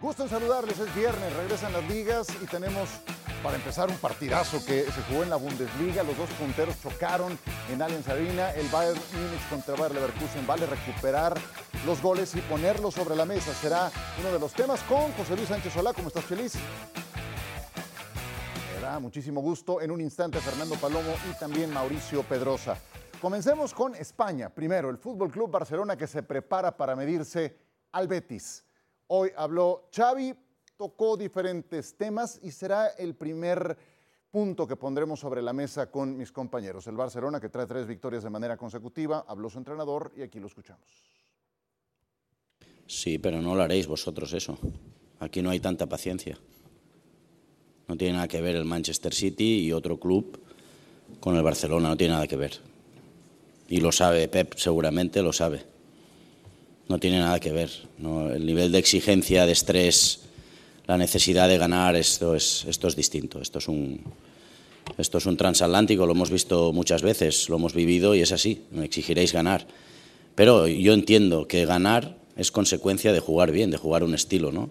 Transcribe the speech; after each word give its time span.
Gusto 0.00 0.24
en 0.24 0.28
saludarles, 0.28 0.78
es 0.78 0.94
viernes, 0.94 1.32
regresan 1.36 1.72
las 1.72 1.82
ligas 1.88 2.28
y 2.42 2.46
tenemos 2.46 2.88
para 3.42 3.56
empezar 3.56 3.88
un 3.88 3.96
partidazo 3.96 4.58
que 4.64 4.84
se 4.84 5.02
jugó 5.08 5.22
en 5.22 5.30
la 5.30 5.36
Bundesliga. 5.36 6.02
Los 6.02 6.18
dos 6.18 6.28
punteros 6.38 6.78
chocaron 6.82 7.38
en 7.72 7.80
Allianz 7.80 8.06
Arena. 8.06 8.50
El 8.50 8.68
Bayern 8.68 9.00
Múnich 9.14 9.48
contra 9.48 9.74
Bayer 9.74 9.94
Leverkusen 9.94 10.46
vale 10.46 10.66
recuperar 10.66 11.38
los 11.86 12.02
goles 12.02 12.34
y 12.34 12.42
ponerlos 12.42 12.94
sobre 12.94 13.16
la 13.16 13.24
mesa. 13.24 13.54
Será 13.54 13.90
uno 14.20 14.32
de 14.32 14.38
los 14.38 14.52
temas 14.52 14.82
con 14.82 15.12
José 15.12 15.34
Luis 15.34 15.48
Sánchez 15.48 15.72
Solá. 15.72 15.94
¿Cómo 15.94 16.08
estás, 16.08 16.24
feliz? 16.24 16.54
Me 18.74 18.80
da 18.82 18.98
muchísimo 19.00 19.40
gusto. 19.40 19.80
En 19.80 19.90
un 19.90 20.02
instante, 20.02 20.40
Fernando 20.40 20.76
Palomo 20.76 21.14
y 21.30 21.38
también 21.38 21.72
Mauricio 21.72 22.22
Pedrosa. 22.22 22.76
Comencemos 23.20 23.72
con 23.72 23.94
España. 23.94 24.50
Primero, 24.50 24.90
el 24.90 24.98
Fútbol 24.98 25.30
Club 25.30 25.50
Barcelona 25.50 25.96
que 25.96 26.06
se 26.06 26.22
prepara 26.22 26.76
para 26.76 26.94
medirse 26.94 27.56
al 27.92 28.08
Betis. 28.08 28.65
Hoy 29.08 29.30
habló 29.36 29.88
Xavi, 29.94 30.34
tocó 30.76 31.16
diferentes 31.16 31.96
temas 31.96 32.40
y 32.42 32.50
será 32.50 32.88
el 32.88 33.14
primer 33.14 33.76
punto 34.30 34.66
que 34.66 34.76
pondremos 34.76 35.20
sobre 35.20 35.42
la 35.42 35.52
mesa 35.52 35.90
con 35.90 36.16
mis 36.16 36.32
compañeros. 36.32 36.86
El 36.88 36.96
Barcelona, 36.96 37.40
que 37.40 37.48
trae 37.48 37.66
tres 37.66 37.86
victorias 37.86 38.24
de 38.24 38.30
manera 38.30 38.56
consecutiva, 38.56 39.24
habló 39.28 39.48
su 39.48 39.58
entrenador 39.58 40.12
y 40.16 40.22
aquí 40.22 40.40
lo 40.40 40.48
escuchamos. 40.48 40.86
Sí, 42.86 43.18
pero 43.18 43.40
no 43.40 43.54
lo 43.54 43.62
haréis 43.62 43.86
vosotros 43.86 44.32
eso. 44.32 44.58
Aquí 45.20 45.40
no 45.40 45.50
hay 45.50 45.60
tanta 45.60 45.86
paciencia. 45.86 46.38
No 47.88 47.96
tiene 47.96 48.14
nada 48.14 48.28
que 48.28 48.40
ver 48.40 48.56
el 48.56 48.64
Manchester 48.64 49.14
City 49.14 49.60
y 49.60 49.72
otro 49.72 49.98
club 49.98 50.40
con 51.20 51.36
el 51.36 51.42
Barcelona, 51.42 51.88
no 51.88 51.96
tiene 51.96 52.14
nada 52.14 52.26
que 52.26 52.36
ver. 52.36 52.58
Y 53.68 53.80
lo 53.80 53.92
sabe 53.92 54.26
Pep, 54.28 54.54
seguramente 54.56 55.22
lo 55.22 55.32
sabe 55.32 55.75
no 56.88 56.98
tiene 56.98 57.18
nada 57.18 57.40
que 57.40 57.52
ver. 57.52 57.70
El 57.98 58.46
nivel 58.46 58.72
de 58.72 58.78
exigencia, 58.78 59.46
de 59.46 59.52
estrés, 59.52 60.26
la 60.86 60.96
necesidad 60.96 61.48
de 61.48 61.58
ganar, 61.58 61.96
esto 61.96 62.34
es, 62.34 62.64
esto 62.68 62.88
es 62.88 62.96
distinto. 62.96 63.40
Esto 63.40 63.58
es, 63.58 63.68
un, 63.68 64.00
esto 64.98 65.18
es 65.18 65.26
un 65.26 65.36
transatlántico, 65.36 66.06
lo 66.06 66.12
hemos 66.12 66.30
visto 66.30 66.72
muchas 66.72 67.02
veces, 67.02 67.48
lo 67.48 67.56
hemos 67.56 67.74
vivido 67.74 68.14
y 68.14 68.20
es 68.20 68.32
así, 68.32 68.64
me 68.70 68.84
exigiréis 68.84 69.32
ganar. 69.32 69.66
Pero 70.34 70.68
yo 70.68 70.92
entiendo 70.92 71.48
que 71.48 71.64
ganar 71.64 72.16
es 72.36 72.52
consecuencia 72.52 73.12
de 73.12 73.20
jugar 73.20 73.50
bien, 73.50 73.70
de 73.70 73.78
jugar 73.78 74.04
un 74.04 74.14
estilo, 74.14 74.52
¿no? 74.52 74.68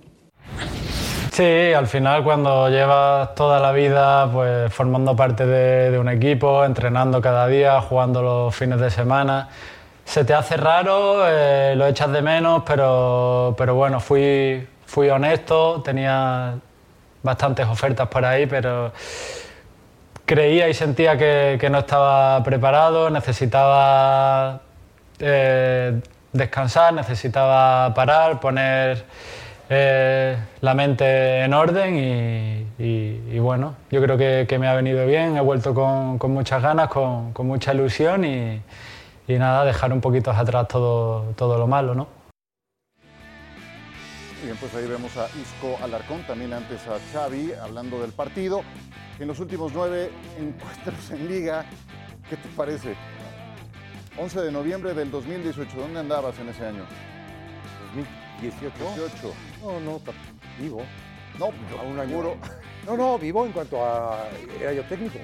Sí, 1.34 1.44
al 1.44 1.88
final 1.88 2.24
cuando 2.24 2.70
llevas 2.70 3.36
toda 3.36 3.60
la 3.60 3.74
vida 3.74 4.32
pues, 4.32 4.72
formando 4.72 5.18
parte 5.18 5.46
de, 5.46 5.92
de 5.92 6.00
un 6.00 6.08
equipo, 6.08 6.64
entrenando 6.64 7.20
cada 7.20 7.48
día, 7.48 7.82
jugando 7.82 8.22
los 8.22 8.56
fines 8.56 8.80
de 8.80 8.90
semana, 8.90 9.50
se 10.06 10.24
te 10.24 10.34
hace 10.34 10.56
raro, 10.56 11.28
eh, 11.28 11.74
lo 11.76 11.88
echas 11.88 12.12
de 12.12 12.22
menos, 12.22 12.64
pero, 12.66 13.56
pero 13.58 13.76
bueno, 13.76 14.00
fui, 14.00 14.66
fui 14.86 15.10
honesto, 15.10 15.82
tenía 15.84 16.56
bastantes 17.24 17.66
ofertas 17.68 18.08
por 18.08 18.24
ahí, 18.24 18.46
pero 18.46 18.94
creía 20.26 20.70
y 20.70 20.74
sentía 20.74 21.18
que, 21.18 21.68
no 21.72 21.80
estaba 21.80 22.42
preparado, 22.44 23.10
necesitaba 23.10 24.62
eh, 25.20 26.00
descansar, 26.32 26.94
necesitaba 26.94 27.94
parar, 27.96 28.40
poner 28.40 29.06
eh, 29.70 30.38
la 30.62 30.74
mente 30.76 31.42
en 31.42 31.54
orden 31.54 32.66
y, 32.78 33.40
bueno, 33.40 33.76
yo 33.90 34.02
creo 34.02 34.18
que, 34.18 34.46
que, 34.48 34.60
me 34.60 34.68
ha 34.68 34.76
venido 34.76 35.06
bien, 35.08 35.36
he 35.36 35.42
vuelto 35.42 35.74
con, 35.74 36.20
con 36.20 36.32
muchas 36.32 36.62
ganas, 36.62 36.90
con, 36.90 37.34
con 37.34 37.48
mucha 37.48 37.74
ilusión 37.74 38.24
y, 38.24 38.62
y 39.28 39.34
nada, 39.34 39.66
dejar 39.66 39.92
un 39.94 40.02
poquito 40.02 40.32
atrás 40.32 40.68
todo, 40.68 41.34
todo 41.36 41.58
lo 41.58 41.68
malo, 41.68 41.96
¿no? 41.96 42.08
Bien, 44.44 44.56
pues 44.58 44.74
ahí 44.76 44.86
vemos 44.88 45.16
a 45.18 45.26
Isco 45.40 45.78
Alarcón, 45.84 46.22
también 46.28 46.54
antes 46.54 46.82
a 46.88 47.00
Xavi, 47.12 47.54
hablando 47.54 48.00
del 48.02 48.12
partido. 48.12 48.62
En 49.20 49.28
los 49.28 49.40
últimos 49.40 49.72
nueve 49.74 50.12
encuentros 50.38 51.10
en 51.12 51.28
Liga, 51.28 51.66
¿qué 52.30 52.36
te 52.38 52.48
parece? 52.50 52.96
11 54.18 54.42
de 54.42 54.52
noviembre 54.52 54.94
del 54.94 55.10
2018, 55.10 55.78
¿dónde 55.78 56.00
andabas 56.00 56.38
en 56.40 56.50
ese 56.50 56.66
año? 56.66 56.86
2018. 58.40 58.74
18. 59.08 59.34
No, 59.64 59.80
no, 59.80 60.02
vivo. 60.60 60.84
No, 61.40 61.46
a 61.80 61.84
un 61.84 62.00
año. 62.00 62.36
No, 62.86 62.96
no, 62.96 63.18
vivo 63.18 63.46
en 63.46 63.52
cuanto 63.52 63.84
a. 63.84 64.28
Era 64.62 64.74
yo 64.74 64.84
técnico. 64.84 65.18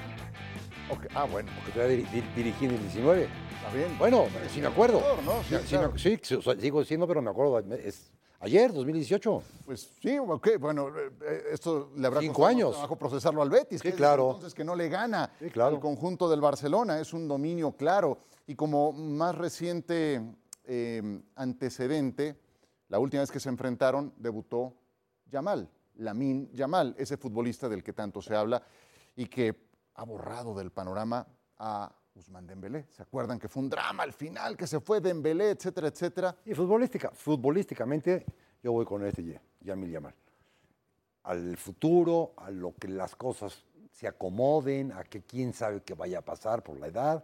Ah, 1.16 1.26
bueno, 1.26 1.50
Porque 1.56 1.72
todavía 1.72 1.98
diri- 1.98 2.10
dir- 2.12 2.34
dirigí 2.36 2.66
en 2.66 2.72
el 2.72 2.82
19. 2.82 3.30
Bien. 3.74 3.98
Bueno, 3.98 4.26
sí 4.54 4.62
me 4.62 4.68
acuerdo. 4.68 5.02
¿no? 5.26 5.44
Sí, 5.44 5.56
claro. 5.70 5.92
me- 5.94 6.00
sí, 6.00 6.18
sí, 6.22 6.36
o 6.36 6.42
sea, 6.42 6.56
sigo 6.60 6.84
siendo, 6.84 7.08
pero 7.08 7.22
me 7.22 7.30
acuerdo. 7.30 7.60
Es 7.76 8.12
ayer, 8.40 8.72
2018. 8.74 9.44
Pues 9.66 9.92
sí, 10.02 10.18
ok, 10.18 10.50
bueno, 10.60 10.90
eh, 10.98 11.44
esto 11.52 11.92
le 11.96 12.08
habrá 12.08 12.20
Cinco 12.22 12.34
costado 12.34 12.50
años. 12.50 12.72
trabajo 12.74 12.96
procesarlo 12.96 13.42
al 13.42 13.50
Betis. 13.50 13.80
Sí, 13.80 13.84
que 13.84 13.90
es 13.90 13.96
claro. 13.96 14.28
Entonces 14.32 14.54
que 14.54 14.64
no 14.64 14.76
le 14.76 14.90
gana 14.90 15.32
Sí, 15.40 15.50
claro. 15.50 15.76
al 15.76 15.82
conjunto 15.82 16.30
del 16.30 16.42
Barcelona, 16.42 17.00
es 17.00 17.14
un 17.14 17.28
dominio 17.28 17.72
claro. 17.74 18.18
Y 18.48 18.56
como 18.56 18.92
más 18.92 19.36
reciente 19.36 20.22
eh, 20.66 21.22
antecedente, 21.36 22.36
la 22.90 23.00
última 23.00 23.22
vez 23.22 23.32
que 23.32 23.40
se 23.40 23.50
enfrentaron 23.50 24.14
debutó 24.18 24.74
Yamal, 25.28 25.70
Lamin 25.96 26.50
Yamal, 26.54 26.96
ese 26.98 27.18
futbolista 27.18 27.70
del 27.70 27.84
que 27.84 27.94
tanto 27.94 28.22
se 28.22 28.36
habla 28.36 28.62
y 29.16 29.26
que 29.28 29.56
ha 29.96 30.04
borrado 30.04 30.54
del 30.56 30.72
panorama 30.72 31.26
a 31.58 31.92
Usman 32.16 32.46
Dembélé. 32.46 32.88
¿Se 32.92 33.02
acuerdan 33.04 33.40
que 33.40 33.48
fue 33.48 33.64
un 33.64 33.70
drama 33.70 34.04
al 34.04 34.14
final, 34.14 34.58
que 34.58 34.68
se 34.68 34.80
fue 34.80 35.00
Dembélé, 35.02 35.52
etcétera, 35.52 35.88
etcétera? 35.88 36.36
Y 36.46 36.54
futbolística, 36.54 37.12
futbolísticamente, 37.12 38.26
yo 38.62 38.72
voy 38.74 38.86
con 38.86 39.06
este 39.06 39.24
Ya- 39.24 39.42
Yamil 39.62 39.92
Yamal. 39.92 40.16
Al 41.24 41.56
futuro, 41.58 42.34
a 42.38 42.50
lo 42.52 42.74
que 42.76 42.88
las 42.88 43.16
cosas 43.16 43.66
se 43.92 44.08
acomoden, 44.08 44.92
a 44.92 45.04
que 45.04 45.22
quién 45.24 45.54
sabe 45.54 45.82
qué 45.84 45.94
vaya 45.94 46.20
a 46.20 46.22
pasar 46.22 46.64
por 46.64 46.80
la 46.80 46.88
edad. 46.88 47.24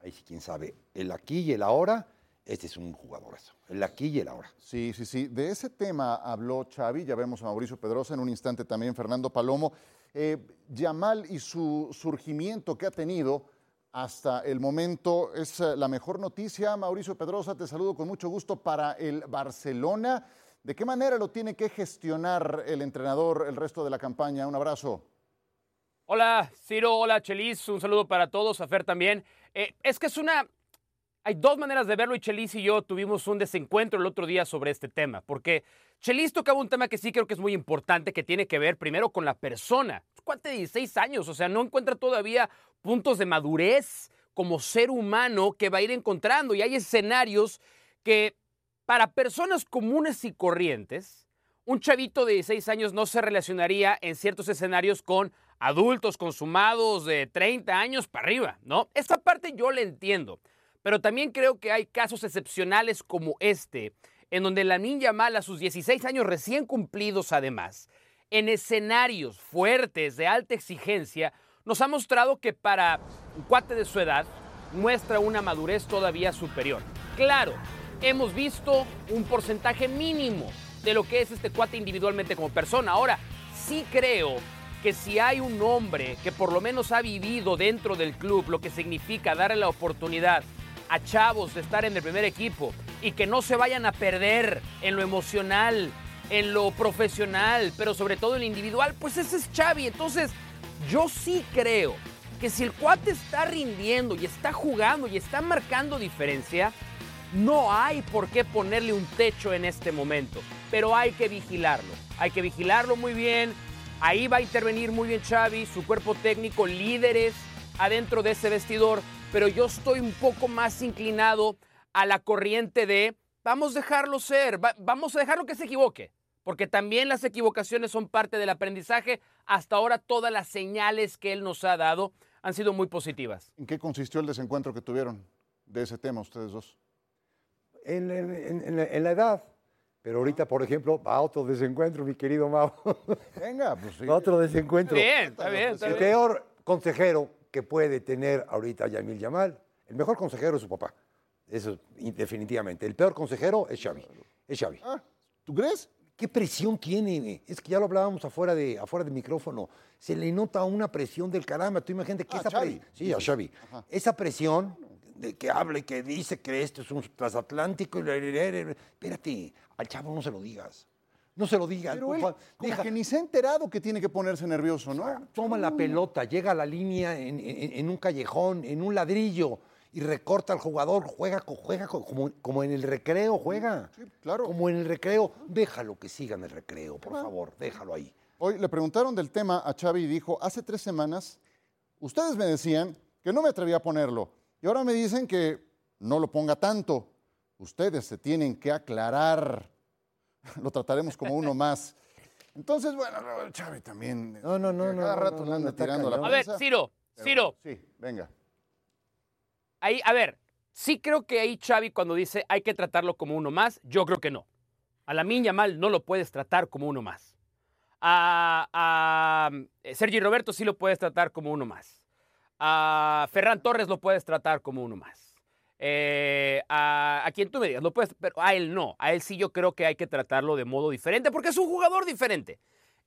Ahí 0.00 0.10
sí, 0.10 0.22
quién 0.26 0.40
sabe. 0.40 0.74
El 0.94 1.10
aquí 1.12 1.40
y 1.40 1.52
el 1.52 1.62
ahora, 1.62 2.06
este 2.44 2.66
es 2.66 2.76
un 2.76 2.92
jugadorazo. 2.92 3.54
El 3.68 3.82
aquí 3.82 4.06
y 4.08 4.20
el 4.20 4.28
ahora. 4.28 4.50
Sí, 4.58 4.92
sí, 4.94 5.04
sí. 5.06 5.26
De 5.28 5.50
ese 5.50 5.70
tema 5.70 6.16
habló 6.16 6.66
Xavi, 6.74 7.04
ya 7.04 7.14
vemos 7.14 7.42
a 7.42 7.46
Mauricio 7.46 7.78
Pedrosa, 7.78 8.14
en 8.14 8.20
un 8.20 8.28
instante 8.28 8.64
también 8.64 8.94
Fernando 8.94 9.30
Palomo. 9.30 9.72
Eh, 10.14 10.38
Yamal 10.68 11.26
y 11.30 11.38
su 11.38 11.88
surgimiento 11.92 12.76
que 12.76 12.86
ha 12.86 12.90
tenido 12.90 13.44
hasta 13.92 14.40
el 14.40 14.60
momento 14.60 15.34
es 15.34 15.60
eh, 15.60 15.76
la 15.76 15.88
mejor 15.88 16.18
noticia. 16.18 16.76
Mauricio 16.76 17.16
Pedrosa, 17.16 17.54
te 17.54 17.66
saludo 17.66 17.94
con 17.94 18.06
mucho 18.06 18.28
gusto 18.28 18.56
para 18.56 18.92
el 18.92 19.24
Barcelona. 19.26 20.26
¿De 20.62 20.74
qué 20.74 20.84
manera 20.84 21.16
lo 21.16 21.28
tiene 21.28 21.54
que 21.54 21.68
gestionar 21.68 22.64
el 22.66 22.82
entrenador 22.82 23.46
el 23.48 23.56
resto 23.56 23.84
de 23.84 23.90
la 23.90 23.98
campaña? 23.98 24.46
Un 24.46 24.54
abrazo. 24.54 25.02
Hola, 26.06 26.50
Ciro, 26.66 26.96
hola, 26.96 27.20
Chelis, 27.20 27.68
un 27.68 27.80
saludo 27.80 28.06
para 28.06 28.28
todos, 28.28 28.60
a 28.60 28.66
Fer 28.66 28.84
también. 28.84 29.24
Eh, 29.54 29.74
es 29.82 29.98
que 29.98 30.06
es 30.06 30.16
una... 30.16 30.46
Hay 31.24 31.34
dos 31.34 31.58
maneras 31.58 31.86
de 31.86 31.96
verlo 31.96 32.14
y 32.14 32.20
Chelis 32.20 32.54
y 32.54 32.62
yo 32.62 32.80
tuvimos 32.80 33.26
un 33.26 33.38
desencuentro 33.38 34.00
el 34.00 34.06
otro 34.06 34.24
día 34.24 34.46
sobre 34.46 34.70
este 34.70 34.88
tema, 34.88 35.20
porque 35.20 35.64
Chelis 36.00 36.32
tocaba 36.32 36.58
un 36.58 36.68
tema 36.68 36.88
que 36.88 36.96
sí 36.96 37.12
creo 37.12 37.26
que 37.26 37.34
es 37.34 37.40
muy 37.40 37.52
importante, 37.52 38.14
que 38.14 38.22
tiene 38.22 38.46
que 38.46 38.58
ver 38.58 38.78
primero 38.78 39.10
con 39.10 39.26
la 39.26 39.34
persona. 39.34 40.02
Cuate 40.28 40.50
de 40.50 40.56
16 40.56 40.98
años, 40.98 41.26
o 41.26 41.32
sea, 41.32 41.48
no 41.48 41.62
encuentra 41.62 41.94
todavía 41.94 42.50
puntos 42.82 43.16
de 43.16 43.24
madurez 43.24 44.10
como 44.34 44.60
ser 44.60 44.90
humano 44.90 45.52
que 45.52 45.70
va 45.70 45.78
a 45.78 45.80
ir 45.80 45.90
encontrando 45.90 46.54
y 46.54 46.60
hay 46.60 46.74
escenarios 46.74 47.62
que 48.02 48.36
para 48.84 49.12
personas 49.12 49.64
comunes 49.64 50.26
y 50.26 50.34
corrientes, 50.34 51.26
un 51.64 51.80
chavito 51.80 52.26
de 52.26 52.34
16 52.34 52.68
años 52.68 52.92
no 52.92 53.06
se 53.06 53.22
relacionaría 53.22 53.96
en 54.02 54.16
ciertos 54.16 54.50
escenarios 54.50 55.00
con 55.00 55.32
adultos 55.60 56.18
consumados 56.18 57.06
de 57.06 57.26
30 57.26 57.80
años 57.80 58.06
para 58.06 58.26
arriba, 58.26 58.58
¿no? 58.64 58.90
Esa 58.92 59.16
parte 59.16 59.54
yo 59.56 59.70
la 59.70 59.80
entiendo, 59.80 60.40
pero 60.82 61.00
también 61.00 61.32
creo 61.32 61.58
que 61.58 61.72
hay 61.72 61.86
casos 61.86 62.22
excepcionales 62.22 63.02
como 63.02 63.36
este, 63.40 63.94
en 64.30 64.42
donde 64.42 64.64
la 64.64 64.76
niña 64.76 65.14
mala 65.14 65.38
a 65.38 65.42
sus 65.42 65.58
16 65.58 66.04
años 66.04 66.26
recién 66.26 66.66
cumplidos 66.66 67.32
además, 67.32 67.88
en 68.30 68.48
escenarios 68.48 69.38
fuertes 69.40 70.16
de 70.16 70.26
alta 70.26 70.54
exigencia, 70.54 71.32
nos 71.64 71.80
ha 71.80 71.88
mostrado 71.88 72.38
que 72.38 72.52
para 72.52 73.00
un 73.36 73.42
cuate 73.44 73.74
de 73.74 73.84
su 73.84 74.00
edad 74.00 74.26
muestra 74.72 75.18
una 75.18 75.42
madurez 75.42 75.86
todavía 75.86 76.32
superior. 76.32 76.82
Claro, 77.16 77.54
hemos 78.00 78.34
visto 78.34 78.86
un 79.10 79.24
porcentaje 79.24 79.88
mínimo 79.88 80.50
de 80.82 80.94
lo 80.94 81.04
que 81.04 81.20
es 81.20 81.30
este 81.30 81.50
cuate 81.50 81.76
individualmente 81.76 82.36
como 82.36 82.50
persona. 82.50 82.92
Ahora, 82.92 83.18
sí 83.54 83.84
creo 83.90 84.36
que 84.82 84.92
si 84.92 85.18
hay 85.18 85.40
un 85.40 85.60
hombre 85.60 86.16
que 86.22 86.32
por 86.32 86.52
lo 86.52 86.60
menos 86.60 86.92
ha 86.92 87.02
vivido 87.02 87.56
dentro 87.56 87.96
del 87.96 88.16
club 88.16 88.48
lo 88.48 88.60
que 88.60 88.70
significa 88.70 89.34
darle 89.34 89.56
la 89.56 89.68
oportunidad 89.68 90.44
a 90.88 91.02
chavos 91.02 91.54
de 91.54 91.60
estar 91.60 91.84
en 91.84 91.96
el 91.96 92.02
primer 92.02 92.24
equipo 92.24 92.72
y 93.02 93.12
que 93.12 93.26
no 93.26 93.42
se 93.42 93.56
vayan 93.56 93.86
a 93.86 93.92
perder 93.92 94.62
en 94.80 94.96
lo 94.96 95.02
emocional, 95.02 95.90
en 96.30 96.52
lo 96.52 96.70
profesional, 96.70 97.72
pero 97.76 97.94
sobre 97.94 98.16
todo 98.16 98.34
en 98.34 98.40
lo 98.40 98.46
individual, 98.46 98.94
pues 98.98 99.16
ese 99.16 99.36
es 99.36 99.48
Xavi. 99.54 99.86
Entonces, 99.86 100.30
yo 100.90 101.08
sí 101.08 101.44
creo 101.54 101.94
que 102.40 102.50
si 102.50 102.64
el 102.64 102.72
cuate 102.72 103.10
está 103.10 103.44
rindiendo 103.44 104.14
y 104.14 104.24
está 104.24 104.52
jugando 104.52 105.06
y 105.08 105.16
está 105.16 105.40
marcando 105.40 105.98
diferencia, 105.98 106.72
no 107.32 107.72
hay 107.72 108.02
por 108.02 108.28
qué 108.28 108.44
ponerle 108.44 108.92
un 108.92 109.04
techo 109.16 109.52
en 109.52 109.64
este 109.64 109.92
momento, 109.92 110.40
pero 110.70 110.94
hay 110.96 111.12
que 111.12 111.28
vigilarlo. 111.28 111.92
hay 112.18 112.30
que 112.30 112.42
vigilarlo 112.42 112.96
muy 112.96 113.14
bien. 113.14 113.52
Ahí 114.00 114.28
va 114.28 114.38
a 114.38 114.40
intervenir 114.40 114.92
muy 114.92 115.08
bien 115.08 115.20
Xavi, 115.20 115.66
su 115.66 115.84
cuerpo 115.84 116.14
técnico, 116.14 116.66
líderes 116.66 117.34
adentro 117.78 118.22
de 118.22 118.32
ese 118.32 118.48
vestidor, 118.48 119.02
pero 119.32 119.48
yo 119.48 119.66
estoy 119.66 120.00
un 120.00 120.12
poco 120.12 120.48
más 120.48 120.82
inclinado 120.82 121.58
a 121.92 122.06
la 122.06 122.18
corriente 122.18 122.86
de 122.86 123.16
vamos 123.42 123.74
a 123.76 123.80
dejarlo 123.80 124.20
ser, 124.20 124.60
vamos 124.78 125.16
a 125.16 125.20
dejarlo 125.20 125.46
que 125.46 125.54
se 125.54 125.64
equivoque, 125.64 126.12
porque 126.48 126.66
también 126.66 127.10
las 127.10 127.24
equivocaciones 127.24 127.90
son 127.90 128.08
parte 128.08 128.38
del 128.38 128.48
aprendizaje. 128.48 129.20
Hasta 129.44 129.76
ahora 129.76 129.98
todas 129.98 130.32
las 130.32 130.48
señales 130.48 131.18
que 131.18 131.34
él 131.34 131.44
nos 131.44 131.62
ha 131.62 131.76
dado 131.76 132.14
han 132.40 132.54
sido 132.54 132.72
muy 132.72 132.86
positivas. 132.86 133.52
¿En 133.58 133.66
qué 133.66 133.78
consistió 133.78 134.20
el 134.20 134.26
desencuentro 134.26 134.72
que 134.72 134.80
tuvieron 134.80 135.22
de 135.66 135.82
ese 135.82 135.98
tema 135.98 136.22
ustedes 136.22 136.50
dos? 136.50 136.78
En, 137.84 138.08
la, 138.08 139.10
edad. 139.10 139.44
Pero 140.00 140.20
ahorita, 140.20 140.48
por 140.48 140.62
ejemplo, 140.62 141.02
va 141.02 141.20
otro 141.20 141.44
desencuentro, 141.44 142.02
mi 142.02 142.14
querido 142.14 142.48
Mau. 142.48 142.72
Venga, 143.38 143.76
pues 143.76 143.96
sí. 143.96 144.08
otro 144.08 144.38
desencuentro. 144.38 144.96
Bien, 144.96 145.32
está 145.32 145.50
bien. 145.50 145.74
Está 145.74 145.88
el 145.88 145.96
peor 145.96 146.46
consejero 146.64 147.28
que 147.50 147.62
puede 147.62 148.00
tener 148.00 148.46
ahorita 148.48 148.88
Yamil 148.88 149.18
Yamal, 149.18 149.60
el 149.86 149.96
mejor 149.96 150.16
consejero 150.16 150.56
es 150.56 150.62
su 150.62 150.68
papá. 150.70 150.94
Eso 151.46 151.78
definitivamente. 151.94 152.86
El 152.86 152.94
peor 152.94 153.12
consejero 153.12 153.68
es 153.68 153.82
Xavi. 153.82 154.02
Es 154.46 154.58
Xavi. 154.58 154.80
Ah, 154.82 155.02
¿Tú 155.44 155.54
crees? 155.54 155.90
¿Qué 156.18 156.26
presión 156.26 156.76
tiene? 156.78 157.44
Es 157.46 157.60
que 157.60 157.70
ya 157.70 157.78
lo 157.78 157.84
hablábamos 157.84 158.24
afuera 158.24 158.52
de, 158.52 158.76
afuera 158.76 159.04
del 159.04 159.14
micrófono. 159.14 159.68
Se 160.00 160.16
le 160.16 160.32
nota 160.32 160.64
una 160.64 160.90
presión 160.90 161.30
del 161.30 161.46
caramba. 161.46 161.80
Tú 161.80 161.92
imagínate 161.92 162.24
que 162.24 162.36
ah, 162.36 162.40
esa 162.40 162.50
Xavi. 162.50 162.80
Sí, 162.92 163.12
a 163.12 163.20
Xavi. 163.20 163.48
Esa 163.88 164.16
presión 164.16 164.76
de 165.14 165.36
que 165.36 165.48
hable, 165.48 165.84
que 165.84 166.02
dice 166.02 166.40
que 166.40 166.60
esto 166.60 166.82
es 166.82 166.90
un 166.90 167.02
transatlántico. 167.14 168.00
Espérate, 168.00 169.54
al 169.76 169.86
chavo 169.86 170.12
no 170.12 170.20
se 170.20 170.32
lo 170.32 170.42
digas. 170.42 170.88
No 171.36 171.46
se 171.46 171.56
lo 171.56 171.68
digas. 171.68 171.94
Pero 171.94 172.12
él, 172.16 172.34
como 172.56 172.82
que 172.82 172.90
ni 172.90 173.04
se 173.04 173.16
ha 173.16 173.20
enterado 173.20 173.70
que 173.70 173.80
tiene 173.80 174.00
que 174.00 174.08
ponerse 174.08 174.44
nervioso, 174.44 174.92
¿no? 174.92 175.28
Toma 175.32 175.56
la 175.56 175.76
pelota, 175.76 176.24
llega 176.24 176.50
a 176.50 176.54
la 176.54 176.66
línea 176.66 177.16
en, 177.16 177.88
un 177.88 177.96
callejón, 177.96 178.64
en 178.64 178.82
un 178.82 178.92
ladrillo 178.92 179.60
y 179.92 180.00
recorta 180.00 180.52
al 180.52 180.58
jugador, 180.58 181.04
juega, 181.04 181.42
juega 181.46 181.86
como, 181.86 182.30
como 182.42 182.62
en 182.62 182.72
el 182.72 182.82
recreo, 182.82 183.38
juega. 183.38 183.90
Sí, 183.96 184.02
claro. 184.20 184.44
Como 184.44 184.68
en 184.68 184.76
el 184.76 184.84
recreo. 184.84 185.32
Déjalo 185.46 185.98
que 185.98 186.08
siga 186.08 186.36
en 186.36 186.44
el 186.44 186.50
recreo, 186.50 186.98
por 186.98 187.12
favor, 187.14 187.52
déjalo 187.58 187.94
ahí. 187.94 188.12
Hoy 188.38 188.58
le 188.58 188.68
preguntaron 188.68 189.14
del 189.14 189.30
tema 189.30 189.62
a 189.64 189.74
Xavi 189.74 190.04
y 190.04 190.06
dijo, 190.06 190.38
hace 190.40 190.62
tres 190.62 190.82
semanas, 190.82 191.38
ustedes 191.98 192.36
me 192.36 192.44
decían 192.44 192.96
que 193.22 193.32
no 193.32 193.42
me 193.42 193.48
atrevía 193.48 193.76
a 193.76 193.82
ponerlo. 193.82 194.30
Y 194.60 194.66
ahora 194.66 194.84
me 194.84 194.92
dicen 194.92 195.26
que 195.26 195.58
no 195.98 196.18
lo 196.18 196.30
ponga 196.30 196.54
tanto. 196.54 197.08
Ustedes 197.58 198.04
se 198.06 198.18
tienen 198.18 198.56
que 198.56 198.70
aclarar. 198.70 199.68
Lo 200.62 200.70
trataremos 200.70 201.16
como 201.16 201.34
uno 201.34 201.52
más. 201.52 201.96
Entonces, 202.54 202.94
bueno, 202.94 203.18
Xavi 203.52 203.80
también. 203.80 204.40
No, 204.40 204.58
no, 204.58 204.72
no. 204.72 204.96
Cada 204.96 205.16
rato 205.16 205.44
le 205.44 205.54
anda 205.54 205.72
tirando 205.72 206.08
la 206.08 206.24
A 206.24 206.30
ver, 206.30 206.46
Ciro, 206.58 206.92
Ciro. 207.16 207.56
Sí, 207.62 207.80
venga. 207.98 208.30
Ahí, 209.80 210.00
a 210.04 210.12
ver, 210.12 210.38
sí 210.72 211.00
creo 211.00 211.26
que 211.26 211.40
ahí 211.40 211.58
Xavi 211.58 211.90
cuando 211.90 212.14
dice 212.14 212.44
hay 212.48 212.62
que 212.62 212.74
tratarlo 212.74 213.14
como 213.14 213.36
uno 213.36 213.50
más, 213.50 213.80
yo 213.82 214.04
creo 214.06 214.18
que 214.18 214.30
no. 214.30 214.46
A 215.06 215.14
la 215.14 215.24
Miña 215.24 215.52
Mal 215.52 215.80
no 215.80 215.88
lo 215.88 216.04
puedes 216.04 216.30
tratar 216.30 216.68
como 216.68 216.88
uno 216.88 217.02
más. 217.02 217.36
A, 218.00 218.68
a 218.72 219.50
eh, 219.82 219.94
Sergi 219.94 220.20
Roberto 220.20 220.52
sí 220.52 220.64
lo 220.64 220.76
puedes 220.76 220.98
tratar 220.98 221.32
como 221.32 221.50
uno 221.50 221.66
más. 221.66 222.02
A 222.58 223.28
Ferran 223.32 223.62
Torres 223.62 223.88
lo 223.88 223.98
puedes 223.98 224.24
tratar 224.24 224.62
como 224.62 224.84
uno 224.84 224.96
más. 224.96 225.34
Eh, 225.78 226.60
a, 226.68 227.22
a, 227.24 227.30
quien 227.30 227.50
tú 227.50 227.60
me 227.60 227.68
digas, 227.68 227.82
lo 227.82 227.92
puedes, 227.92 228.14
pero 228.20 228.34
a 228.38 228.54
él 228.54 228.74
no. 228.74 228.96
A 228.98 229.12
él 229.12 229.20
sí 229.20 229.36
yo 229.36 229.52
creo 229.52 229.72
que 229.72 229.86
hay 229.86 229.94
que 229.94 230.06
tratarlo 230.06 230.56
de 230.56 230.64
modo 230.64 230.90
diferente 230.90 231.30
porque 231.30 231.50
es 231.50 231.56
un 231.56 231.68
jugador 231.68 232.04
diferente. 232.04 232.58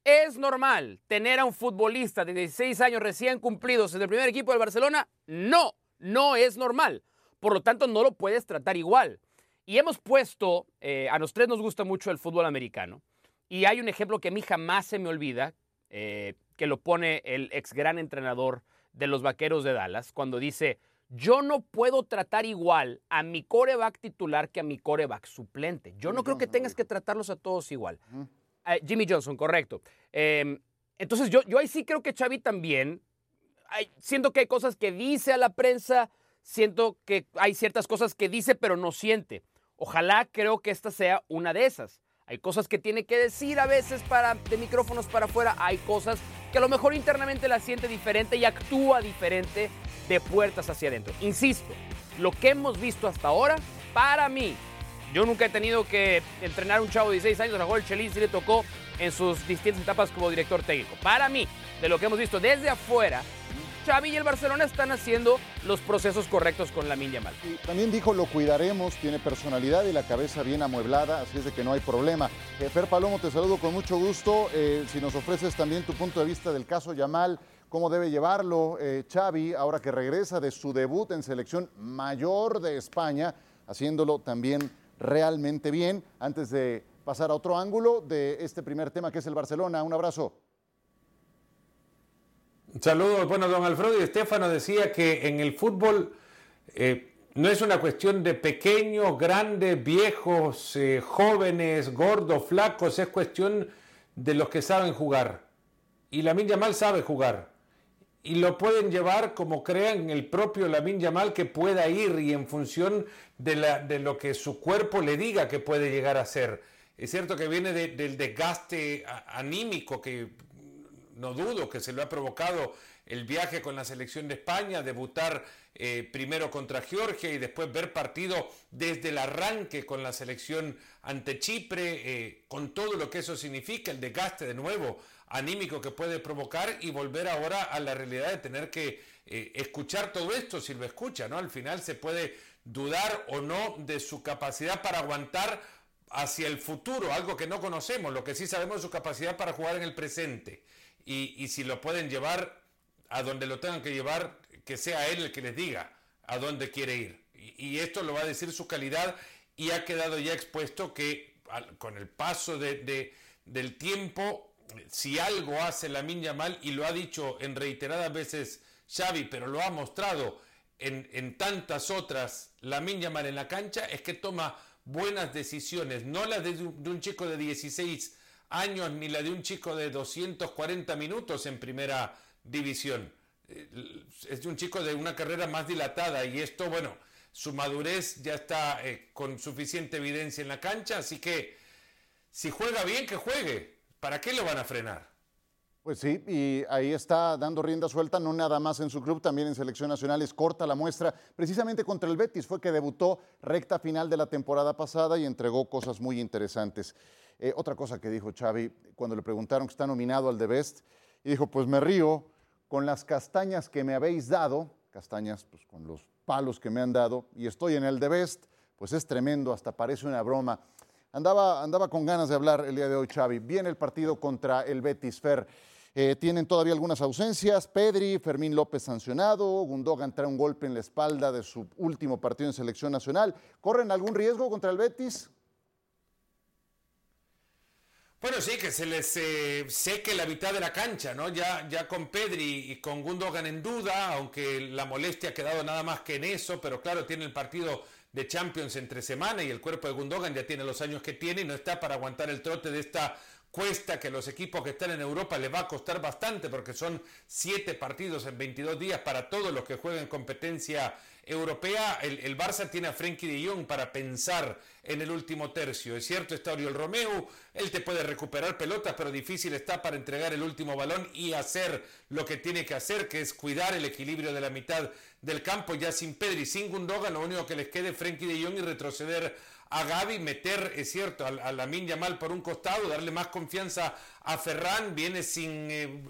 ¿Es 0.03 0.37
normal 0.37 0.99
tener 1.05 1.39
a 1.39 1.45
un 1.45 1.53
futbolista 1.53 2.25
de 2.25 2.33
16 2.33 2.81
años 2.81 3.01
recién 3.01 3.39
cumplidos 3.39 3.93
en 3.93 4.01
el 4.01 4.07
primer 4.07 4.27
equipo 4.27 4.51
del 4.51 4.59
Barcelona? 4.59 5.07
No, 5.27 5.75
no 6.01 6.35
es 6.35 6.57
normal. 6.57 7.03
Por 7.39 7.53
lo 7.53 7.61
tanto, 7.61 7.87
no 7.87 8.03
lo 8.03 8.11
puedes 8.11 8.45
tratar 8.45 8.77
igual. 8.77 9.19
Y 9.65 9.77
hemos 9.77 9.99
puesto, 9.99 10.67
eh, 10.81 11.07
a 11.09 11.19
los 11.19 11.33
tres 11.33 11.47
nos 11.47 11.61
gusta 11.61 11.83
mucho 11.83 12.11
el 12.11 12.17
fútbol 12.17 12.45
americano, 12.45 13.01
y 13.47 13.65
hay 13.65 13.79
un 13.79 13.89
ejemplo 13.89 14.19
que 14.19 14.29
a 14.29 14.31
mí 14.31 14.41
jamás 14.41 14.85
se 14.85 14.99
me 14.99 15.09
olvida, 15.09 15.53
eh, 15.89 16.35
que 16.55 16.67
lo 16.67 16.77
pone 16.77 17.21
el 17.25 17.49
ex 17.51 17.73
gran 17.73 17.99
entrenador 17.99 18.63
de 18.93 19.07
los 19.07 19.21
Vaqueros 19.21 19.63
de 19.63 19.73
Dallas, 19.73 20.13
cuando 20.13 20.39
dice, 20.39 20.79
yo 21.09 21.41
no 21.41 21.61
puedo 21.61 22.03
tratar 22.03 22.45
igual 22.45 23.01
a 23.09 23.23
mi 23.23 23.43
coreback 23.43 23.99
titular 23.99 24.49
que 24.49 24.61
a 24.61 24.63
mi 24.63 24.77
coreback 24.77 25.25
suplente. 25.25 25.93
Yo 25.97 26.13
no 26.13 26.23
creo 26.23 26.37
que 26.37 26.47
tengas 26.47 26.73
que 26.73 26.85
tratarlos 26.85 27.29
a 27.29 27.35
todos 27.35 27.71
igual. 27.71 27.99
Eh, 28.65 28.81
Jimmy 28.87 29.05
Johnson, 29.07 29.35
correcto. 29.35 29.81
Em, 30.11 30.59
entonces 30.97 31.29
yo, 31.29 31.41
yo 31.43 31.57
ahí 31.57 31.67
sí 31.67 31.83
creo 31.83 32.01
que 32.01 32.13
Xavi 32.13 32.39
también, 32.39 33.01
siento 33.99 34.31
que 34.31 34.41
hay 34.41 34.47
cosas 34.47 34.75
que 34.75 34.91
dice 34.91 35.33
a 35.33 35.37
la 35.37 35.49
prensa, 35.49 36.09
siento 36.41 36.97
que 37.05 37.25
hay 37.35 37.53
ciertas 37.53 37.87
cosas 37.87 38.15
que 38.15 38.29
dice 38.29 38.55
pero 38.55 38.77
no 38.77 38.91
siente. 38.91 39.43
Ojalá 39.77 40.27
creo 40.31 40.59
que 40.59 40.71
esta 40.71 40.91
sea 40.91 41.23
una 41.27 41.53
de 41.53 41.65
esas. 41.65 42.01
Hay 42.27 42.37
cosas 42.37 42.67
que 42.67 42.77
tiene 42.77 43.05
que 43.05 43.17
decir 43.17 43.59
a 43.59 43.65
veces 43.65 44.03
para, 44.03 44.35
de 44.35 44.57
micrófonos 44.57 45.05
para 45.07 45.25
afuera, 45.25 45.55
hay 45.57 45.77
cosas 45.79 46.19
que 46.51 46.59
a 46.59 46.61
lo 46.61 46.69
mejor 46.69 46.93
internamente 46.93 47.47
la 47.47 47.59
siente 47.59 47.87
diferente 47.87 48.37
y 48.37 48.45
actúa 48.45 49.01
diferente 49.01 49.69
de 50.07 50.19
puertas 50.21 50.69
hacia 50.69 50.89
adentro. 50.89 51.13
Insisto, 51.19 51.73
lo 52.19 52.31
que 52.31 52.49
hemos 52.49 52.79
visto 52.79 53.07
hasta 53.07 53.27
ahora, 53.27 53.55
para 53.93 54.29
mí, 54.29 54.55
yo 55.13 55.25
nunca 55.25 55.45
he 55.45 55.49
tenido 55.49 55.85
que 55.85 56.21
entrenar 56.41 56.77
a 56.77 56.81
un 56.81 56.89
chavo 56.89 57.09
de 57.09 57.15
16 57.15 57.39
años, 57.41 57.59
a 57.59 57.75
el 57.75 57.85
Chelis 57.85 58.15
le 58.15 58.27
tocó 58.27 58.63
en 58.99 59.11
sus 59.11 59.45
distintas 59.47 59.81
etapas 59.81 60.09
como 60.11 60.29
director 60.29 60.63
técnico. 60.63 60.95
Para 61.01 61.27
mí, 61.27 61.47
de 61.81 61.89
lo 61.89 61.99
que 61.99 62.05
hemos 62.05 62.19
visto 62.19 62.39
desde 62.39 62.69
afuera, 62.69 63.23
Xavi 63.85 64.09
y 64.09 64.15
el 64.15 64.23
Barcelona 64.23 64.65
están 64.65 64.91
haciendo 64.91 65.39
los 65.65 65.79
procesos 65.79 66.27
correctos 66.27 66.71
con 66.71 66.87
la 66.87 66.95
Yamal. 66.95 67.33
Y 67.43 67.55
también 67.65 67.91
dijo, 67.91 68.13
lo 68.13 68.25
cuidaremos, 68.25 68.95
tiene 68.97 69.17
personalidad 69.17 69.85
y 69.85 69.91
la 69.91 70.03
cabeza 70.03 70.43
bien 70.43 70.61
amueblada, 70.61 71.21
así 71.21 71.39
es 71.39 71.45
de 71.45 71.51
que 71.51 71.63
no 71.63 71.73
hay 71.73 71.79
problema. 71.79 72.29
Eh, 72.59 72.69
Fer 72.69 72.87
Palomo, 72.87 73.17
te 73.17 73.31
saludo 73.31 73.57
con 73.57 73.73
mucho 73.73 73.97
gusto. 73.97 74.49
Eh, 74.53 74.85
si 74.87 75.01
nos 75.01 75.15
ofreces 75.15 75.55
también 75.55 75.83
tu 75.83 75.93
punto 75.93 76.19
de 76.19 76.27
vista 76.27 76.53
del 76.53 76.65
caso 76.65 76.93
Yamal, 76.93 77.39
cómo 77.69 77.89
debe 77.89 78.11
llevarlo 78.11 78.77
eh, 78.79 79.03
Xavi 79.11 79.55
ahora 79.55 79.79
que 79.79 79.91
regresa 79.91 80.39
de 80.39 80.51
su 80.51 80.73
debut 80.73 81.11
en 81.11 81.23
selección 81.23 81.69
mayor 81.77 82.59
de 82.59 82.77
España, 82.77 83.33
haciéndolo 83.65 84.19
también 84.19 84.71
realmente 84.99 85.71
bien. 85.71 86.03
Antes 86.19 86.51
de 86.51 86.83
pasar 87.03 87.31
a 87.31 87.33
otro 87.33 87.57
ángulo 87.57 88.01
de 88.01 88.37
este 88.41 88.61
primer 88.61 88.91
tema 88.91 89.11
que 89.11 89.19
es 89.19 89.25
el 89.25 89.33
Barcelona, 89.33 89.81
un 89.81 89.93
abrazo. 89.93 90.33
Saludos. 92.81 93.27
Bueno, 93.27 93.47
don 93.47 93.63
Alfredo 93.63 93.99
y 93.99 94.01
Estefano 94.01 94.49
decía 94.49 94.91
que 94.91 95.27
en 95.27 95.39
el 95.39 95.53
fútbol 95.53 96.15
eh, 96.73 97.13
no 97.35 97.47
es 97.47 97.61
una 97.61 97.79
cuestión 97.79 98.23
de 98.23 98.33
pequeños, 98.33 99.19
grandes, 99.19 99.83
viejos, 99.83 100.75
eh, 100.75 100.99
jóvenes, 100.99 101.93
gordos, 101.93 102.43
flacos, 102.47 102.97
es 102.97 103.07
cuestión 103.09 103.69
de 104.15 104.33
los 104.33 104.49
que 104.49 104.63
saben 104.63 104.93
jugar. 104.93 105.43
Y 106.09 106.23
Lamin 106.23 106.47
Yamal 106.47 106.73
sabe 106.73 107.03
jugar. 107.03 107.51
Y 108.23 108.35
lo 108.35 108.57
pueden 108.57 108.89
llevar 108.89 109.35
como 109.35 109.63
crean 109.63 110.09
el 110.09 110.25
propio 110.25 110.67
Lamin 110.67 110.99
Yamal 110.99 111.33
que 111.33 111.45
pueda 111.45 111.87
ir 111.87 112.17
y 112.17 112.33
en 112.33 112.47
función 112.47 113.05
de, 113.37 113.99
lo 113.99 114.17
que 114.17 114.33
su 114.33 114.59
cuerpo 114.59 115.01
le 115.01 115.17
diga 115.17 115.47
que 115.47 115.59
puede 115.59 115.91
llegar 115.91 116.17
a 116.17 116.25
ser. 116.25 116.63
Es 116.97 117.11
cierto 117.11 117.35
que 117.35 117.47
viene 117.47 117.73
del 117.73 118.17
desgaste 118.17 119.05
anímico 119.27 120.01
que 120.01 120.29
no 121.15 121.33
dudo 121.33 121.69
que 121.69 121.79
se 121.79 121.93
lo 121.93 122.01
ha 122.01 122.09
provocado 122.09 122.73
el 123.05 123.25
viaje 123.25 123.61
con 123.61 123.75
la 123.75 123.83
selección 123.83 124.27
de 124.27 124.35
España, 124.35 124.81
debutar 124.81 125.43
eh, 125.73 126.07
primero 126.11 126.51
contra 126.51 126.81
Georgia 126.81 127.31
y 127.31 127.37
después 127.37 127.71
ver 127.71 127.93
partido 127.93 128.49
desde 128.69 129.09
el 129.09 129.17
arranque 129.17 129.85
con 129.85 130.03
la 130.03 130.13
selección 130.13 130.77
ante 131.01 131.39
Chipre, 131.39 132.01
eh, 132.03 132.45
con 132.47 132.73
todo 132.73 132.93
lo 132.93 133.09
que 133.09 133.19
eso 133.19 133.35
significa, 133.35 133.91
el 133.91 133.99
desgaste 133.99 134.45
de 134.45 134.53
nuevo 134.53 134.99
anímico 135.27 135.79
que 135.79 135.91
puede 135.91 136.19
provocar 136.19 136.77
y 136.81 136.91
volver 136.91 137.27
ahora 137.27 137.63
a 137.63 137.79
la 137.79 137.93
realidad 137.93 138.31
de 138.31 138.37
tener 138.37 138.69
que 138.69 139.01
eh, 139.25 139.51
escuchar 139.55 140.11
todo 140.11 140.33
esto, 140.33 140.59
si 140.59 140.73
lo 140.73 140.85
escucha, 140.85 141.27
¿no? 141.27 141.37
Al 141.37 141.49
final 141.49 141.81
se 141.81 141.95
puede 141.95 142.37
dudar 142.63 143.25
o 143.29 143.41
no 143.41 143.75
de 143.79 143.99
su 143.99 144.21
capacidad 144.21 144.81
para 144.81 144.99
aguantar 144.99 145.61
hacia 146.09 146.47
el 146.47 146.59
futuro, 146.59 147.11
algo 147.13 147.37
que 147.37 147.47
no 147.47 147.61
conocemos, 147.61 148.13
lo 148.13 148.23
que 148.23 148.35
sí 148.35 148.45
sabemos 148.45 148.77
es 148.77 148.81
su 148.81 148.89
capacidad 148.89 149.37
para 149.37 149.53
jugar 149.53 149.77
en 149.77 149.83
el 149.83 149.95
presente 149.95 150.63
y, 151.05 151.47
si 151.47 151.63
lo 151.63 151.81
pueden 151.81 152.09
llevar 152.09 152.61
a 153.09 153.23
donde 153.23 153.45
lo 153.45 153.59
tengan 153.59 153.81
que 153.81 153.93
llevar, 153.93 154.39
que 154.65 154.77
sea 154.77 155.07
él 155.09 155.23
el 155.23 155.31
que 155.31 155.41
les 155.41 155.55
diga 155.55 155.91
a 156.27 156.37
dónde 156.37 156.71
quiere 156.71 156.95
ir. 156.95 157.23
Y, 157.33 157.79
esto 157.79 158.03
lo 158.03 158.13
va 158.13 158.21
a 158.21 158.25
decir 158.25 158.51
su 158.51 158.67
calidad 158.67 159.15
y 159.55 159.71
ha 159.71 159.85
quedado 159.85 160.19
ya 160.19 160.33
expuesto 160.33 160.93
que 160.93 161.35
con 161.77 161.97
el 161.97 162.07
paso 162.07 162.57
de, 162.57 163.13
del 163.45 163.77
tiempo, 163.77 164.55
si 164.89 165.19
algo 165.19 165.59
hace 165.59 165.89
la 165.89 166.01
minya 166.01 166.33
mal, 166.33 166.57
y 166.61 166.71
lo 166.71 166.85
ha 166.85 166.93
dicho 166.93 167.37
en 167.41 167.55
reiteradas 167.55 168.13
veces 168.13 168.61
Xavi, 168.87 169.25
pero 169.25 169.47
lo 169.47 169.61
ha 169.61 169.69
mostrado 169.69 170.41
en, 170.79 171.37
tantas 171.37 171.91
otras, 171.91 172.51
la 172.61 172.81
minya 172.81 173.09
mal 173.09 173.25
en 173.25 173.35
la 173.35 173.47
cancha, 173.47 173.85
es 173.85 174.01
que 174.01 174.13
toma 174.13 174.57
buenas 174.85 175.33
decisiones, 175.33 176.05
no 176.05 176.25
las 176.25 176.43
de, 176.43 176.53
de 176.53 176.89
un 176.89 176.99
chico 177.01 177.27
de 177.27 177.37
16 177.37 178.17
años 178.51 178.91
ni 178.91 179.09
la 179.09 179.23
de 179.23 179.31
un 179.31 179.41
chico 179.41 179.75
de 179.75 179.89
240 179.89 180.95
minutos 180.95 181.45
en 181.45 181.59
primera 181.59 182.15
división. 182.43 183.11
Eh, 183.47 184.05
es 184.29 184.41
de 184.41 184.47
un 184.47 184.55
chico 184.55 184.83
de 184.83 184.93
una 184.93 185.15
carrera 185.15 185.47
más 185.47 185.67
dilatada 185.67 186.23
y 186.25 186.39
esto, 186.39 186.69
bueno, 186.69 186.95
su 187.31 187.53
madurez 187.53 188.21
ya 188.21 188.35
está 188.35 188.85
eh, 188.85 189.09
con 189.13 189.39
suficiente 189.39 189.97
evidencia 189.97 190.41
en 190.41 190.47
la 190.49 190.59
cancha, 190.59 190.99
así 190.99 191.19
que 191.19 191.57
si 192.29 192.49
juega 192.49 192.83
bien, 192.83 193.05
que 193.05 193.15
juegue. 193.15 193.81
¿Para 193.99 194.19
qué 194.19 194.33
lo 194.33 194.43
van 194.43 194.57
a 194.57 194.63
frenar? 194.63 195.11
Pues 195.83 195.97
sí, 195.97 196.23
y 196.27 196.63
ahí 196.69 196.93
está 196.93 197.37
dando 197.37 197.61
rienda 197.61 197.89
suelta, 197.89 198.19
no 198.19 198.31
nada 198.33 198.59
más 198.59 198.79
en 198.81 198.89
su 198.91 199.01
club, 199.01 199.19
también 199.19 199.47
en 199.47 199.55
selección 199.55 199.89
nacional 199.89 200.21
es 200.21 200.33
corta 200.33 200.67
la 200.67 200.75
muestra. 200.75 201.13
Precisamente 201.35 201.83
contra 201.83 202.09
el 202.09 202.17
Betis 202.17 202.45
fue 202.45 202.61
que 202.61 202.71
debutó 202.71 203.19
recta 203.41 203.79
final 203.79 204.07
de 204.07 204.17
la 204.17 204.27
temporada 204.27 204.77
pasada 204.77 205.17
y 205.17 205.25
entregó 205.25 205.69
cosas 205.69 205.99
muy 205.99 206.19
interesantes. 206.19 206.95
Eh, 207.43 207.51
otra 207.55 207.75
cosa 207.75 207.99
que 207.99 208.11
dijo 208.11 208.31
Xavi 208.31 208.71
cuando 208.93 209.15
le 209.15 209.23
preguntaron 209.23 209.65
que 209.67 209.71
está 209.71 209.87
nominado 209.87 210.29
al 210.29 210.37
The 210.37 210.45
Best, 210.45 210.81
y 211.23 211.31
dijo, 211.31 211.47
pues 211.47 211.65
me 211.65 211.79
río 211.79 212.23
con 212.67 212.85
las 212.85 213.03
castañas 213.03 213.67
que 213.67 213.83
me 213.83 213.95
habéis 213.95 214.29
dado, 214.29 214.69
castañas 214.91 215.43
pues 215.43 215.65
con 215.65 215.87
los 215.87 216.05
palos 216.23 216.59
que 216.59 216.69
me 216.69 216.81
han 216.81 216.93
dado, 216.93 217.25
y 217.35 217.47
estoy 217.47 217.75
en 217.75 217.83
el 217.83 217.99
The 217.99 218.09
Best, 218.09 218.45
pues 218.75 218.93
es 218.93 219.07
tremendo, 219.07 219.53
hasta 219.53 219.71
parece 219.71 220.05
una 220.05 220.21
broma. 220.21 220.59
Andaba, 221.13 221.63
andaba 221.63 221.87
con 221.87 222.05
ganas 222.05 222.29
de 222.29 222.35
hablar 222.35 222.63
el 222.63 222.75
día 222.75 222.87
de 222.87 222.95
hoy, 222.95 223.07
Xavi. 223.07 223.39
Viene 223.39 223.69
el 223.69 223.75
partido 223.75 224.19
contra 224.19 224.61
el 224.61 224.81
Betis 224.81 225.19
Fer. 225.19 225.45
Eh, 225.93 226.15
tienen 226.15 226.45
todavía 226.45 226.73
algunas 226.73 227.01
ausencias. 227.01 227.67
Pedri, 227.67 228.17
Fermín 228.19 228.55
López 228.55 228.83
sancionado, 228.83 229.45
Gundogan 229.63 230.13
trae 230.13 230.27
un 230.27 230.37
golpe 230.37 230.67
en 230.67 230.73
la 230.73 230.79
espalda 230.79 231.31
de 231.31 231.43
su 231.43 231.67
último 231.77 232.21
partido 232.21 232.49
en 232.49 232.53
selección 232.53 232.91
nacional. 232.91 233.35
¿Corren 233.59 233.91
algún 233.91 234.15
riesgo 234.15 234.49
contra 234.49 234.71
el 234.71 234.77
Betis? 234.77 235.29
Bueno, 238.21 238.39
sí, 238.39 238.55
que 238.57 238.71
se 238.71 238.85
les 238.85 239.17
eh, 239.17 239.65
seque 239.67 240.13
la 240.13 240.27
mitad 240.27 240.53
de 240.53 240.59
la 240.59 240.71
cancha, 240.71 241.15
¿no? 241.15 241.29
Ya, 241.29 241.67
ya 241.67 241.87
con 241.87 242.09
Pedri 242.09 242.71
y 242.71 242.75
con 242.79 243.01
Gundogan 243.01 243.47
en 243.47 243.63
duda, 243.63 244.13
aunque 244.13 244.61
la 244.61 244.85
molestia 244.85 245.31
ha 245.31 245.33
quedado 245.33 245.63
nada 245.63 245.81
más 245.81 246.01
que 246.01 246.17
en 246.17 246.25
eso, 246.25 246.61
pero 246.61 246.83
claro, 246.83 247.05
tiene 247.05 247.25
el 247.25 247.33
partido 247.33 247.83
de 248.13 248.27
Champions 248.27 248.75
entre 248.75 249.01
semana 249.01 249.41
y 249.41 249.49
el 249.49 249.59
cuerpo 249.59 249.87
de 249.87 249.95
Gundogan 249.95 250.35
ya 250.35 250.45
tiene 250.45 250.63
los 250.63 250.81
años 250.81 251.01
que 251.01 251.13
tiene 251.13 251.41
y 251.41 251.45
no 251.45 251.55
está 251.55 251.79
para 251.79 251.95
aguantar 251.95 252.29
el 252.29 252.43
trote 252.43 252.69
de 252.69 252.79
esta 252.81 253.17
cuesta 253.51 253.99
que 253.99 254.09
los 254.09 254.27
equipos 254.29 254.63
que 254.63 254.71
están 254.71 254.91
en 254.91 255.01
Europa 255.01 255.37
les 255.37 255.53
va 255.53 255.59
a 255.59 255.67
costar 255.67 256.01
bastante 256.01 256.49
porque 256.49 256.73
son 256.73 257.01
siete 257.27 257.73
partidos 257.73 258.25
en 258.25 258.37
22 258.37 258.79
días 258.79 258.99
para 259.01 259.29
todos 259.29 259.53
los 259.53 259.65
que 259.65 259.75
juegan 259.75 260.07
competencia 260.07 260.95
europea. 261.25 261.99
El, 262.01 262.37
Barça 262.37 262.69
tiene 262.69 262.87
a 262.87 262.93
Frenkie 262.93 263.27
de 263.27 263.47
Jong 263.47 263.65
para 263.65 263.91
pensar 263.91 264.59
en 264.83 265.01
el 265.01 265.11
último 265.11 265.51
tercio. 265.51 265.95
Es 265.95 266.05
cierto, 266.05 266.33
está 266.33 266.53
Oriol 266.53 266.73
Romeu, 266.73 267.27
él 267.53 267.69
te 267.69 267.81
puede 267.81 268.03
recuperar 268.03 268.57
pelotas, 268.57 268.95
pero 268.97 269.11
difícil 269.11 269.53
está 269.53 269.81
para 269.81 269.97
entregar 269.97 270.33
el 270.33 270.41
último 270.41 270.75
balón 270.75 271.07
y 271.13 271.33
hacer 271.33 271.83
lo 272.09 272.25
que 272.25 272.37
tiene 272.37 272.65
que 272.65 272.73
hacer, 272.73 273.07
que 273.07 273.21
es 273.21 273.33
cuidar 273.33 273.75
el 273.75 273.85
equilibrio 273.85 274.33
de 274.33 274.41
la 274.41 274.49
mitad 274.49 274.89
del 275.21 275.43
campo. 275.43 275.75
Ya 275.75 275.91
sin 275.91 276.15
Pedri, 276.15 276.45
sin 276.45 276.71
Gundogan, 276.71 277.13
lo 277.13 277.21
único 277.21 277.45
que 277.45 277.55
les 277.55 277.67
quede 277.67 277.89
es 277.89 277.97
Frenkie 277.97 278.25
de 278.25 278.43
Jong 278.43 278.57
y 278.57 278.61
retroceder 278.61 279.37
a 279.71 279.85
Gaby, 279.85 280.19
meter, 280.19 280.73
es 280.75 280.91
cierto, 280.91 281.25
a, 281.25 281.31
la 281.31 281.51
Lamin 281.53 281.87
Yamal 281.87 282.17
por 282.17 282.31
un 282.31 282.41
costado, 282.41 282.89
darle 282.89 283.09
más 283.09 283.27
confianza 283.27 283.95
a 284.21 284.37
Ferran, 284.37 284.93
viene 284.93 285.23
sin 285.23 285.71
eh, 285.71 286.03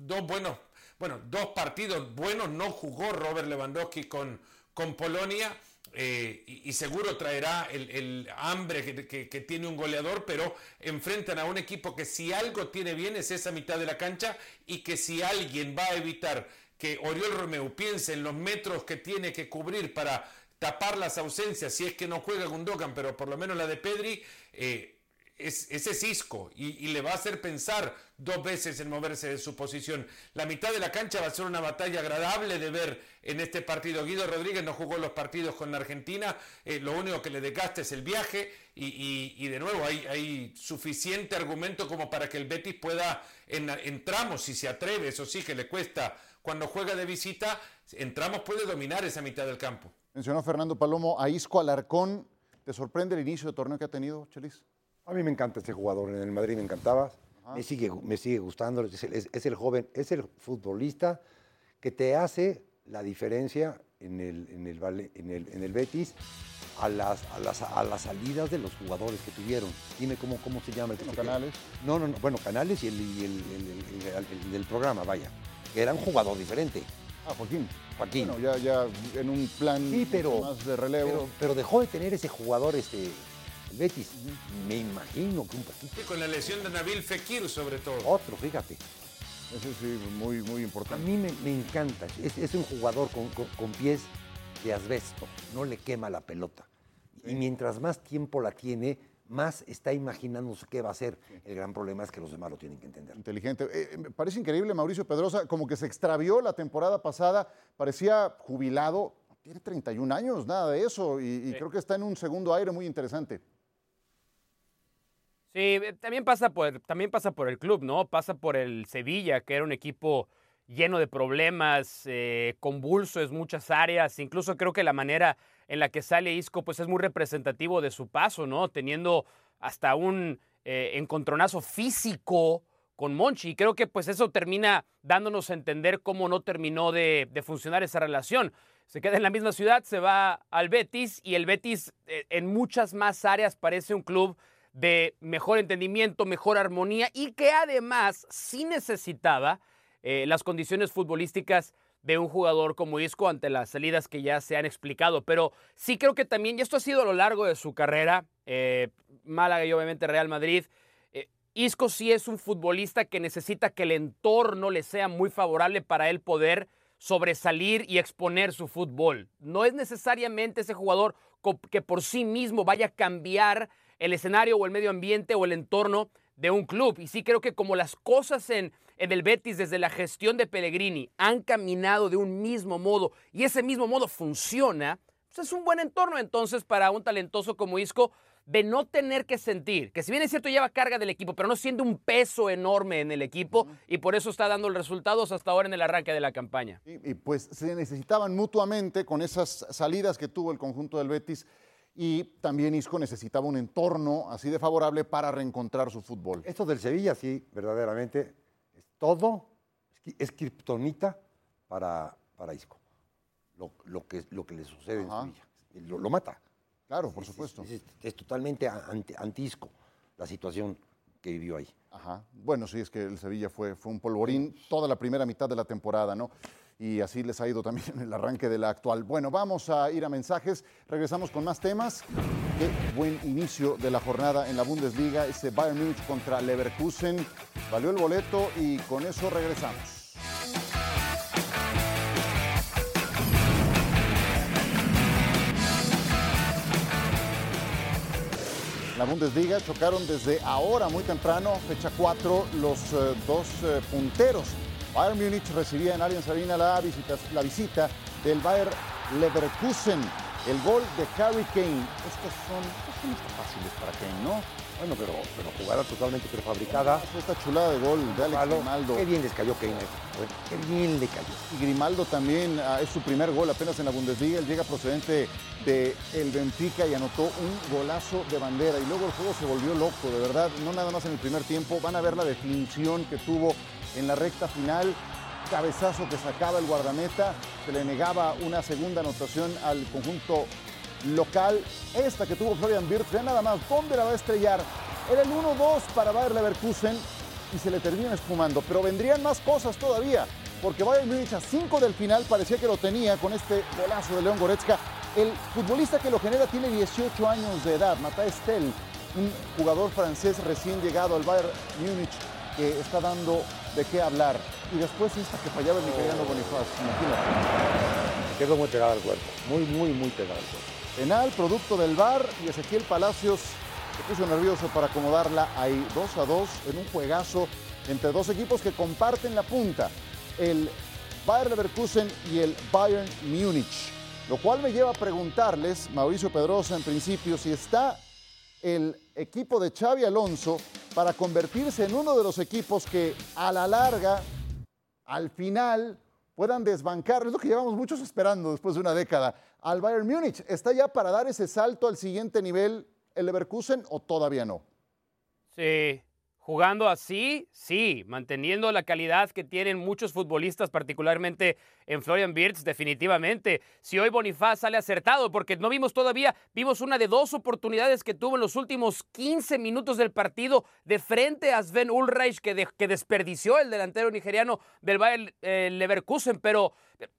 dos 0.00 0.26
buenos, 0.26 0.58
bueno, 0.98 1.20
dos 1.26 1.46
partidos 1.54 2.12
buenos, 2.16 2.48
no 2.48 2.70
jugó 2.70 3.12
Robert 3.12 3.48
Lewandowski 3.48 4.04
con, 4.04 4.40
con 4.74 4.94
Polonia. 4.94 5.56
Eh, 5.94 6.44
y, 6.46 6.72
seguro 6.74 7.16
traerá 7.16 7.66
el, 7.72 8.28
hambre 8.36 8.84
que, 9.06 9.40
tiene 9.40 9.66
un 9.66 9.76
goleador, 9.76 10.26
pero 10.26 10.54
enfrentan 10.80 11.38
a 11.38 11.46
un 11.46 11.56
equipo 11.56 11.96
que 11.96 12.04
si 12.04 12.30
algo 12.32 12.68
tiene 12.68 12.92
bien 12.92 13.16
es 13.16 13.30
esa 13.30 13.50
mitad 13.52 13.78
de 13.78 13.86
la 13.86 13.96
cancha 13.96 14.36
y 14.66 14.80
que 14.80 14.98
si 14.98 15.22
alguien 15.22 15.74
va 15.76 15.84
a 15.84 15.96
evitar 15.96 16.46
que 16.76 16.98
Oriol 17.02 17.32
Romeu 17.32 17.74
piense 17.74 18.12
en 18.12 18.22
los 18.22 18.34
metros 18.34 18.84
que 18.84 18.96
tiene 18.96 19.32
que 19.32 19.48
cubrir 19.48 19.94
para 19.94 20.30
tapar 20.58 20.98
las 20.98 21.18
ausencias, 21.18 21.72
si 21.72 21.86
es 21.86 21.94
que 21.94 22.08
no 22.08 22.20
juega 22.20 22.46
Gundogan, 22.46 22.94
pero 22.94 23.16
por 23.16 23.28
lo 23.28 23.36
menos 23.36 23.56
la 23.56 23.66
de 23.66 23.76
Pedri, 23.76 24.22
eh, 24.52 24.98
es, 25.38 25.68
ese 25.70 25.94
Cisco 25.94 26.50
y, 26.56 26.88
le 26.88 27.00
va 27.00 27.12
a 27.12 27.14
hacer 27.14 27.40
pensar 27.40 27.96
dos 28.16 28.42
veces 28.42 28.80
en 28.80 28.90
moverse 28.90 29.28
de 29.28 29.38
su 29.38 29.54
posición. 29.54 30.06
La 30.34 30.46
mitad 30.46 30.72
de 30.72 30.80
la 30.80 30.90
cancha 30.90 31.20
va 31.20 31.28
a 31.28 31.30
ser 31.30 31.44
una 31.44 31.60
batalla 31.60 32.00
agradable 32.00 32.58
de 32.58 32.70
ver 32.70 33.00
en 33.22 33.38
este 33.38 33.62
partido. 33.62 34.04
Guido 34.04 34.26
Rodríguez 34.26 34.64
no 34.64 34.74
jugó 34.74 34.98
los 34.98 35.12
partidos 35.12 35.54
con 35.54 35.70
la 35.70 35.78
Argentina, 35.78 36.36
eh, 36.64 36.80
lo 36.80 36.92
único 36.92 37.22
que 37.22 37.30
le 37.30 37.40
desgasta 37.40 37.82
es 37.82 37.92
el 37.92 38.02
viaje 38.02 38.52
y, 38.74 39.46
de 39.48 39.58
nuevo 39.58 39.84
hay, 39.84 40.52
suficiente 40.56 41.36
argumento 41.36 41.86
como 41.88 42.10
para 42.10 42.28
que 42.28 42.36
el 42.36 42.46
Betis 42.46 42.74
pueda, 42.74 43.24
en, 43.46 43.70
en 43.70 44.04
tramos, 44.04 44.42
si 44.42 44.54
se 44.54 44.68
atreve, 44.68 45.08
eso 45.08 45.24
sí 45.24 45.42
que 45.42 45.54
le 45.54 45.68
cuesta 45.68 46.16
cuando 46.42 46.66
juega 46.66 46.94
de 46.94 47.04
visita, 47.04 47.60
en 47.92 48.14
tramos 48.14 48.40
puede 48.40 48.64
dominar 48.66 49.04
esa 49.04 49.22
mitad 49.22 49.46
del 49.46 49.58
campo. 49.58 49.92
Mencionó 50.18 50.42
Fernando 50.42 50.74
Palomo 50.74 51.20
a 51.20 51.28
Isco 51.28 51.60
Alarcón. 51.60 52.26
¿Te 52.64 52.72
sorprende 52.72 53.14
el 53.14 53.20
inicio 53.20 53.46
de 53.50 53.52
torneo 53.52 53.78
que 53.78 53.84
ha 53.84 53.88
tenido, 53.88 54.26
Chelis? 54.32 54.64
A 55.06 55.14
mí 55.14 55.22
me 55.22 55.30
encanta 55.30 55.60
este 55.60 55.72
jugador. 55.72 56.10
En 56.10 56.20
el 56.20 56.32
Madrid 56.32 56.56
me 56.56 56.62
encantaba. 56.64 57.12
Me 57.54 57.62
sigue, 57.62 57.88
me 58.02 58.16
sigue 58.16 58.40
gustando. 58.40 58.84
Es 58.84 59.46
el, 59.46 59.54
joven, 59.54 59.88
es 59.94 60.10
el 60.10 60.24
futbolista 60.24 61.20
que 61.78 61.92
te 61.92 62.16
hace 62.16 62.64
la 62.86 63.04
diferencia 63.04 63.80
en 64.00 64.20
el, 64.20 64.48
en 64.50 64.66
el, 64.66 65.48
en 65.54 65.62
el, 65.62 65.72
Betis 65.72 66.16
a 66.80 66.88
las, 66.88 67.22
a, 67.26 67.38
las, 67.38 67.62
a 67.62 67.84
las 67.84 68.00
salidas 68.00 68.50
de 68.50 68.58
los 68.58 68.74
jugadores 68.74 69.20
que 69.20 69.30
tuvieron. 69.30 69.70
Dime 70.00 70.16
cómo, 70.16 70.36
cómo 70.38 70.60
se 70.62 70.72
llama 70.72 70.94
el 70.94 70.98
que 70.98 71.14
Canales. 71.14 71.54
No, 71.86 71.96
no, 72.00 72.08
no. 72.08 72.18
Bueno, 72.20 72.38
Canales 72.42 72.82
y 72.82 72.88
el, 72.88 72.98
el, 72.98 74.54
el, 74.56 74.64
programa, 74.64 75.04
vaya. 75.04 75.30
Era 75.76 75.94
un 75.94 76.00
jugador 76.00 76.36
diferente. 76.36 76.82
Ah, 77.28 77.34
Joaquín. 77.36 77.68
Joaquín. 77.98 78.28
Bueno, 78.28 78.42
ya, 78.42 78.56
ya 78.56 79.20
en 79.20 79.28
un 79.28 79.46
plan 79.58 79.82
más 80.40 80.64
de 80.64 80.76
relevo. 80.76 81.28
Pero, 81.38 81.54
dejó 81.54 81.80
de 81.80 81.86
tener 81.86 82.14
ese 82.14 82.28
jugador, 82.28 82.74
este, 82.74 83.04
el 83.04 83.76
Betis. 83.76 84.08
Me 84.66 84.76
imagino 84.76 85.46
que 85.46 85.56
un 85.56 85.62
poquito. 85.62 86.02
con 86.06 86.18
la 86.18 86.26
lesión 86.26 86.62
de 86.62 86.70
Nabil 86.70 87.02
Fekir, 87.02 87.48
sobre 87.48 87.78
todo. 87.78 87.96
Otro, 88.06 88.36
fíjate. 88.36 88.76
Ese 89.54 89.68
sí, 89.80 89.98
muy, 90.18 90.42
muy 90.42 90.62
importante. 90.62 91.02
A 91.02 91.06
mí 91.06 91.16
me, 91.16 91.54
encanta. 91.54 92.06
Es, 92.22 92.54
un 92.54 92.64
jugador 92.64 93.08
con, 93.10 93.72
pies 93.72 94.00
de 94.64 94.72
asbesto. 94.72 95.26
No 95.54 95.64
le 95.64 95.76
quema 95.76 96.08
la 96.08 96.20
pelota. 96.20 96.66
Y 97.26 97.34
mientras 97.34 97.80
más 97.80 98.02
tiempo 98.02 98.40
la 98.40 98.52
tiene, 98.52 98.98
más 99.28 99.62
está 99.66 99.92
imaginándose 99.92 100.66
qué 100.68 100.82
va 100.82 100.90
a 100.90 100.94
ser. 100.94 101.18
El 101.44 101.54
gran 101.54 101.72
problema 101.72 102.02
es 102.02 102.10
que 102.10 102.20
los 102.20 102.30
demás 102.30 102.50
lo 102.50 102.56
tienen 102.56 102.78
que 102.78 102.86
entender. 102.86 103.16
Inteligente. 103.16 103.64
Eh, 103.64 103.90
eh, 103.92 103.98
me 103.98 104.10
parece 104.10 104.40
increíble, 104.40 104.74
Mauricio 104.74 105.06
Pedrosa, 105.06 105.46
como 105.46 105.66
que 105.66 105.76
se 105.76 105.86
extravió 105.86 106.40
la 106.40 106.54
temporada 106.54 107.02
pasada, 107.02 107.48
parecía 107.76 108.34
jubilado, 108.38 109.14
tiene 109.42 109.60
31 109.60 110.14
años, 110.14 110.46
nada 110.46 110.72
de 110.72 110.82
eso, 110.82 111.20
y, 111.20 111.52
creo 111.52 111.70
que 111.70 111.78
está 111.78 111.94
en 111.94 112.02
un 112.02 112.16
segundo 112.16 112.54
aire 112.54 112.70
muy 112.70 112.86
interesante. 112.86 113.40
Sí, 115.52 115.80
eh, 115.82 115.96
también 116.00 116.24
pasa, 116.24 116.50
por, 116.50 116.80
también 116.80 117.10
pasa 117.10 117.32
por 117.32 117.48
el 117.48 117.58
club, 117.58 117.82
¿no? 117.82 118.08
Pasa 118.08 118.34
por 118.34 118.56
el 118.56 118.86
Sevilla, 118.86 119.40
que 119.40 119.54
era 119.54 119.64
un 119.64 119.72
equipo 119.72 120.28
lleno 120.66 120.98
de 120.98 121.06
problemas, 121.06 122.06
convulso 122.60 123.22
en 123.22 123.32
muchas 123.34 123.70
áreas, 123.70 124.18
incluso 124.18 124.58
creo 124.58 124.74
que 124.74 124.82
la 124.82 124.92
manera 124.92 125.38
en 125.68 125.78
la 125.78 125.90
que 125.90 126.02
sale 126.02 126.34
Isco, 126.34 126.62
pues 126.62 126.80
es 126.80 126.88
muy 126.88 126.98
representativo 126.98 127.80
de 127.80 127.90
su 127.90 128.08
paso, 128.08 128.46
¿no? 128.46 128.68
Teniendo 128.68 129.26
hasta 129.60 129.94
un 129.94 130.40
eh, 130.64 130.92
encontronazo 130.94 131.60
físico 131.60 132.62
con 132.96 133.14
Monchi. 133.14 133.50
Y 133.50 133.54
creo 133.54 133.74
que 133.74 133.86
pues 133.86 134.08
eso 134.08 134.30
termina 134.30 134.84
dándonos 135.02 135.50
a 135.50 135.54
entender 135.54 136.00
cómo 136.00 136.28
no 136.28 136.40
terminó 136.40 136.90
de, 136.90 137.28
funcionar 137.44 137.82
esa 137.82 138.00
relación. 138.00 138.52
Se 138.86 139.00
queda 139.00 139.16
en 139.18 139.22
la 139.22 139.30
misma 139.30 139.52
ciudad, 139.52 139.84
se 139.84 140.00
va 140.00 140.40
al 140.50 140.68
Betis 140.68 141.20
y 141.22 141.34
el 141.34 141.46
Betis 141.46 141.92
eh, 142.06 142.24
en 142.30 142.46
muchas 142.46 142.94
más 142.94 143.24
áreas 143.24 143.54
parece 143.54 143.94
un 143.94 144.02
club 144.02 144.36
de 144.72 145.14
mejor 145.20 145.58
entendimiento, 145.58 146.24
mejor 146.24 146.56
armonía 146.56 147.08
y 147.12 147.32
que 147.32 147.50
además 147.50 148.26
sí 148.30 148.64
necesitaba 148.64 149.60
eh, 150.02 150.24
las 150.26 150.42
condiciones 150.42 150.92
futbolísticas 150.92 151.74
de 152.02 152.18
un 152.18 152.28
jugador 152.28 152.74
como 152.74 153.00
Isco 153.00 153.28
ante 153.28 153.50
las 153.50 153.70
salidas 153.70 154.08
que 154.08 154.22
ya 154.22 154.40
se 154.40 154.56
han 154.56 154.66
explicado. 154.66 155.22
Pero 155.22 155.52
sí 155.74 155.98
creo 155.98 156.14
que 156.14 156.24
también, 156.24 156.58
y 156.58 156.62
esto 156.62 156.76
ha 156.76 156.80
sido 156.80 157.02
a 157.02 157.04
lo 157.04 157.12
largo 157.12 157.44
de 157.44 157.56
su 157.56 157.74
carrera, 157.74 158.24
eh, 158.46 158.88
Málaga 159.24 159.64
y 159.64 159.72
obviamente 159.72 160.06
Real 160.06 160.28
Madrid, 160.28 160.64
eh, 161.12 161.28
Isco 161.54 161.88
sí 161.88 162.12
es 162.12 162.28
un 162.28 162.38
futbolista 162.38 163.04
que 163.04 163.20
necesita 163.20 163.70
que 163.70 163.82
el 163.82 163.92
entorno 163.92 164.70
le 164.70 164.82
sea 164.82 165.08
muy 165.08 165.30
favorable 165.30 165.82
para 165.82 166.08
él 166.10 166.20
poder 166.20 166.68
sobresalir 166.98 167.84
y 167.88 167.98
exponer 167.98 168.52
su 168.52 168.68
fútbol. 168.68 169.28
No 169.38 169.64
es 169.64 169.72
necesariamente 169.72 170.62
ese 170.62 170.74
jugador 170.74 171.14
que 171.70 171.82
por 171.82 172.02
sí 172.02 172.24
mismo 172.24 172.64
vaya 172.64 172.86
a 172.86 172.90
cambiar 172.90 173.70
el 173.98 174.12
escenario 174.12 174.56
o 174.56 174.66
el 174.66 174.72
medio 174.72 174.90
ambiente 174.90 175.34
o 175.34 175.44
el 175.44 175.52
entorno 175.52 176.10
de 176.36 176.50
un 176.50 176.66
club. 176.66 176.98
Y 176.98 177.06
sí 177.06 177.22
creo 177.22 177.40
que 177.40 177.54
como 177.54 177.76
las 177.76 177.96
cosas 177.96 178.50
en 178.50 178.72
en 178.98 179.12
el 179.12 179.22
Betis 179.22 179.56
desde 179.56 179.78
la 179.78 179.90
gestión 179.90 180.36
de 180.36 180.46
Pellegrini 180.46 181.10
han 181.16 181.42
caminado 181.42 182.10
de 182.10 182.16
un 182.16 182.42
mismo 182.42 182.78
modo 182.78 183.12
y 183.32 183.44
ese 183.44 183.62
mismo 183.62 183.86
modo 183.86 184.08
funciona, 184.08 184.98
pues 185.34 185.46
es 185.46 185.52
un 185.52 185.64
buen 185.64 185.80
entorno 185.80 186.18
entonces 186.18 186.64
para 186.64 186.90
un 186.90 187.02
talentoso 187.02 187.56
como 187.56 187.78
Isco 187.78 188.12
de 188.44 188.64
no 188.64 188.86
tener 188.86 189.26
que 189.26 189.36
sentir, 189.36 189.92
que 189.92 190.02
si 190.02 190.10
bien 190.10 190.22
es 190.22 190.30
cierto 190.30 190.48
lleva 190.48 190.70
carga 190.70 190.98
del 190.98 191.10
equipo, 191.10 191.34
pero 191.34 191.48
no 191.48 191.56
siente 191.56 191.82
un 191.82 191.98
peso 191.98 192.48
enorme 192.48 193.00
en 193.00 193.12
el 193.12 193.20
equipo 193.20 193.66
y 193.86 193.98
por 193.98 194.14
eso 194.14 194.30
está 194.30 194.48
dando 194.48 194.70
resultados 194.70 195.32
hasta 195.32 195.50
ahora 195.50 195.68
en 195.68 195.74
el 195.74 195.82
arranque 195.82 196.12
de 196.12 196.20
la 196.20 196.32
campaña. 196.32 196.80
Y, 196.86 197.10
y, 197.10 197.14
pues 197.14 197.50
se 197.52 197.74
necesitaban 197.74 198.34
mutuamente 198.34 199.04
con 199.04 199.20
esas 199.20 199.66
salidas 199.70 200.16
que 200.16 200.28
tuvo 200.28 200.50
el 200.50 200.58
conjunto 200.58 200.96
del 200.96 201.08
Betis 201.08 201.46
y 201.94 202.24
también 202.40 202.74
Isco 202.74 202.98
necesitaba 202.98 203.46
un 203.46 203.56
entorno 203.56 204.30
así 204.30 204.48
de 204.48 204.58
favorable 204.58 205.04
para 205.04 205.30
reencontrar 205.30 205.90
su 205.90 206.00
fútbol. 206.00 206.42
Esto 206.46 206.64
del 206.64 206.78
Sevilla, 206.78 207.14
sí, 207.14 207.44
verdaderamente, 207.52 208.34
todo, 208.98 209.46
es 210.18 210.32
kriptonita 210.32 211.18
para, 211.68 212.16
para 212.36 212.54
Isco. 212.54 212.78
Lo, 213.56 213.72
lo, 213.86 214.06
que, 214.06 214.24
lo 214.30 214.44
que 214.46 214.54
le 214.54 214.64
sucede 214.64 215.04
Ajá. 215.04 215.22
en 215.22 215.34
Sevilla. 215.34 215.88
Lo, 215.88 215.98
lo 215.98 216.10
mata. 216.10 216.40
Claro, 216.86 217.10
por 217.12 217.22
Es- 217.22 217.28
supuesto. 217.28 217.62
Es, 217.62 217.70
es- 217.72 217.82
es 218.00 218.14
totalmente 218.16 218.68
anti, 218.68 219.14
anti-Isco 219.16 219.68
la 220.16 220.26
situación 220.26 220.78
que 221.20 221.30
vivió 221.32 221.56
ahí. 221.56 221.68
Ajá. 221.90 222.22
Bueno, 222.32 222.66
sí, 222.66 222.80
es 222.80 222.90
que 222.90 223.02
el 223.04 223.18
Sevilla 223.18 223.48
fue, 223.50 223.74
fue 223.74 223.92
un 223.92 224.00
polvorín 224.00 224.54
toda 224.68 224.86
la 224.88 224.96
primera 224.96 225.26
mitad 225.26 225.48
de 225.48 225.56
la 225.56 225.64
temporada, 225.64 226.14
¿no? 226.14 226.30
Y 226.78 227.00
así 227.00 227.24
les 227.24 227.40
ha 227.40 227.48
ido 227.48 227.60
también 227.62 227.98
el 228.00 228.12
arranque 228.12 228.48
de 228.48 228.56
la 228.58 228.68
actual. 228.70 229.02
Bueno, 229.02 229.30
vamos 229.32 229.68
a 229.68 229.90
ir 229.90 230.04
a 230.04 230.08
mensajes. 230.08 230.64
Regresamos 230.88 231.30
con 231.32 231.42
más 231.44 231.58
temas. 231.58 232.02
Qué 232.58 232.94
buen 232.96 233.18
inicio 233.24 233.76
de 233.78 233.90
la 233.90 233.98
jornada 234.00 234.48
en 234.48 234.56
la 234.56 234.62
Bundesliga. 234.62 235.26
Ese 235.26 235.50
Bayern 235.50 235.78
Múnich 235.78 236.06
contra 236.06 236.40
Leverkusen. 236.40 237.16
Valió 237.70 237.90
el 237.90 237.96
boleto 237.96 238.50
y 238.56 238.78
con 238.78 239.04
eso 239.06 239.28
regresamos. 239.28 239.98
La 248.96 249.04
Bundesliga 249.04 249.60
chocaron 249.60 250.04
desde 250.08 250.40
ahora, 250.42 250.88
muy 250.88 251.04
temprano, 251.04 251.54
fecha 251.68 251.90
4, 251.96 252.46
los 252.60 252.92
eh, 252.92 253.14
dos 253.28 253.46
eh, 253.62 253.80
punteros. 253.92 254.48
Bayern 254.92 255.22
Múnich 255.22 255.48
recibía 255.54 255.94
en 255.94 256.02
Allianz 256.02 256.28
Arena 256.28 256.56
la 256.56 256.82
la 257.32 257.42
visita 257.42 257.88
del 258.24 258.40
Bayern 258.40 258.70
Leverkusen. 259.20 260.00
El 260.48 260.58
gol 260.62 260.82
de 260.96 261.22
Harry 261.22 261.44
Kane. 261.52 261.84
Estos 262.08 262.32
son, 262.48 262.64
fáciles 263.36 263.72
para 263.78 263.92
Kane, 263.92 264.24
¿no? 264.24 264.40
Bueno, 264.78 264.94
pero, 264.98 265.12
pero 265.36 265.50
jugada 265.58 265.84
totalmente 265.84 266.26
prefabricada. 266.28 267.02
Esta 267.18 267.38
chulada 267.44 267.72
de 267.72 267.78
gol 267.80 268.00
de 268.16 268.24
Alex. 268.24 268.48
Grimaldo. 268.48 268.96
Qué 268.96 269.04
bien 269.04 269.22
les 269.22 269.32
cayó 269.32 269.54
Kane. 269.54 269.74
Bueno, 269.74 270.32
Qué 270.48 270.56
bien 270.72 270.98
le 270.98 271.06
cayó. 271.06 271.28
Y 271.54 271.62
Grimaldo 271.62 272.06
también 272.06 272.58
ah, 272.60 272.80
es 272.80 272.88
su 272.88 273.00
primer 273.00 273.30
gol 273.32 273.50
apenas 273.50 273.78
en 273.78 273.84
la 273.84 273.90
Bundesliga. 273.90 274.38
Él 274.38 274.46
llega 274.46 274.64
procedente 274.64 275.28
de 275.66 275.94
el 276.14 276.30
Benfica 276.30 276.86
y 276.86 276.94
anotó 276.94 277.24
un 277.24 277.76
golazo 277.76 278.24
de 278.30 278.38
bandera. 278.38 278.78
Y 278.78 278.86
luego 278.86 279.04
el 279.04 279.12
juego 279.12 279.34
se 279.38 279.44
volvió 279.44 279.74
loco, 279.74 280.08
de 280.10 280.18
verdad. 280.18 280.50
No 280.64 280.72
nada 280.72 280.90
más 280.90 281.04
en 281.04 281.12
el 281.12 281.18
primer 281.18 281.42
tiempo. 281.42 281.78
Van 281.82 281.94
a 281.94 282.00
ver 282.00 282.16
la 282.16 282.24
definición 282.24 283.04
que 283.04 283.18
tuvo 283.18 283.54
en 283.96 284.06
la 284.06 284.14
recta 284.14 284.48
final. 284.48 284.94
Cabezazo 285.50 286.08
que 286.08 286.16
sacaba 286.16 286.58
el 286.58 286.66
guardameta. 286.66 287.34
Se 287.64 287.72
le 287.72 287.84
negaba 287.84 288.34
una 288.44 288.62
segunda 288.62 289.00
anotación 289.00 289.50
al 289.64 289.82
conjunto 289.92 290.46
local. 291.14 291.60
Esta 291.94 292.26
que 292.26 292.36
tuvo 292.36 292.54
Florian 292.56 292.90
Wirtz, 292.90 293.10
vean 293.12 293.26
nada 293.26 293.42
más 293.42 293.58
dónde 293.68 293.96
la 293.96 294.04
va 294.04 294.10
a 294.12 294.14
estrellar. 294.14 294.60
Era 295.10 295.22
el 295.22 295.28
1-2 295.28 295.80
para 295.94 296.12
Bayer 296.12 296.34
Leverkusen 296.34 296.98
y 297.54 297.58
se 297.58 297.70
le 297.70 297.80
termina 297.80 298.14
espumando. 298.14 298.62
Pero 298.66 298.82
vendrían 298.82 299.22
más 299.22 299.40
cosas 299.40 299.76
todavía, 299.76 300.26
porque 300.62 300.84
Bayern 300.84 301.08
Múnich 301.08 301.32
a 301.32 301.40
5 301.40 301.80
del 301.80 301.94
final 301.94 302.24
parecía 302.28 302.58
que 302.58 302.66
lo 302.66 302.76
tenía 302.76 303.16
con 303.16 303.32
este 303.32 303.62
golazo 303.80 304.16
de 304.16 304.22
León 304.22 304.38
Goretzka. 304.38 304.78
El 305.16 305.32
futbolista 305.54 305.98
que 305.98 306.10
lo 306.10 306.20
genera 306.20 306.46
tiene 306.46 306.68
18 306.68 307.28
años 307.28 307.64
de 307.64 307.74
edad, 307.74 307.96
Matthias 307.98 308.36
Tell, 308.44 308.64
un 309.16 309.32
jugador 309.56 309.90
francés 309.90 310.38
recién 310.44 310.80
llegado 310.82 311.16
al 311.16 311.22
Bayern 311.22 311.48
Múnich 311.80 312.10
que 312.56 312.78
está 312.78 313.00
dando 313.00 313.42
de 313.74 313.84
qué 313.84 314.00
hablar. 314.00 314.36
Y 314.74 314.78
después 314.78 315.16
esta 315.16 315.38
que 315.38 315.50
fallaba 315.50 315.78
el 315.78 315.86
nigeriano 315.86 316.24
Bonifaz, 316.24 316.66
imagínate. 316.80 318.38
Quedó 318.38 318.56
muy 318.56 318.68
pegada 318.68 318.92
al 318.92 319.00
cuerpo. 319.00 319.24
Muy, 319.48 319.64
muy, 319.64 319.90
muy 319.90 320.10
pegada 320.10 320.38
al 320.38 320.44
cuerpo. 320.44 320.68
Penal, 320.96 321.30
producto 321.30 321.76
del 321.76 321.94
VAR 321.94 322.28
y 322.44 322.48
Ezequiel 322.48 322.82
Palacios 322.82 323.40
se 323.40 324.02
puso 324.14 324.26
nervioso 324.26 324.66
para 324.68 324.86
acomodarla 324.86 325.48
ahí 325.56 325.86
2 325.94 326.16
a 326.18 326.24
2 326.24 326.48
en 326.70 326.78
un 326.78 326.88
juegazo 326.92 327.48
entre 327.88 328.12
dos 328.12 328.28
equipos 328.28 328.60
que 328.60 328.72
comparten 328.72 329.34
la 329.34 329.42
punta, 329.42 329.90
el 330.38 330.70
Bayern 331.26 331.50
Leverkusen 331.50 332.08
y 332.32 332.38
el 332.38 332.54
Bayern 332.70 333.08
Múnich. 333.22 333.90
Lo 334.28 334.36
cual 334.36 334.60
me 334.60 334.72
lleva 334.72 334.90
a 334.90 334.94
preguntarles, 334.94 335.90
Mauricio 335.90 336.30
Pedrosa 336.30 336.76
en 336.76 336.82
principio, 336.82 337.38
si 337.38 337.50
está 337.50 337.98
el 338.62 338.94
equipo 339.14 339.58
de 339.58 339.70
Xavi 339.70 340.04
Alonso 340.04 340.58
para 340.94 341.12
convertirse 341.12 341.84
en 341.84 341.94
uno 341.94 342.16
de 342.16 342.22
los 342.22 342.38
equipos 342.38 342.84
que 342.86 343.14
a 343.36 343.52
la 343.52 343.66
larga, 343.66 344.22
al 345.04 345.30
final, 345.30 345.98
puedan 346.34 346.62
desbancar, 346.64 347.26
es 347.26 347.32
lo 347.32 347.38
que 347.38 347.48
llevamos 347.48 347.74
muchos 347.74 348.00
esperando 348.00 348.52
después 348.52 348.74
de 348.74 348.80
una 348.80 348.94
década, 348.94 349.34
al 349.60 349.80
Bayern 349.80 350.06
Múnich. 350.06 350.44
¿Está 350.46 350.72
ya 350.72 350.88
para 350.88 351.10
dar 351.10 351.26
ese 351.26 351.48
salto 351.48 351.88
al 351.88 351.96
siguiente 351.96 352.40
nivel 352.42 352.86
el 353.14 353.26
Leverkusen 353.26 353.84
o 353.90 354.00
todavía 354.00 354.44
no? 354.44 354.62
Sí, 355.54 356.00
jugando 356.48 356.88
así, 356.88 357.46
sí, 357.52 358.04
manteniendo 358.06 358.72
la 358.72 358.82
calidad 358.82 359.28
que 359.28 359.44
tienen 359.44 359.76
muchos 359.76 360.14
futbolistas, 360.14 360.70
particularmente 360.70 361.58
en 361.84 362.00
Florian 362.00 362.32
Wirtz, 362.34 362.64
definitivamente. 362.64 363.60
Si 363.82 363.98
hoy 363.98 364.08
Bonifaz 364.08 364.60
sale 364.60 364.78
acertado, 364.78 365.30
porque 365.30 365.58
no 365.58 365.68
vimos 365.68 365.92
todavía, 365.92 366.34
vimos 366.54 366.80
una 366.80 366.96
de 366.96 367.06
dos 367.06 367.34
oportunidades 367.34 368.02
que 368.02 368.14
tuvo 368.14 368.36
en 368.36 368.40
los 368.40 368.56
últimos 368.56 369.02
15 369.12 369.58
minutos 369.58 369.98
del 369.98 370.10
partido 370.10 370.64
de 370.86 370.98
frente 370.98 371.52
a 371.52 371.62
Sven 371.62 371.90
Ulreich, 371.90 372.38
que, 372.38 372.66
que 372.78 372.88
desperdició 372.88 373.58
el 373.58 373.68
delantero 373.68 374.10
nigeriano 374.10 374.58
del 374.80 374.96
Bayern 374.96 375.34
eh, 375.42 375.68
Leverkusen, 375.70 376.40
pero 376.40 376.72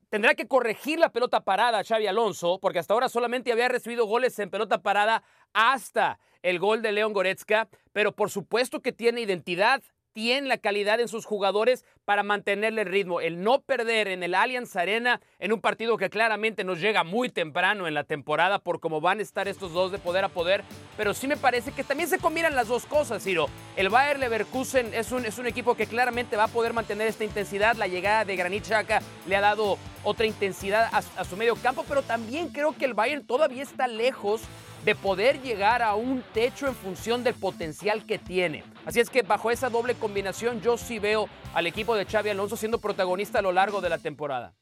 tendrá 0.10 0.34
que 0.34 0.48
corregir 0.48 0.98
la 0.98 1.12
pelota 1.12 1.42
parada 1.42 1.84
Xavi 1.84 2.08
Alonso, 2.08 2.58
porque 2.60 2.80
hasta 2.80 2.96
ahora 2.96 3.10
solamente 3.10 3.52
había 3.52 3.68
recibido 3.68 4.08
goles 4.08 4.40
en 4.40 4.50
pelota 4.50 4.82
parada 4.82 5.22
hasta 5.54 6.20
el 6.44 6.60
gol 6.60 6.82
de 6.82 6.92
León 6.92 7.14
Goretzka, 7.14 7.68
pero 7.94 8.12
por 8.14 8.30
supuesto 8.30 8.82
que 8.82 8.92
tiene 8.92 9.22
identidad, 9.22 9.82
tiene 10.14 10.48
la 10.48 10.58
calidad 10.58 11.00
en 11.00 11.08
sus 11.08 11.26
jugadores 11.26 11.86
para 12.04 12.24
mantenerle 12.24 12.82
el 12.82 12.88
ritmo. 12.88 13.22
El 13.22 13.42
no 13.42 13.62
perder 13.62 14.08
en 14.08 14.24
el 14.24 14.36
Allianz 14.36 14.76
Arena 14.76 15.22
en 15.38 15.54
un 15.54 15.62
partido 15.62 15.98
que 15.98 16.10
claramente 16.10 16.64
nos 16.64 16.82
llega 16.82 17.04
muy 17.04 17.30
temprano 17.30 17.88
en 17.88 17.94
la 17.94 18.04
temporada 18.04 18.60
por 18.60 18.80
cómo 18.80 19.02
van 19.02 19.20
a 19.20 19.22
estar 19.22 19.48
estos 19.48 19.72
dos 19.72 19.92
de 19.92 20.00
poder 20.00 20.26
a 20.26 20.30
poder, 20.30 20.64
pero 20.98 21.14
sí 21.14 21.28
me 21.28 21.38
parece 21.38 21.72
que 21.72 21.84
también 21.84 22.10
se 22.10 22.18
combinan 22.18 22.56
las 22.56 22.68
dos 22.68 22.86
cosas, 22.86 23.24
Ciro. 23.24 23.48
El 23.76 23.90
Bayer 23.90 24.20
Leverkusen 24.20 24.94
es 24.94 25.12
un, 25.12 25.26
es 25.26 25.38
un 25.38 25.48
equipo 25.48 25.76
que 25.76 25.86
claramente 25.86 26.36
va 26.36 26.46
a 26.46 26.50
poder 26.50 26.74
mantener 26.74 27.08
esta 27.08 27.24
intensidad. 27.24 27.76
La 27.76 27.88
llegada 27.88 28.26
de 28.26 28.36
Granit 28.36 28.66
Xhaka 28.66 29.02
le 29.28 29.36
ha 29.36 29.42
dado 29.42 29.78
otra 30.04 30.26
intensidad 30.26 30.90
a, 30.92 30.98
a 30.98 31.24
su 31.24 31.38
medio 31.38 31.56
campo, 31.56 31.86
pero 31.88 32.02
también 32.02 32.50
creo 32.50 32.76
que 32.76 32.86
el 32.86 32.94
Bayern 32.94 33.26
todavía 33.26 33.64
está 33.64 33.88
lejos 33.88 34.42
de 34.86 34.96
poder 34.96 35.42
llegar 35.42 35.82
a 35.82 35.96
un 35.96 36.24
techo 36.34 36.68
en 36.68 36.76
función 36.76 37.24
del 37.24 37.34
potencial 37.34 38.06
que 38.06 38.18
tiene. 38.18 38.64
Así 38.86 39.00
es 39.00 39.10
que 39.10 39.22
bajo 39.22 39.52
esa 39.52 39.70
doble 39.70 39.96
combinación 39.96 40.62
yo 40.62 40.78
sí 40.78 41.00
veo 41.00 41.28
al 41.54 41.68
equipo 41.68 41.96
de 41.96 42.06
Xavi 42.06 42.30
Alonso 42.30 42.56
siendo 42.56 42.80
protagonista 42.80 43.40
a 43.40 43.42
lo 43.42 43.52
largo 43.52 43.82
de 43.82 43.90
la 43.90 43.98
temporada. 43.98 44.54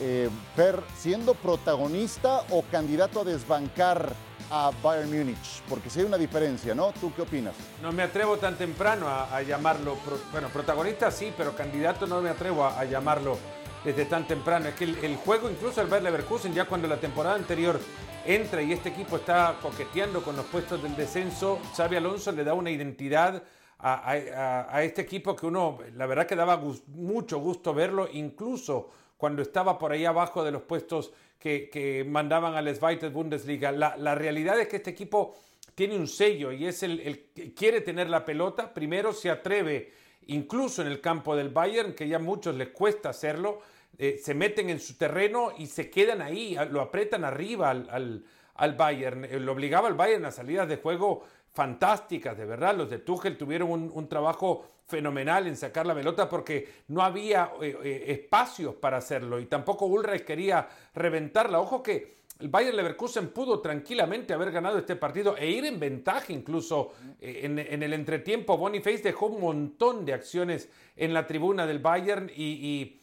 Eh, 0.00 0.28
Fer, 0.56 0.80
siendo 0.96 1.34
protagonista 1.34 2.42
o 2.50 2.62
candidato 2.62 3.20
a 3.20 3.24
desbancar 3.24 4.12
a 4.50 4.70
Bayern 4.82 5.10
Múnich, 5.10 5.60
porque 5.68 5.90
sí 5.90 6.00
hay 6.00 6.06
una 6.06 6.18
diferencia, 6.18 6.74
¿no? 6.74 6.92
¿Tú 6.92 7.12
qué 7.14 7.22
opinas? 7.22 7.54
No 7.82 7.92
me 7.92 8.02
atrevo 8.02 8.36
tan 8.36 8.56
temprano 8.56 9.08
a, 9.08 9.34
a 9.36 9.42
llamarlo, 9.42 9.94
pro- 9.96 10.18
bueno, 10.32 10.48
protagonista 10.48 11.10
sí, 11.10 11.32
pero 11.36 11.54
candidato 11.54 12.06
no 12.06 12.20
me 12.20 12.30
atrevo 12.30 12.64
a, 12.64 12.78
a 12.78 12.84
llamarlo 12.84 13.38
desde 13.84 14.04
tan 14.04 14.26
temprano. 14.26 14.68
Es 14.68 14.74
que 14.74 14.84
el, 14.84 14.96
el 15.04 15.16
juego, 15.16 15.50
incluso 15.50 15.80
el 15.80 15.88
Bayer 15.88 16.04
Leverkusen, 16.04 16.52
ya 16.54 16.64
cuando 16.64 16.86
la 16.88 16.96
temporada 16.98 17.36
anterior 17.36 17.80
entra 18.26 18.62
y 18.62 18.72
este 18.72 18.88
equipo 18.88 19.16
está 19.16 19.56
coqueteando 19.62 20.22
con 20.22 20.36
los 20.36 20.46
puestos 20.46 20.82
del 20.82 20.96
descenso, 20.96 21.58
Xavi 21.76 21.96
Alonso 21.96 22.32
le 22.32 22.44
da 22.44 22.54
una 22.54 22.70
identidad 22.70 23.42
a, 23.78 23.94
a- 24.12 24.76
a- 24.76 24.82
este 24.84 25.02
equipo 25.02 25.36
que 25.36 25.46
uno, 25.46 25.78
la 25.94 26.06
verdad 26.06 26.26
que 26.26 26.34
daba 26.36 26.56
gus- 26.56 26.82
mucho 26.88 27.38
gusto 27.38 27.72
verlo, 27.74 28.08
incluso 28.12 28.90
cuando 29.16 29.42
estaba 29.42 29.78
por 29.78 29.92
ahí 29.92 30.04
abajo 30.04 30.42
de 30.44 30.50
los 30.50 30.62
puestos 30.62 31.12
que, 31.38 31.68
que 31.70 32.04
mandaban 32.04 32.54
al 32.54 32.74
Zweite 32.74 33.08
Bundesliga. 33.10 33.70
La, 33.72 33.96
la 33.96 34.14
realidad 34.14 34.58
es 34.58 34.68
que 34.68 34.76
este 34.76 34.90
equipo 34.90 35.36
tiene 35.74 35.96
un 35.96 36.08
sello 36.08 36.52
y 36.52 36.66
es 36.66 36.82
el, 36.82 37.00
el 37.00 37.54
quiere 37.54 37.80
tener 37.82 38.08
la 38.08 38.24
pelota, 38.24 38.72
primero 38.72 39.12
se 39.12 39.30
atreve, 39.30 39.92
incluso 40.26 40.82
en 40.82 40.88
el 40.88 41.00
campo 41.00 41.36
del 41.36 41.50
Bayern, 41.50 41.94
que 41.94 42.08
ya 42.08 42.16
a 42.16 42.20
muchos 42.20 42.54
les 42.56 42.68
cuesta 42.68 43.10
hacerlo, 43.10 43.60
eh, 43.98 44.20
se 44.22 44.34
meten 44.34 44.68
en 44.68 44.78
su 44.78 44.94
terreno 44.96 45.52
y 45.56 45.66
se 45.66 45.88
quedan 45.88 46.20
ahí, 46.20 46.56
lo 46.70 46.82
apretan 46.82 47.24
arriba 47.24 47.70
al, 47.70 48.24
al, 48.54 48.74
Bayern, 48.74 49.24
Eh, 49.24 49.40
lo 49.40 49.52
obligaba 49.52 49.88
al 49.88 49.94
Bayern 49.94 50.24
a 50.26 50.30
salidas 50.30 50.68
de 50.68 50.76
juego 50.76 51.24
fantásticas, 51.52 52.36
de 52.36 52.44
verdad, 52.44 52.76
los 52.76 52.90
de 52.90 52.98
Tuchel 52.98 53.38
tuvieron 53.38 53.70
un, 53.70 54.08
trabajo 54.08 54.66
fenomenal 54.86 55.46
en 55.46 55.56
sacar 55.56 55.86
la 55.86 55.94
pelota 55.94 56.28
porque 56.28 56.68
no 56.88 57.02
había 57.02 57.52
eh, 57.62 58.04
espacios 58.08 58.74
para 58.74 58.98
hacerlo 58.98 59.40
y 59.40 59.46
tampoco 59.46 59.86
Ulreich 59.86 60.24
quería 60.24 60.68
reventarla. 60.94 61.58
Ojo 61.58 61.82
que 61.82 62.16
el 62.38 62.48
Bayern 62.48 62.76
Leverkusen 62.76 63.30
pudo 63.30 63.60
tranquilamente 63.60 64.34
haber 64.34 64.50
ganado 64.50 64.78
este 64.78 64.96
partido 64.96 65.38
e 65.38 65.48
ir 65.48 65.64
en 65.64 65.80
ventaja 65.80 66.34
incluso 66.34 66.92
en, 67.18 67.58
el 67.58 67.92
entretiempo. 67.94 68.58
Boniface 68.58 68.98
dejó 68.98 69.26
un 69.26 69.40
montón 69.40 70.04
de 70.04 70.12
acciones 70.12 70.68
en 70.96 71.14
la 71.14 71.26
tribuna 71.26 71.66
del 71.66 71.78
Bayern 71.78 72.30
y, 72.36 73.00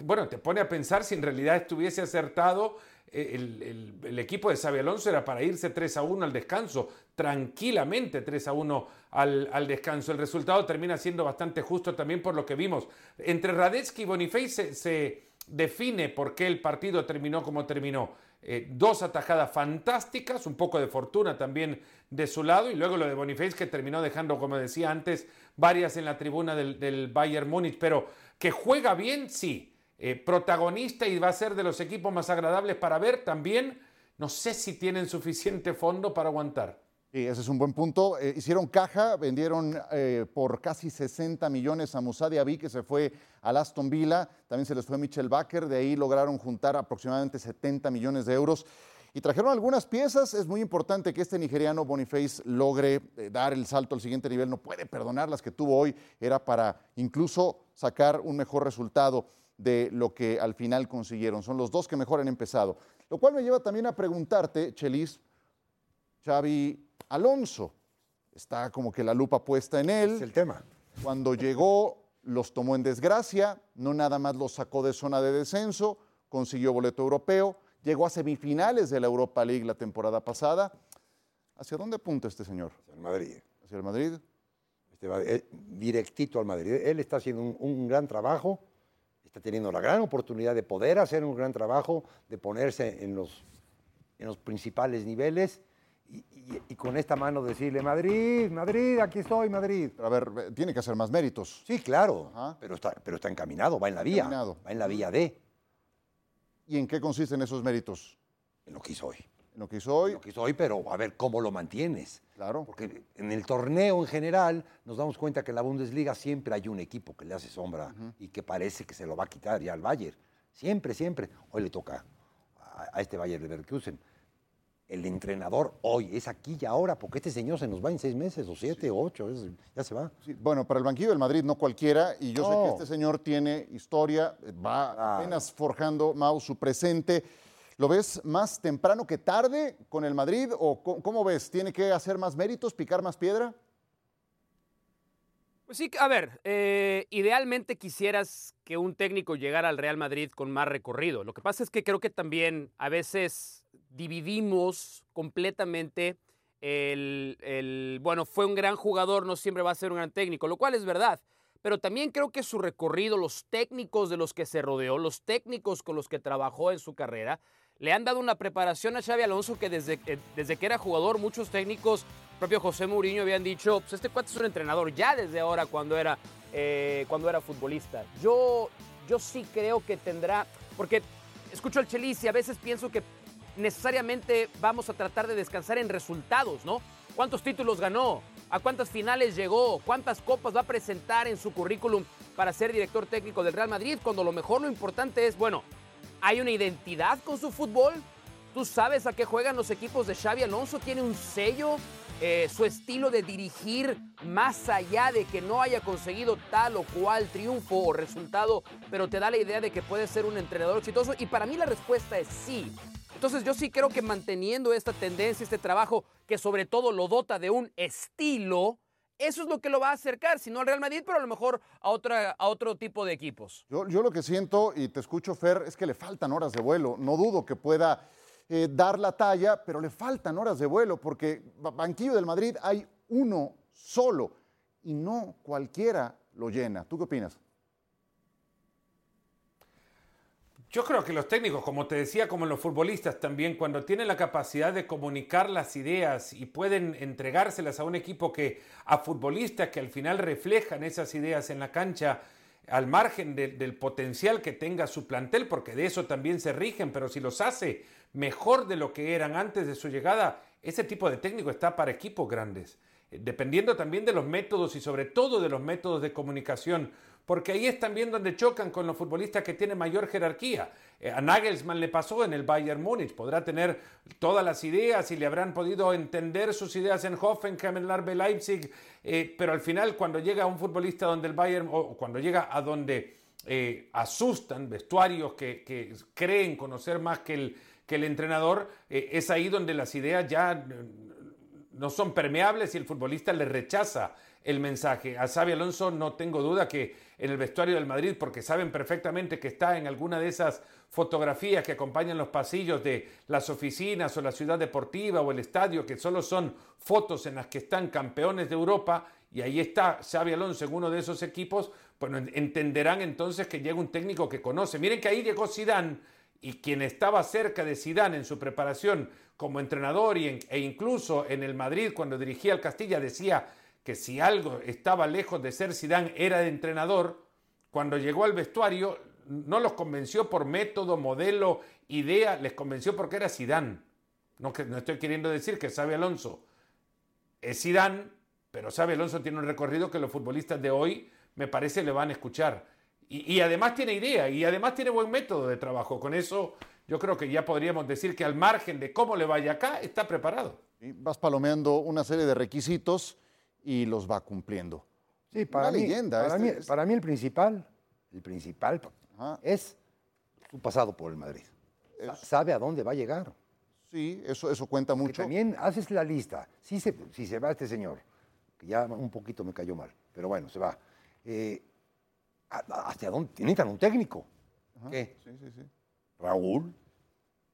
bueno, 0.00 0.28
te 0.28 0.38
pone 0.38 0.60
a 0.60 0.68
pensar 0.68 1.04
si 1.04 1.14
en 1.14 1.22
realidad 1.22 1.56
estuviese 1.56 2.02
acertado. 2.02 2.78
Eh, 3.10 3.34
el, 4.04 4.18
equipo 4.18 4.48
de 4.50 4.56
Xabi 4.56 4.78
Alonso 4.78 5.10
era 5.10 5.24
para 5.24 5.42
irse 5.42 5.70
3 5.70 5.96
a 5.98 6.02
1 6.02 6.24
al 6.24 6.32
descanso, 6.32 6.88
tranquilamente 7.14 8.22
3 8.22 8.48
a 8.48 8.52
1 8.52 8.88
al, 9.10 9.66
descanso. 9.66 10.12
El 10.12 10.18
resultado 10.18 10.64
termina 10.64 10.96
siendo 10.96 11.24
bastante 11.24 11.62
justo 11.62 11.94
también 11.94 12.22
por 12.22 12.34
lo 12.34 12.46
que 12.46 12.54
vimos. 12.54 12.88
Entre 13.18 13.52
Radetzky 13.52 14.02
y 14.02 14.06
Boniface 14.06 14.74
se 14.74 15.32
define 15.46 16.08
por 16.08 16.34
qué 16.34 16.46
el 16.46 16.60
partido 16.60 17.04
terminó 17.04 17.42
como 17.42 17.66
terminó. 17.66 18.10
Eh, 18.44 18.66
dos 18.70 19.02
atajadas 19.04 19.52
fantásticas, 19.52 20.46
un 20.46 20.56
poco 20.56 20.80
de 20.80 20.88
fortuna 20.88 21.38
también 21.38 21.80
de 22.10 22.26
su 22.26 22.42
lado, 22.42 22.70
y 22.70 22.74
luego 22.74 22.96
lo 22.96 23.06
de 23.06 23.14
Boniface 23.14 23.56
que 23.56 23.66
terminó 23.66 24.02
dejando, 24.02 24.36
como 24.38 24.56
decía 24.56 24.90
antes, 24.90 25.28
varias 25.56 25.96
en 25.96 26.04
la 26.04 26.18
tribuna 26.18 26.56
del, 26.56 27.08
Bayern 27.12 27.48
Múnich, 27.48 27.78
pero 27.78 28.08
que 28.38 28.50
juega 28.50 28.94
bien, 28.94 29.30
sí, 29.30 29.71
eh, 29.98 30.16
protagonista 30.16 31.06
y 31.06 31.18
va 31.18 31.28
a 31.28 31.32
ser 31.32 31.54
de 31.54 31.62
los 31.62 31.80
equipos 31.80 32.12
más 32.12 32.28
agradables 32.28 32.76
para 32.76 32.98
ver 32.98 33.24
también, 33.24 33.78
no 34.18 34.28
sé 34.28 34.52
si 34.54 34.74
tienen 34.74 35.08
suficiente 35.08 35.74
fondo 35.74 36.12
para 36.12 36.28
aguantar. 36.28 36.82
Sí, 37.12 37.26
ese 37.26 37.42
es 37.42 37.48
un 37.48 37.58
buen 37.58 37.74
punto. 37.74 38.18
Eh, 38.18 38.32
hicieron 38.36 38.66
caja, 38.68 39.16
vendieron 39.16 39.78
eh, 39.92 40.24
por 40.32 40.62
casi 40.62 40.88
60 40.88 41.48
millones 41.50 41.94
a 41.94 42.00
Musa 42.00 42.30
Diaby, 42.30 42.56
que 42.56 42.70
se 42.70 42.82
fue 42.82 43.12
al 43.42 43.58
Aston 43.58 43.90
Villa. 43.90 44.26
También 44.48 44.64
se 44.64 44.74
les 44.74 44.86
fue 44.86 44.96
Michel 44.96 45.28
Baker. 45.28 45.66
De 45.66 45.76
ahí 45.76 45.94
lograron 45.94 46.38
juntar 46.38 46.74
aproximadamente 46.74 47.38
70 47.38 47.90
millones 47.90 48.24
de 48.24 48.32
euros. 48.32 48.64
Y 49.12 49.20
trajeron 49.20 49.52
algunas 49.52 49.84
piezas. 49.84 50.32
Es 50.32 50.46
muy 50.46 50.62
importante 50.62 51.12
que 51.12 51.20
este 51.20 51.38
nigeriano 51.38 51.84
Boniface 51.84 52.42
logre 52.46 53.02
dar 53.30 53.52
el 53.52 53.66
salto 53.66 53.94
al 53.94 54.00
siguiente 54.00 54.30
nivel. 54.30 54.48
No 54.48 54.56
puede 54.56 54.86
perdonar 54.86 55.28
las 55.28 55.42
que 55.42 55.50
tuvo 55.50 55.76
hoy. 55.76 55.94
Era 56.18 56.42
para 56.42 56.80
incluso 56.96 57.58
sacar 57.74 58.20
un 58.20 58.38
mejor 58.38 58.64
resultado 58.64 59.26
de 59.56 59.88
lo 59.92 60.14
que 60.14 60.40
al 60.40 60.54
final 60.54 60.88
consiguieron. 60.88 61.42
Son 61.42 61.56
los 61.56 61.70
dos 61.70 61.86
que 61.88 61.96
mejor 61.96 62.20
han 62.20 62.28
empezado. 62.28 62.76
Lo 63.08 63.18
cual 63.18 63.34
me 63.34 63.42
lleva 63.42 63.60
también 63.60 63.86
a 63.86 63.94
preguntarte, 63.94 64.74
Chelis, 64.74 65.20
Xavi 66.24 66.88
Alonso. 67.08 67.74
Está 68.32 68.70
como 68.70 68.90
que 68.90 69.04
la 69.04 69.14
lupa 69.14 69.44
puesta 69.44 69.80
en 69.80 69.90
él. 69.90 70.16
Es 70.16 70.22
el 70.22 70.32
tema. 70.32 70.64
Cuando 71.02 71.34
llegó, 71.34 72.02
los 72.22 72.52
tomó 72.52 72.76
en 72.76 72.82
desgracia, 72.82 73.60
no 73.74 73.94
nada 73.94 74.18
más 74.18 74.36
los 74.36 74.52
sacó 74.52 74.82
de 74.82 74.92
zona 74.92 75.20
de 75.20 75.32
descenso, 75.32 75.98
consiguió 76.28 76.72
boleto 76.72 77.02
europeo, 77.02 77.56
llegó 77.82 78.06
a 78.06 78.10
semifinales 78.10 78.90
de 78.90 79.00
la 79.00 79.06
Europa 79.06 79.44
League 79.44 79.64
la 79.64 79.74
temporada 79.74 80.24
pasada. 80.24 80.72
¿Hacia 81.56 81.76
dónde 81.76 81.96
apunta 81.96 82.28
este 82.28 82.44
señor? 82.44 82.72
Hacia 82.80 82.94
el 82.94 83.00
Madrid. 83.00 83.36
¿Hacia 83.64 83.76
el 83.76 83.82
Madrid? 83.82 84.12
Este 84.92 85.08
va, 85.08 85.22
eh, 85.22 85.44
directito 85.50 86.38
al 86.38 86.46
Madrid. 86.46 86.72
Él 86.72 87.00
está 87.00 87.16
haciendo 87.16 87.42
un, 87.42 87.88
gran 87.88 88.06
trabajo, 88.06 88.60
está 89.32 89.40
teniendo 89.40 89.72
la 89.72 89.80
gran 89.80 90.02
oportunidad 90.02 90.54
de 90.54 90.62
poder 90.62 90.98
hacer 90.98 91.24
un 91.24 91.34
gran 91.34 91.54
trabajo, 91.54 92.04
de 92.28 92.36
ponerse 92.36 93.02
en 93.02 93.14
los, 93.14 93.42
en 94.18 94.26
los 94.26 94.36
principales 94.36 95.06
niveles 95.06 95.62
y, 96.68 96.74
con 96.74 96.98
esta 96.98 97.16
mano 97.16 97.42
decirle, 97.42 97.80
Madrid, 97.80 98.50
Madrid, 98.50 98.98
aquí 98.98 99.20
estoy, 99.20 99.48
Madrid. 99.48 99.90
a 100.00 100.08
ver, 100.10 100.52
tiene 100.52 100.74
que 100.74 100.80
hacer 100.80 100.94
más 100.96 101.10
méritos. 101.10 101.62
Sí, 101.66 101.78
claro, 101.78 102.30
pero 102.60 102.74
está, 102.74 102.90
pero 103.02 103.16
está 103.16 103.30
encaminado, 103.30 103.80
va 103.80 103.88
en 103.88 103.94
la 103.94 104.02
vía. 104.02 104.28
Va 104.28 104.70
en 104.70 104.78
la 104.78 104.86
vía 104.86 105.10
D. 105.10 105.40
¿Y 106.66 106.76
en 106.76 106.86
qué 106.86 107.00
consisten 107.00 107.40
esos 107.40 107.62
méritos? 107.62 108.18
En 108.66 108.74
lo 108.74 108.82
que 108.82 108.92
hizo 108.92 109.06
hoy. 109.06 109.16
Lo 109.56 109.68
que 109.68 109.76
hizo 109.76 109.94
hoy. 109.94 110.12
Lo 110.12 110.20
que 110.20 110.30
hizo 110.30 110.42
hoy, 110.42 110.52
pero 110.52 110.90
a 110.90 110.96
ver 110.96 111.16
cómo 111.16 111.40
lo 111.40 111.50
mantienes. 111.50 112.22
Claro. 112.34 112.64
Porque 112.64 113.04
en 113.16 113.32
el 113.32 113.44
torneo 113.44 114.00
en 114.00 114.06
general 114.06 114.64
nos 114.84 114.96
damos 114.96 115.18
cuenta 115.18 115.44
que 115.44 115.50
en 115.50 115.56
la 115.56 115.62
Bundesliga 115.62 116.14
siempre 116.14 116.54
hay 116.54 116.68
un 116.68 116.80
equipo 116.80 117.16
que 117.16 117.24
le 117.24 117.34
hace 117.34 117.48
sombra 117.48 117.94
y 118.18 118.28
que 118.28 118.42
parece 118.42 118.84
que 118.84 118.94
se 118.94 119.06
lo 119.06 119.14
va 119.14 119.24
a 119.24 119.28
quitar 119.28 119.60
ya 119.60 119.74
al 119.74 119.80
Bayern. 119.80 120.16
Siempre, 120.52 120.94
siempre. 120.94 121.28
Hoy 121.50 121.62
le 121.62 121.70
toca 121.70 122.04
a, 122.58 122.88
a 122.92 123.00
este 123.00 123.16
Bayern 123.16 123.42
Leverkusen 123.42 123.98
el 124.92 125.06
entrenador 125.06 125.72
hoy, 125.80 126.14
es 126.14 126.28
aquí 126.28 126.58
y 126.60 126.66
ahora, 126.66 126.98
porque 126.98 127.16
este 127.16 127.30
señor 127.30 127.58
se 127.58 127.66
nos 127.66 127.82
va 127.82 127.90
en 127.90 127.98
seis 127.98 128.14
meses, 128.14 128.46
o 128.46 128.54
siete, 128.54 128.90
o 128.90 129.00
ocho, 129.00 129.26
ya 129.74 129.82
se 129.82 129.94
va. 129.94 130.12
bueno, 130.38 130.66
para 130.66 130.76
el 130.78 130.84
banquillo 130.84 131.08
del 131.08 131.18
Madrid 131.18 131.42
no 131.42 131.54
cualquiera, 131.54 132.14
y 132.20 132.34
yo 132.34 132.44
sé 132.44 132.62
que 132.62 132.68
este 132.68 132.94
señor 132.94 133.18
tiene 133.18 133.66
historia, 133.72 134.36
va 134.64 134.92
ah. 134.92 135.16
apenas 135.16 135.50
forjando, 135.50 136.12
Mau, 136.12 136.38
su 136.40 136.56
presente. 136.56 137.24
¿Lo 137.82 137.88
ves 137.88 138.20
más 138.22 138.60
temprano 138.60 139.08
que 139.08 139.18
tarde 139.18 139.76
con 139.88 140.04
el 140.04 140.14
Madrid? 140.14 140.50
¿O 140.56 140.84
cómo 141.02 141.24
ves? 141.24 141.50
¿Tiene 141.50 141.72
que 141.72 141.90
hacer 141.90 142.16
más 142.16 142.36
méritos, 142.36 142.72
picar 142.72 143.02
más 143.02 143.16
piedra? 143.16 143.52
Pues 145.66 145.78
sí, 145.78 145.90
a 145.98 146.06
ver, 146.06 146.40
eh, 146.44 147.08
idealmente 147.10 147.78
quisieras 147.78 148.54
que 148.62 148.76
un 148.76 148.94
técnico 148.94 149.34
llegara 149.34 149.68
al 149.68 149.78
Real 149.78 149.96
Madrid 149.96 150.30
con 150.30 150.52
más 150.52 150.68
recorrido. 150.68 151.24
Lo 151.24 151.34
que 151.34 151.42
pasa 151.42 151.64
es 151.64 151.70
que 151.70 151.82
creo 151.82 151.98
que 151.98 152.08
también 152.08 152.70
a 152.78 152.88
veces 152.88 153.64
dividimos 153.90 155.02
completamente 155.12 156.18
el, 156.60 157.98
bueno, 158.00 158.26
fue 158.26 158.46
un 158.46 158.54
gran 158.54 158.76
jugador, 158.76 159.26
no 159.26 159.34
siempre 159.34 159.64
va 159.64 159.72
a 159.72 159.74
ser 159.74 159.90
un 159.90 159.96
gran 159.96 160.12
técnico, 160.12 160.46
lo 160.46 160.56
cual 160.56 160.76
es 160.76 160.84
verdad. 160.84 161.20
Pero 161.62 161.78
también 161.78 162.12
creo 162.12 162.30
que 162.30 162.44
su 162.44 162.58
recorrido, 162.58 163.16
los 163.16 163.44
técnicos 163.46 164.08
de 164.08 164.16
los 164.16 164.34
que 164.34 164.46
se 164.46 164.62
rodeó, 164.62 164.98
los 164.98 165.22
técnicos 165.22 165.82
con 165.82 165.96
los 165.96 166.08
que 166.08 166.20
trabajó 166.20 166.70
en 166.70 166.78
su 166.78 166.94
carrera, 166.94 167.40
le 167.82 167.92
han 167.92 168.04
dado 168.04 168.20
una 168.20 168.36
preparación 168.36 168.96
a 168.96 169.02
Xavi 169.02 169.22
Alonso 169.22 169.58
que 169.58 169.68
desde, 169.68 169.98
eh, 170.06 170.16
desde 170.36 170.56
que 170.56 170.66
era 170.66 170.78
jugador, 170.78 171.18
muchos 171.18 171.50
técnicos, 171.50 172.06
propio 172.38 172.60
José 172.60 172.86
Mourinho, 172.86 173.22
habían 173.22 173.42
dicho, 173.42 173.80
pues 173.80 173.94
este 173.94 174.08
cuate 174.08 174.30
es 174.30 174.36
un 174.36 174.46
entrenador 174.46 174.94
ya 174.94 175.16
desde 175.16 175.40
ahora 175.40 175.66
cuando 175.66 175.98
era, 175.98 176.16
eh, 176.52 177.06
cuando 177.08 177.28
era 177.28 177.40
futbolista. 177.40 178.04
Yo, 178.22 178.70
yo 179.08 179.18
sí 179.18 179.44
creo 179.52 179.84
que 179.84 179.96
tendrá, 179.96 180.46
porque 180.76 181.02
escucho 181.52 181.80
al 181.80 181.88
Chelis 181.88 182.22
y 182.22 182.28
a 182.28 182.32
veces 182.32 182.56
pienso 182.56 182.88
que 182.88 183.02
necesariamente 183.56 184.48
vamos 184.60 184.88
a 184.88 184.92
tratar 184.92 185.26
de 185.26 185.34
descansar 185.34 185.76
en 185.76 185.88
resultados, 185.88 186.64
¿no? 186.64 186.80
¿Cuántos 187.16 187.42
títulos 187.42 187.80
ganó? 187.80 188.22
¿A 188.50 188.60
cuántas 188.60 188.90
finales 188.90 189.34
llegó? 189.34 189.80
¿Cuántas 189.80 190.22
copas 190.22 190.54
va 190.54 190.60
a 190.60 190.64
presentar 190.66 191.26
en 191.26 191.36
su 191.36 191.52
currículum 191.52 192.04
para 192.36 192.52
ser 192.52 192.72
director 192.72 193.06
técnico 193.06 193.42
del 193.42 193.54
Real 193.54 193.68
Madrid? 193.68 193.98
Cuando 194.00 194.22
lo 194.22 194.30
mejor, 194.30 194.60
lo 194.60 194.68
importante 194.68 195.26
es, 195.26 195.36
bueno, 195.36 195.64
hay 196.22 196.40
una 196.40 196.52
identidad 196.52 197.18
con 197.22 197.38
su 197.38 197.50
fútbol. 197.50 197.92
Tú 198.54 198.64
sabes 198.64 199.06
a 199.06 199.12
qué 199.12 199.24
juegan 199.24 199.56
los 199.56 199.70
equipos 199.70 200.06
de 200.06 200.14
Xavi 200.14 200.44
Alonso. 200.44 200.78
Tiene 200.78 201.02
un 201.02 201.14
sello, 201.14 201.76
eh, 202.20 202.48
su 202.54 202.64
estilo 202.64 203.10
de 203.10 203.22
dirigir, 203.22 203.98
más 204.24 204.68
allá 204.68 205.10
de 205.12 205.24
que 205.24 205.42
no 205.42 205.60
haya 205.60 205.80
conseguido 205.80 206.38
tal 206.50 206.76
o 206.76 206.84
cual 206.84 207.28
triunfo 207.28 207.76
o 207.76 207.92
resultado, 207.92 208.62
pero 208.90 209.08
te 209.08 209.18
da 209.18 209.30
la 209.30 209.38
idea 209.38 209.60
de 209.60 209.72
que 209.72 209.82
puede 209.82 210.06
ser 210.06 210.24
un 210.24 210.38
entrenador 210.38 210.78
exitoso. 210.78 211.14
Y 211.18 211.26
para 211.26 211.44
mí 211.44 211.56
la 211.56 211.66
respuesta 211.66 212.18
es 212.18 212.28
sí. 212.28 212.72
Entonces 213.14 213.44
yo 213.44 213.52
sí 213.54 213.70
creo 213.70 213.88
que 213.88 214.02
manteniendo 214.02 214.72
esta 214.72 214.92
tendencia, 214.92 215.44
este 215.44 215.58
trabajo 215.58 216.04
que 216.26 216.38
sobre 216.38 216.66
todo 216.66 216.92
lo 216.92 217.08
dota 217.08 217.38
de 217.38 217.50
un 217.50 217.72
estilo, 217.76 218.78
eso 219.22 219.42
es 219.42 219.48
lo 219.48 219.60
que 219.60 219.68
lo 219.68 219.80
va 219.80 219.90
a 219.90 219.92
acercar, 219.92 220.38
si 220.38 220.50
no 220.50 220.60
al 220.60 220.66
Real 220.66 220.80
Madrid, 220.80 221.02
pero 221.04 221.18
a 221.18 221.20
lo 221.20 221.26
mejor 221.26 221.60
a, 221.80 222.30
a 222.38 222.48
otro 222.48 222.76
tipo 222.76 223.04
de 223.04 223.12
equipos. 223.12 223.64
Yo, 223.68 223.84
lo 223.84 224.10
que 224.10 224.22
siento, 224.22 224.72
y 224.74 224.88
te 224.88 225.00
escucho, 225.00 225.34
Fer, 225.34 225.64
es 225.66 225.76
que 225.76 225.86
le 225.86 225.94
faltan 225.94 226.32
horas 226.32 226.52
de 226.52 226.60
vuelo. 226.60 226.96
No 226.98 227.16
dudo 227.16 227.44
que 227.44 227.56
pueda 227.56 228.08
eh, 228.48 228.68
dar 228.70 228.98
la 228.98 229.12
talla, 229.12 229.64
pero 229.64 229.80
le 229.80 229.90
faltan 229.90 230.38
horas 230.38 230.58
de 230.58 230.66
vuelo, 230.66 230.96
porque 230.96 231.42
banquillo 231.56 232.14
del 232.14 232.26
Madrid 232.26 232.56
hay 232.62 232.86
uno 233.08 233.54
solo 233.72 234.36
y 234.82 234.94
no 234.94 235.36
cualquiera 235.42 236.18
lo 236.34 236.48
llena. 236.48 236.84
¿Tú 236.84 236.98
qué 236.98 237.04
opinas? 237.04 237.38
Yo 240.72 240.84
creo 240.84 241.04
que 241.04 241.12
los 241.12 241.28
técnicos, 241.28 241.62
como 241.62 241.86
te 241.86 241.96
decía, 241.96 242.26
como 242.26 242.46
los 242.46 242.58
futbolistas 242.58 243.20
también, 243.20 243.56
cuando 243.56 243.84
tienen 243.84 244.08
la 244.08 244.16
capacidad 244.16 244.72
de 244.72 244.86
comunicar 244.86 245.50
las 245.50 245.76
ideas 245.76 246.32
y 246.32 246.46
pueden 246.46 246.96
entregárselas 246.98 247.78
a 247.78 247.84
un 247.84 247.94
equipo 247.94 248.32
que, 248.32 248.62
a 248.86 248.96
futbolistas 248.96 249.68
que 249.68 249.80
al 249.80 249.90
final 249.90 250.16
reflejan 250.16 250.82
esas 250.82 251.14
ideas 251.14 251.50
en 251.50 251.60
la 251.60 251.70
cancha, 251.70 252.22
al 252.68 252.86
margen 252.86 253.36
del 253.36 253.74
potencial 253.74 254.40
que 254.40 254.52
tenga 254.52 254.86
su 254.86 255.06
plantel, 255.06 255.46
porque 255.46 255.76
de 255.76 255.84
eso 255.84 256.06
también 256.06 256.40
se 256.40 256.54
rigen, 256.54 256.90
pero 256.90 257.10
si 257.10 257.20
los 257.20 257.42
hace 257.42 257.84
mejor 258.14 258.66
de 258.66 258.76
lo 258.76 258.94
que 258.94 259.14
eran 259.14 259.36
antes 259.36 259.66
de 259.66 259.74
su 259.74 259.90
llegada, 259.90 260.40
ese 260.62 260.84
tipo 260.84 261.10
de 261.10 261.18
técnico 261.18 261.50
está 261.50 261.76
para 261.76 261.90
equipos 261.90 262.26
grandes, 262.30 262.78
dependiendo 263.10 263.76
también 263.76 264.06
de 264.06 264.14
los 264.14 264.24
métodos 264.24 264.74
y 264.74 264.80
sobre 264.80 265.04
todo 265.04 265.38
de 265.38 265.50
los 265.50 265.60
métodos 265.60 266.00
de 266.00 266.14
comunicación 266.14 266.92
porque 267.24 267.52
ahí 267.52 267.66
es 267.66 267.78
también 267.78 268.10
donde 268.10 268.34
chocan 268.34 268.70
con 268.70 268.86
los 268.86 268.96
futbolistas 268.96 269.42
que 269.42 269.54
tienen 269.54 269.78
mayor 269.78 270.08
jerarquía. 270.08 270.70
Eh, 271.00 271.10
a 271.10 271.20
Nagelsmann 271.20 271.80
le 271.80 271.88
pasó 271.88 272.24
en 272.24 272.32
el 272.32 272.42
Bayern 272.42 272.82
Múnich, 272.82 273.14
podrá 273.14 273.44
tener 273.44 273.80
todas 274.18 274.44
las 274.44 274.62
ideas 274.64 275.10
y 275.10 275.16
le 275.16 275.26
habrán 275.26 275.54
podido 275.54 275.92
entender 275.92 276.52
sus 276.54 276.74
ideas 276.76 277.04
en 277.04 277.16
Hoffenheim, 277.20 277.76
en 277.76 277.86
Larbe 277.86 278.14
Leipzig, 278.14 278.70
eh, 279.02 279.34
pero 279.36 279.52
al 279.52 279.60
final 279.60 279.96
cuando 279.96 280.18
llega 280.18 280.46
un 280.46 280.58
futbolista 280.58 281.06
donde 281.06 281.28
el 281.28 281.34
Bayern, 281.34 281.68
o 281.70 281.96
cuando 281.96 282.18
llega 282.18 282.48
a 282.50 282.60
donde 282.60 283.18
eh, 283.46 283.88
asustan 283.92 284.68
vestuarios 284.68 285.34
que, 285.34 285.94
creen 286.14 286.56
conocer 286.56 286.98
más 286.98 287.20
que 287.20 287.34
el, 287.34 287.56
entrenador, 287.88 288.70
es 288.88 289.28
ahí 289.28 289.50
donde 289.50 289.74
las 289.74 289.94
ideas 289.94 290.26
ya 290.26 290.64
no 291.72 291.90
son 291.90 292.14
permeables 292.14 292.74
y 292.74 292.78
el 292.78 292.86
futbolista 292.86 293.34
le 293.34 293.44
rechaza 293.44 294.14
el 294.44 294.60
mensaje. 294.60 295.18
A 295.18 295.28
Xavi 295.28 295.52
Alonso 295.52 295.90
no 295.90 296.14
tengo 296.14 296.42
duda 296.42 296.66
que 296.66 297.12
en 297.18 297.30
el 297.30 297.36
vestuario 297.36 297.76
del 297.76 297.86
Madrid, 297.86 298.16
porque 298.18 298.42
saben 298.42 298.72
perfectamente 298.72 299.38
que 299.38 299.48
está 299.48 299.78
en 299.78 299.86
alguna 299.86 300.18
de 300.18 300.28
esas 300.28 300.60
fotografías 300.88 301.64
que 301.64 301.72
acompañan 301.72 302.18
los 302.18 302.28
pasillos 302.28 302.82
de 302.82 303.08
las 303.28 303.48
oficinas 303.48 304.16
o 304.16 304.22
la 304.22 304.32
ciudad 304.32 304.58
deportiva 304.58 305.20
o 305.20 305.30
el 305.30 305.38
estadio, 305.38 305.86
que 305.86 305.96
solo 305.96 306.20
son 306.20 306.54
fotos 306.78 307.26
en 307.26 307.36
las 307.36 307.46
que 307.46 307.58
están 307.58 307.88
campeones 307.88 308.48
de 308.48 308.54
Europa, 308.54 309.06
y 309.32 309.40
ahí 309.40 309.60
está 309.60 310.00
Xavi 310.02 310.32
Alonso 310.32 310.64
en 310.64 310.74
uno 310.74 310.90
de 310.90 310.98
esos 310.98 311.22
equipos, 311.22 311.70
bueno, 311.98 312.18
entenderán 312.18 313.00
entonces 313.00 313.46
que 313.46 313.60
llega 313.60 313.78
un 313.78 313.92
técnico 313.92 314.28
que 314.28 314.42
conoce. 314.42 314.78
Miren 314.78 315.00
que 315.00 315.08
ahí 315.08 315.22
llegó 315.22 315.46
Zidane 315.46 315.98
y 316.40 316.54
quien 316.54 316.82
estaba 316.82 317.22
cerca 317.22 317.64
de 317.64 317.76
Zidane 317.76 318.16
en 318.16 318.24
su 318.24 318.38
preparación 318.38 319.08
como 319.36 319.60
entrenador 319.60 320.18
y 320.18 320.40
e 320.48 320.58
incluso 320.58 321.24
en 321.28 321.44
el 321.44 321.54
Madrid 321.54 321.92
cuando 321.94 322.18
dirigía 322.18 322.52
al 322.52 322.60
Castilla 322.60 322.98
decía 323.00 323.46
que 323.82 323.94
si 323.94 324.20
algo 324.20 324.60
estaba 324.64 325.06
lejos 325.06 325.42
de 325.42 325.52
ser 325.52 325.74
Zidane 325.74 326.14
era 326.16 326.38
de 326.38 326.48
entrenador, 326.48 327.26
cuando 327.70 327.98
llegó 327.98 328.24
al 328.24 328.32
vestuario 328.32 328.98
no 329.26 329.60
los 329.60 329.72
convenció 329.72 330.28
por 330.28 330.44
método, 330.44 330.96
modelo, 330.96 331.60
idea, 331.88 332.36
les 332.36 332.52
convenció 332.52 332.96
porque 332.96 333.16
era 333.16 333.28
Zidane. 333.28 333.78
No, 334.38 334.52
no 334.66 334.78
estoy 334.78 334.98
queriendo 334.98 335.30
decir 335.30 335.58
que 335.58 335.70
sabe 335.70 335.94
Alonso 335.94 336.44
es 337.42 337.60
Zidane, 337.60 338.04
pero 338.50 338.70
sabe 338.70 338.94
Alonso 338.94 339.20
tiene 339.20 339.38
un 339.38 339.46
recorrido 339.46 339.90
que 339.90 339.98
los 339.98 340.10
futbolistas 340.10 340.62
de 340.62 340.70
hoy 340.70 341.10
me 341.34 341.48
parece 341.48 341.82
le 341.82 341.90
van 341.90 342.08
a 342.08 342.12
escuchar. 342.12 342.70
Y, 343.08 343.40
además 343.40 343.74
tiene 343.74 343.92
idea 343.92 344.30
y 344.30 344.42
además 344.42 344.74
tiene 344.74 344.90
buen 344.90 345.10
método 345.10 345.46
de 345.46 345.58
trabajo. 345.58 346.00
Con 346.00 346.14
eso 346.14 346.54
yo 346.88 346.98
creo 346.98 347.14
que 347.14 347.28
ya 347.28 347.44
podríamos 347.44 347.86
decir 347.86 348.16
que 348.16 348.24
al 348.24 348.34
margen 348.34 348.80
de 348.80 348.90
cómo 348.90 349.16
le 349.16 349.26
vaya 349.26 349.52
acá, 349.52 349.80
está 349.80 350.08
preparado. 350.08 350.62
Vas 350.80 351.18
palomeando 351.18 351.76
una 351.76 352.04
serie 352.04 352.24
de 352.24 352.34
requisitos 352.34 353.18
y 353.62 353.86
los 353.86 354.10
va 354.10 354.20
cumpliendo. 354.20 354.84
Sí, 355.32 355.46
para 355.46 355.70
mí, 355.70 355.80
leyenda. 355.80 356.22
Para, 356.22 356.38
mí, 356.38 356.50
para 356.66 356.86
mí 356.86 356.94
el 356.94 357.00
principal, 357.00 357.66
el 358.12 358.22
principal 358.22 358.80
es 359.42 359.76
su 360.50 360.58
pasado 360.60 360.96
por 360.96 361.10
el 361.10 361.16
Madrid. 361.16 361.44
Sabe 362.14 362.52
a 362.52 362.58
dónde 362.58 362.82
va 362.82 362.92
a 362.92 362.94
llegar. 362.94 363.32
Sí, 363.90 364.22
eso, 364.26 364.50
eso 364.50 364.66
cuenta 364.66 364.94
mucho. 364.94 365.22
también 365.22 365.54
haces 365.58 365.90
la 365.90 366.02
lista. 366.02 366.48
Si 366.60 366.80
se, 366.80 366.94
si 367.12 367.26
se 367.26 367.38
va 367.38 367.50
este 367.50 367.68
señor, 367.68 367.98
que 368.58 368.66
ya 368.66 368.84
un 368.86 369.10
poquito 369.10 369.44
me 369.44 369.52
cayó 369.52 369.74
mal, 369.74 369.90
pero 370.12 370.28
bueno, 370.28 370.48
se 370.48 370.58
va. 370.58 370.78
Eh, 371.24 371.62
¿Hacia 372.48 373.10
dónde? 373.10 373.30
Necesitan 373.38 373.68
un 373.68 373.78
técnico. 373.78 374.26
¿Qué? 374.90 375.16
Sí, 375.22 375.30
sí, 375.38 375.50
sí. 375.50 375.62
Raúl. 376.18 376.74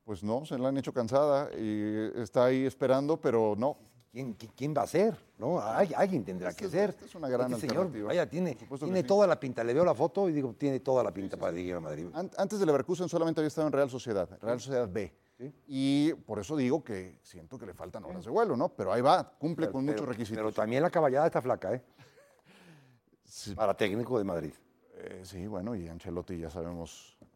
Pues 0.04 0.22
no, 0.22 0.44
se 0.44 0.56
la 0.58 0.68
han 0.68 0.78
hecho 0.78 0.92
cansada 0.92 1.50
y 1.56 2.10
está 2.16 2.46
ahí 2.46 2.64
esperando, 2.64 3.20
pero 3.20 3.54
no. 3.56 3.76
¿Quién, 4.12 4.74
va 4.76 4.82
a 4.82 4.86
ser? 4.86 5.16
¿No? 5.38 5.60
alguien 5.60 6.24
tendrá 6.24 6.52
que 6.52 6.68
ser. 6.68 6.96
es 7.04 7.14
una 7.14 7.28
gran 7.28 7.52
este 7.52 7.66
alternativa. 7.66 8.08
vaya, 8.08 8.28
tiene, 8.28 8.54
tiene 8.54 9.02
toda 9.02 9.26
la 9.26 9.38
pinta. 9.38 9.62
Le 9.64 9.74
veo 9.74 9.84
la 9.84 9.94
foto 9.94 10.28
y 10.28 10.32
digo, 10.32 10.54
tiene 10.54 10.80
toda 10.80 11.02
la 11.02 11.12
pinta 11.12 11.36
para 11.36 11.52
dirigir 11.52 11.74
a 11.74 11.80
Madrid. 11.80 12.06
Antes 12.36 12.58
de 12.58 12.66
Leverkusen 12.66 13.08
solamente 13.08 13.40
había 13.40 13.48
estado 13.48 13.66
en 13.66 13.72
Real 13.72 13.90
Sociedad, 13.90 14.28
Real 14.40 14.60
Sociedad 14.60 14.88
B. 14.88 15.12
Y 15.68 16.14
por 16.14 16.40
eso 16.40 16.56
digo 16.56 16.82
que 16.82 17.20
siento 17.22 17.58
que 17.58 17.66
le 17.66 17.72
faltan 17.72 18.04
horas 18.04 18.24
de 18.24 18.30
vuelo, 18.30 18.56
¿no? 18.56 18.70
Pero 18.70 18.92
ahí 18.92 19.00
va, 19.00 19.30
cumple 19.38 19.70
con 19.70 19.84
muchos 19.84 20.06
requisitos. 20.06 20.36
Pero 20.36 20.52
también 20.52 20.82
la 20.82 20.90
caballada 20.90 21.26
está 21.26 21.40
flaca, 21.40 21.74
¿eh? 21.74 21.82
Para 23.54 23.76
técnico 23.76 24.18
de 24.18 24.24
Madrid. 24.24 24.54
Eh, 24.94 25.20
sí, 25.22 25.46
bueno, 25.46 25.76
y 25.76 25.86
Ancelotti 25.86 26.38
ya 26.38 26.50
sabemos 26.50 27.16
eh, 27.20 27.26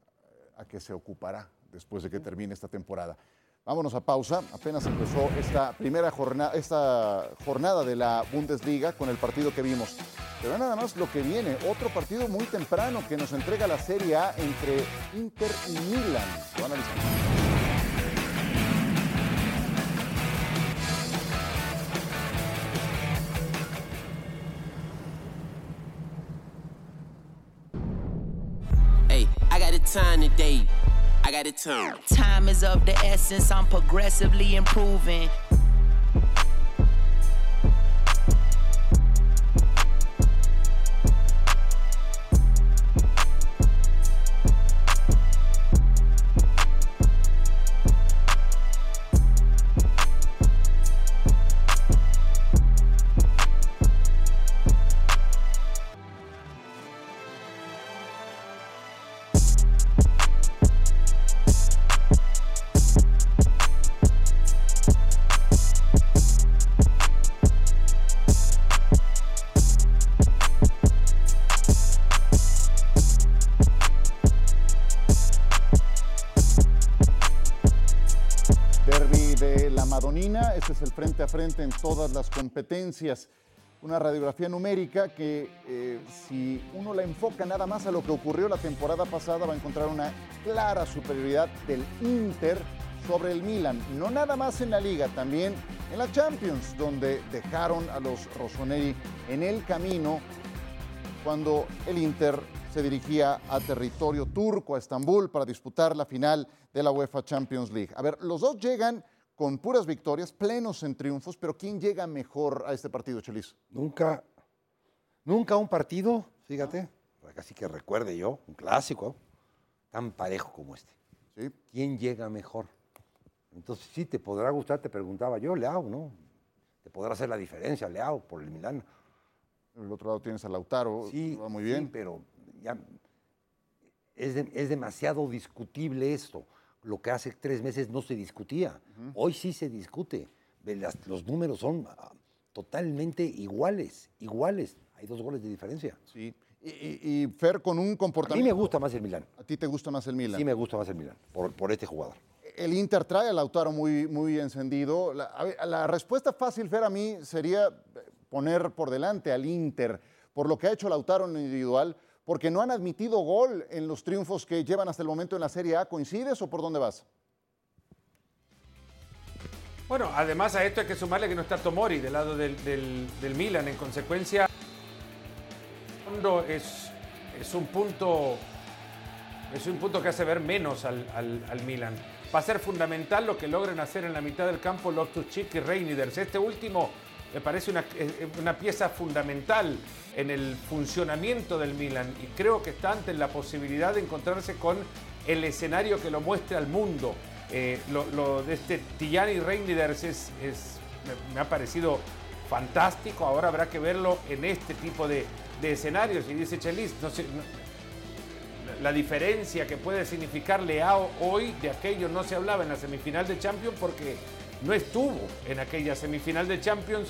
a 0.57 0.65
qué 0.65 0.81
se 0.81 0.93
ocupará 0.93 1.49
después 1.71 2.03
de 2.03 2.11
que 2.11 2.19
termine 2.19 2.55
esta 2.55 2.67
temporada. 2.67 3.17
Vámonos 3.65 3.95
a 3.95 4.01
pausa. 4.01 4.43
Apenas 4.53 4.85
empezó 4.87 5.31
esta 5.39 5.73
primera 5.73 6.11
jornada, 6.11 6.53
esta 6.55 7.31
jornada 7.45 7.85
de 7.85 7.95
la 7.95 8.25
Bundesliga 8.33 8.93
con 8.93 9.09
el 9.09 9.17
partido 9.17 9.55
que 9.55 9.63
vimos. 9.63 9.97
Pero 10.43 10.59
nada 10.59 10.75
más 10.75 10.97
lo 10.97 11.11
que 11.11 11.23
viene, 11.23 11.57
otro 11.71 11.89
partido 11.91 12.27
muy 12.27 12.45
temprano 12.47 13.01
que 13.09 13.17
nos 13.17 13.33
entrega 13.33 13.69
la 13.69 13.79
Serie 13.79 14.17
A 14.17 14.35
entre 14.37 14.85
Inter 15.15 15.51
y 15.69 15.73
Milan. 15.73 16.27
Lo 16.59 16.65
analizamos. 16.65 17.05
Hey, 29.09 29.29
I 29.53 29.61
got 29.61 29.73
a 29.73 29.79
time 29.79 30.29
today. 30.29 30.67
Got 31.33 31.47
it. 31.47 31.57
Time 32.15 32.47
is 32.47 32.63
of 32.63 32.85
the 32.85 32.95
essence, 32.99 33.51
I'm 33.51 33.67
progressively 33.67 34.55
improving. 34.57 35.31
En 81.59 81.71
todas 81.71 82.13
las 82.13 82.31
competencias. 82.31 83.29
Una 83.83 83.99
radiografía 83.99 84.49
numérica 84.49 85.09
que 85.09 85.51
eh, 85.67 86.01
si 86.29 86.63
uno 86.75 86.95
la 86.95 87.03
enfoca 87.03 87.45
nada 87.45 87.67
más 87.67 87.87
a 87.87 87.91
lo 87.91 88.03
que 88.03 88.13
ocurrió 88.13 88.49
la 88.49 88.57
temporada 88.57 89.05
pasada 89.05 89.45
va 89.45 89.53
a 89.53 89.57
encontrar 89.57 89.89
una 89.89 90.13
clara 90.45 90.87
superioridad 90.87 91.49
del 91.67 91.85
Inter 92.01 92.59
sobre 93.07 93.33
el 93.33 93.43
Milan. 93.43 93.81
No 93.99 94.11
nada 94.11 94.37
más 94.37 94.61
en 94.61 94.71
la 94.71 94.81
liga, 94.81 95.09
también 95.09 95.55
en 95.93 95.99
la 95.99 96.11
Champions, 96.13 96.77
donde 96.79 97.21
dejaron 97.33 97.89
a 97.91 98.01
los 98.01 98.33
Rossoneri 98.37 98.95
en 99.29 99.43
el 99.43 99.65
camino 99.65 100.21
cuando 101.25 101.67
el 101.87 101.99
Inter 101.99 102.41
se 102.73 102.83
dirigía 102.83 103.41
a 103.51 103.61
territorio 103.61 104.27
turco, 104.27 104.77
a 104.77 104.79
Estambul, 104.79 105.31
para 105.31 105.45
disputar 105.45 105.95
la 105.97 106.07
final 106.07 106.49
de 106.73 106.83
la 106.83 106.91
UEFA 106.91 107.23
Champions 107.25 107.71
League. 107.71 107.93
A 107.97 108.03
ver, 108.03 108.17
los 108.23 108.41
dos 108.41 108.59
llegan 108.59 109.05
con 109.43 109.59
puras 109.59 109.87
victorias, 109.87 110.33
plenos 110.33 110.85
en 110.85 110.95
triunfos, 110.95 111.37
pero 111.37 111.59
¿quién 111.59 111.81
llega 111.81 112.07
mejor 112.07 112.63
a 112.65 112.75
este 112.75 112.89
partido, 112.89 113.21
Chelis? 113.21 113.57
Nunca, 113.71 114.23
nunca 115.25 115.57
un 115.57 115.67
partido, 115.67 116.25
fíjate, 116.45 116.89
casi 117.35 117.53
que 117.53 117.67
recuerde 117.67 118.17
yo, 118.17 118.39
un 118.47 118.55
clásico, 118.55 119.17
tan 119.91 120.13
parejo 120.13 120.53
como 120.53 120.77
este. 120.77 120.93
¿Sí? 121.35 121.51
¿Quién 121.73 121.99
llega 121.99 122.31
mejor? 122.31 122.67
Entonces, 123.51 123.85
sí, 123.93 124.07
te 124.07 124.21
podrá 124.21 124.49
gustar, 124.51 124.79
te 124.79 124.89
preguntaba 124.89 125.39
yo, 125.39 125.57
Leao, 125.57 125.83
¿no? 125.83 126.13
Te 126.85 126.91
podrá 126.91 127.15
hacer 127.15 127.29
la 127.29 127.37
diferencia, 127.37 127.89
Leao, 127.89 128.21
por 128.21 128.45
el 128.45 128.51
Milán. 128.53 128.85
En 129.75 129.83
el 129.83 129.91
otro 129.91 130.07
lado 130.07 130.21
tienes 130.21 130.45
a 130.45 130.49
Lautaro, 130.49 131.09
sí, 131.11 131.35
va 131.35 131.49
muy 131.49 131.65
bien. 131.65 131.87
Sí, 131.87 131.91
pero 131.93 132.23
ya 132.63 132.79
es, 134.15 134.37
es 134.37 134.69
demasiado 134.69 135.29
discutible 135.29 136.15
esto 136.15 136.47
lo 136.83 137.01
que 137.01 137.11
hace 137.11 137.33
tres 137.33 137.63
meses 137.63 137.89
no 137.89 138.03
se 138.03 138.15
discutía. 138.15 138.81
Hoy 139.15 139.33
sí 139.33 139.53
se 139.53 139.69
discute. 139.69 140.29
los 141.07 141.27
números 141.27 141.61
son 141.61 141.87
ah, 141.89 142.13
totalmente 142.53 143.25
iguales, 143.25 144.11
iguales. 144.21 144.77
Hay 144.95 145.07
dos 145.07 145.23
goles 145.23 145.43
de 145.43 145.49
diferencia. 145.49 145.99
Sí. 146.05 146.35
Y, 146.65 147.27
Fer 147.39 147.61
con 147.61 147.79
un 147.79 147.97
comportamiento... 147.97 148.35
A 148.35 148.53
mí 148.53 148.57
me 148.57 148.61
gusta 148.61 148.79
más 148.79 148.95
el 148.95 149.03
Milan. 149.03 149.27
¿A 149.37 149.43
ti 149.43 149.57
te 149.57 149.67
gusta 149.67 149.91
más 149.91 150.07
el 150.07 150.15
Milan? 150.15 150.39
Sí, 150.39 150.45
me 150.45 150.55
gusta 150.55 150.77
más 150.77 150.89
el 150.89 150.95
Milan, 150.95 151.17
por, 151.33 151.73
este 151.73 151.87
jugador. 151.87 152.15
El 152.57 152.73
Inter 152.73 153.05
trae 153.05 153.29
al 153.29 153.37
Lautaro 153.37 153.73
muy, 153.73 154.07
muy 154.07 154.39
encendido. 154.39 155.13
La, 155.13 155.33
la 155.67 155.87
respuesta 155.89 156.33
fácil, 156.33 156.69
Fer, 156.69 156.85
a 156.85 156.91
mí 156.91 157.17
sería 157.23 157.69
poner 158.29 158.71
por 158.71 158.91
delante 158.91 159.33
al 159.33 159.45
Inter 159.45 160.01
por 160.33 160.49
lo 160.49 160.59
que 160.59 160.67
ha 160.67 160.73
hecho 160.73 160.89
Lautaro 160.89 161.27
en 161.27 161.37
individual, 161.37 161.97
porque 162.25 162.51
no 162.51 162.61
han 162.61 162.71
admitido 162.71 163.19
gol 163.19 163.67
en 163.71 163.89
los 163.89 164.05
triunfos 164.05 164.47
que 164.47 164.65
llevan 164.65 164.89
hasta 164.89 165.03
el 165.03 165.09
momento 165.09 165.37
en 165.37 165.41
la 165.41 165.49
Serie 165.49 165.77
A. 165.77 165.87
¿Coincides 165.87 166.41
o 166.43 166.49
por 166.49 166.63
dónde 166.63 166.79
vas? 166.79 167.05
Bueno, 169.89 170.11
además 170.15 170.55
a 170.55 170.65
esto 170.65 170.81
hay 170.81 170.87
que 170.87 170.95
sumarle 170.95 171.29
que 171.29 171.35
no 171.35 171.43
está 171.43 171.59
Tomori 171.59 171.99
del 171.99 172.13
lado 172.13 172.37
del, 172.37 173.35
Milan. 173.37 173.69
En 173.69 173.77
consecuencia, 173.77 174.49
es, 176.49 176.91
es, 177.39 177.55
un 177.55 177.67
punto, 177.67 178.37
es 179.53 179.67
un 179.67 179.77
punto 179.77 180.01
que 180.01 180.09
hace 180.09 180.25
ver 180.25 180.41
menos 180.41 180.85
al, 180.85 181.63
Milan. 181.67 181.95
va 182.35 182.39
a 182.39 182.43
ser 182.43 182.59
fundamental 182.59 183.27
lo 183.27 183.37
que 183.37 183.49
logren 183.49 183.81
hacer 183.81 184.05
en 184.05 184.13
la 184.13 184.21
mitad 184.21 184.47
del 184.47 184.61
campo 184.61 184.93
Loftus-Cheek 184.93 185.55
y 185.57 185.61
Reyniders. 185.61 186.17
Este 186.17 186.39
último 186.39 186.91
me 187.35 187.41
parece 187.41 187.71
una, 187.71 187.85
una, 188.41 188.59
pieza 188.59 188.89
fundamental 188.89 189.77
en 190.17 190.31
el 190.31 190.57
funcionamiento 190.69 191.59
del 191.59 191.75
Milan 191.75 192.13
y 192.23 192.27
creo 192.37 192.63
que 192.63 192.71
está 192.71 192.93
ante 192.93 193.15
la 193.15 193.29
posibilidad 193.29 193.95
de 193.95 194.01
encontrarse 194.01 194.55
con 194.57 194.77
el 195.27 195.45
escenario 195.45 196.01
que 196.01 196.11
lo 196.11 196.21
muestre 196.21 196.57
al 196.57 196.67
mundo. 196.67 197.15
Eh, 197.51 197.79
lo, 197.91 198.43
de 198.43 198.55
este 198.55 198.81
Tijani 198.99 199.39
Reyniders 199.41 200.05
es, 200.05 200.31
es, 200.43 200.79
me, 201.35 201.41
ha 201.41 201.49
parecido 201.49 201.99
fantástico, 202.49 203.25
ahora 203.25 203.49
habrá 203.49 203.69
que 203.69 203.79
verlo 203.79 204.19
en 204.29 204.45
este 204.45 204.75
tipo 204.75 205.09
de, 205.09 205.25
de 205.61 205.73
escenarios. 205.73 206.27
Y 206.29 206.35
dice 206.35 206.59
Chelis, 206.59 206.95
no 207.01 207.11
sé, 207.11 207.25
la 208.83 208.93
diferencia 208.93 209.67
que 209.67 209.77
puede 209.77 210.05
significar 210.05 210.63
Leao 210.63 211.11
hoy, 211.21 211.53
de 211.63 211.71
aquello 211.71 212.09
no 212.09 212.25
se 212.25 212.35
hablaba 212.35 212.63
en 212.63 212.71
la 212.71 212.77
semifinal 212.77 213.27
de 213.27 213.39
Champions 213.39 213.77
porque 213.79 214.17
no 214.65 214.73
estuvo 214.73 215.21
en 215.47 215.61
aquella 215.61 215.95
semifinal 215.95 216.47
de 216.49 216.61
Champions 216.61 217.09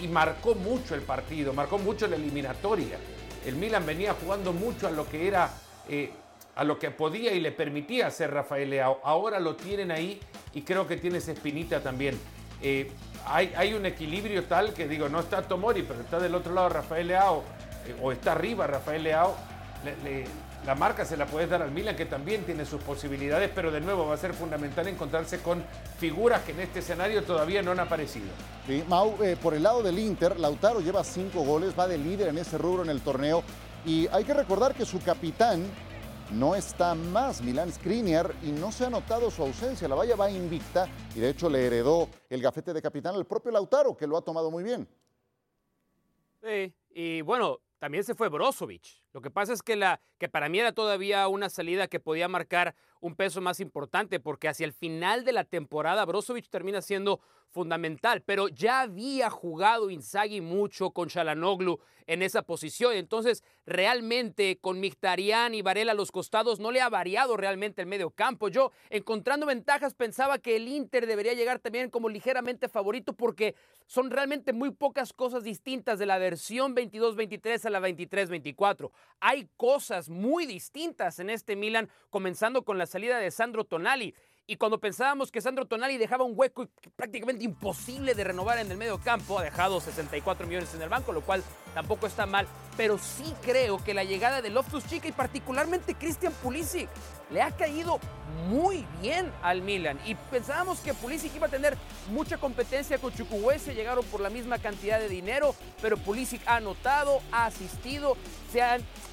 y 0.00 0.08
marcó 0.08 0.54
mucho 0.54 0.94
el 0.94 1.02
partido, 1.02 1.52
marcó 1.52 1.78
mucho 1.78 2.06
la 2.06 2.16
eliminatoria. 2.16 2.98
El 3.46 3.56
Milan 3.56 3.84
venía 3.84 4.14
jugando 4.14 4.52
mucho 4.52 4.86
a 4.86 4.90
lo 4.90 5.08
que 5.08 5.28
era, 5.28 5.50
eh, 5.88 6.10
a 6.56 6.64
lo 6.64 6.78
que 6.78 6.90
podía 6.90 7.32
y 7.32 7.40
le 7.40 7.52
permitía 7.52 8.06
hacer 8.06 8.32
Rafael 8.32 8.70
Leao. 8.70 9.00
Ahora 9.04 9.38
lo 9.38 9.54
tienen 9.54 9.90
ahí 9.90 10.20
y 10.54 10.62
creo 10.62 10.86
que 10.86 10.96
tiene 10.96 11.18
espinita 11.18 11.80
también. 11.80 12.18
Eh, 12.62 12.90
hay, 13.26 13.52
hay, 13.56 13.74
un 13.74 13.84
equilibrio 13.86 14.44
tal 14.44 14.72
que 14.72 14.88
digo, 14.88 15.08
no 15.08 15.20
está 15.20 15.42
Tomori, 15.42 15.82
pero 15.82 16.00
está 16.00 16.18
del 16.18 16.34
otro 16.34 16.54
lado 16.54 16.68
Rafael 16.70 17.08
Leao, 17.08 17.42
eh, 17.86 17.96
o 18.02 18.12
está 18.12 18.32
arriba 18.32 18.66
Rafael 18.66 19.02
Leao. 19.02 19.36
le, 20.02 20.24
la 20.66 20.74
marca 20.74 21.04
se 21.04 21.16
la 21.16 21.26
puedes 21.26 21.50
dar 21.50 21.60
al 21.60 21.70
Milan, 21.70 21.94
que 21.94 22.06
también 22.06 22.44
tiene 22.44 22.64
sus 22.64 22.82
posibilidades, 22.82 23.50
pero 23.54 23.70
de 23.70 23.80
nuevo 23.80 24.06
va 24.06 24.14
a 24.14 24.18
ser 24.18 24.32
fundamental 24.32 24.88
encontrarse 24.88 25.40
con 25.40 25.62
figuras 25.98 26.42
que 26.42 26.52
en 26.52 26.60
este 26.60 26.78
escenario 26.78 27.22
todavía 27.22 27.62
no 27.62 27.72
han 27.72 27.80
aparecido. 27.80 28.26
Sí, 28.66 28.82
Mau, 28.88 29.22
eh, 29.22 29.36
por 29.36 29.54
el 29.54 29.62
lado 29.62 29.82
del 29.82 29.98
Inter, 29.98 30.40
Lautaro 30.40 30.80
lleva 30.80 31.04
cinco 31.04 31.42
goles, 31.42 31.78
va 31.78 31.86
de 31.86 31.98
líder 31.98 32.28
en 32.28 32.38
ese 32.38 32.56
rubro 32.56 32.82
en 32.82 32.88
el 32.88 33.02
torneo, 33.02 33.42
y 33.84 34.08
hay 34.08 34.24
que 34.24 34.32
recordar 34.32 34.74
que 34.74 34.86
su 34.86 35.02
capitán 35.02 35.66
no 36.32 36.54
está 36.54 36.94
más, 36.94 37.42
Milan 37.42 37.70
Skriniar, 37.70 38.34
y 38.42 38.50
no 38.50 38.72
se 38.72 38.86
ha 38.86 38.90
notado 38.90 39.30
su 39.30 39.42
ausencia. 39.42 39.86
La 39.86 39.94
valla 39.94 40.16
va 40.16 40.30
invicta, 40.30 40.88
y 41.14 41.20
de 41.20 41.28
hecho 41.28 41.50
le 41.50 41.66
heredó 41.66 42.08
el 42.30 42.40
gafete 42.40 42.72
de 42.72 42.80
capitán 42.80 43.14
al 43.14 43.26
propio 43.26 43.52
Lautaro, 43.52 43.94
que 43.94 44.06
lo 44.06 44.16
ha 44.16 44.22
tomado 44.22 44.50
muy 44.50 44.64
bien. 44.64 44.88
Sí, 46.42 46.74
y 46.94 47.20
bueno, 47.20 47.60
también 47.78 48.02
se 48.02 48.14
fue 48.14 48.30
Brozovic. 48.30 49.03
Lo 49.14 49.20
que 49.20 49.30
pasa 49.30 49.52
es 49.52 49.62
que, 49.62 49.76
la, 49.76 50.00
que 50.18 50.28
para 50.28 50.48
mí 50.48 50.58
era 50.58 50.72
todavía 50.72 51.28
una 51.28 51.48
salida 51.48 51.86
que 51.86 52.00
podía 52.00 52.26
marcar 52.26 52.74
un 53.00 53.14
peso 53.14 53.40
más 53.40 53.60
importante, 53.60 54.18
porque 54.18 54.48
hacia 54.48 54.66
el 54.66 54.72
final 54.72 55.24
de 55.24 55.32
la 55.32 55.44
temporada 55.44 56.04
Brozovic 56.04 56.48
termina 56.50 56.82
siendo 56.82 57.20
fundamental, 57.54 58.22
pero 58.22 58.48
ya 58.48 58.80
había 58.80 59.30
jugado 59.30 59.88
Inzaghi 59.88 60.40
mucho 60.40 60.90
con 60.90 61.08
Chalanoglu 61.08 61.78
en 62.06 62.22
esa 62.22 62.42
posición. 62.42 62.94
Entonces, 62.94 63.44
realmente 63.64 64.58
con 64.60 64.80
Mictarian 64.80 65.54
y 65.54 65.62
Varela 65.62 65.92
a 65.92 65.94
los 65.94 66.10
costados 66.10 66.58
no 66.58 66.72
le 66.72 66.80
ha 66.80 66.88
variado 66.88 67.36
realmente 67.36 67.80
el 67.80 67.86
medio 67.86 68.10
campo. 68.10 68.48
Yo, 68.48 68.72
encontrando 68.90 69.46
ventajas, 69.46 69.94
pensaba 69.94 70.38
que 70.38 70.56
el 70.56 70.66
Inter 70.66 71.06
debería 71.06 71.34
llegar 71.34 71.60
también 71.60 71.90
como 71.90 72.08
ligeramente 72.08 72.68
favorito 72.68 73.12
porque 73.12 73.54
son 73.86 74.10
realmente 74.10 74.52
muy 74.52 74.70
pocas 74.72 75.12
cosas 75.12 75.44
distintas 75.44 75.98
de 75.98 76.06
la 76.06 76.18
versión 76.18 76.74
22-23 76.74 77.64
a 77.64 77.70
la 77.70 77.80
23-24. 77.80 78.90
Hay 79.20 79.48
cosas 79.56 80.08
muy 80.08 80.46
distintas 80.46 81.18
en 81.18 81.30
este 81.30 81.56
Milan, 81.56 81.88
comenzando 82.10 82.64
con 82.64 82.78
la 82.78 82.86
salida 82.86 83.18
de 83.18 83.30
Sandro 83.30 83.64
Tonali. 83.64 84.14
Y 84.46 84.56
cuando 84.56 84.78
pensábamos 84.78 85.32
que 85.32 85.40
Sandro 85.40 85.66
Tonali 85.66 85.96
dejaba 85.96 86.24
un 86.24 86.34
hueco 86.36 86.68
prácticamente 86.96 87.44
imposible 87.44 88.14
de 88.14 88.24
renovar 88.24 88.58
en 88.58 88.70
el 88.70 88.76
medio 88.76 89.00
campo, 89.00 89.38
ha 89.38 89.42
dejado 89.42 89.80
64 89.80 90.46
millones 90.46 90.74
en 90.74 90.82
el 90.82 90.90
banco, 90.90 91.12
lo 91.12 91.22
cual 91.22 91.42
tampoco 91.74 92.06
está 92.06 92.26
mal. 92.26 92.46
Pero 92.76 92.98
sí 92.98 93.34
creo 93.42 93.82
que 93.82 93.94
la 93.94 94.04
llegada 94.04 94.42
de 94.42 94.50
Loftus 94.50 94.86
Chica 94.86 95.06
y 95.08 95.12
particularmente 95.12 95.94
Christian 95.94 96.32
Pulisic 96.42 96.88
le 97.30 97.42
ha 97.42 97.50
caído 97.50 98.00
muy 98.48 98.86
bien 99.00 99.30
al 99.42 99.62
Milan. 99.62 99.98
Y 100.06 100.14
pensábamos 100.14 100.80
que 100.80 100.94
Pulisic 100.94 101.34
iba 101.36 101.46
a 101.46 101.50
tener 101.50 101.76
mucha 102.10 102.36
competencia 102.36 102.98
con 102.98 103.12
Chukwueze, 103.12 103.74
llegaron 103.74 104.04
por 104.06 104.20
la 104.20 104.30
misma 104.30 104.58
cantidad 104.58 104.98
de 104.98 105.08
dinero, 105.08 105.54
pero 105.80 105.96
Pulisic 105.96 106.42
ha 106.46 106.56
anotado, 106.56 107.20
ha 107.30 107.46
asistido, 107.46 108.16
se 108.52 108.62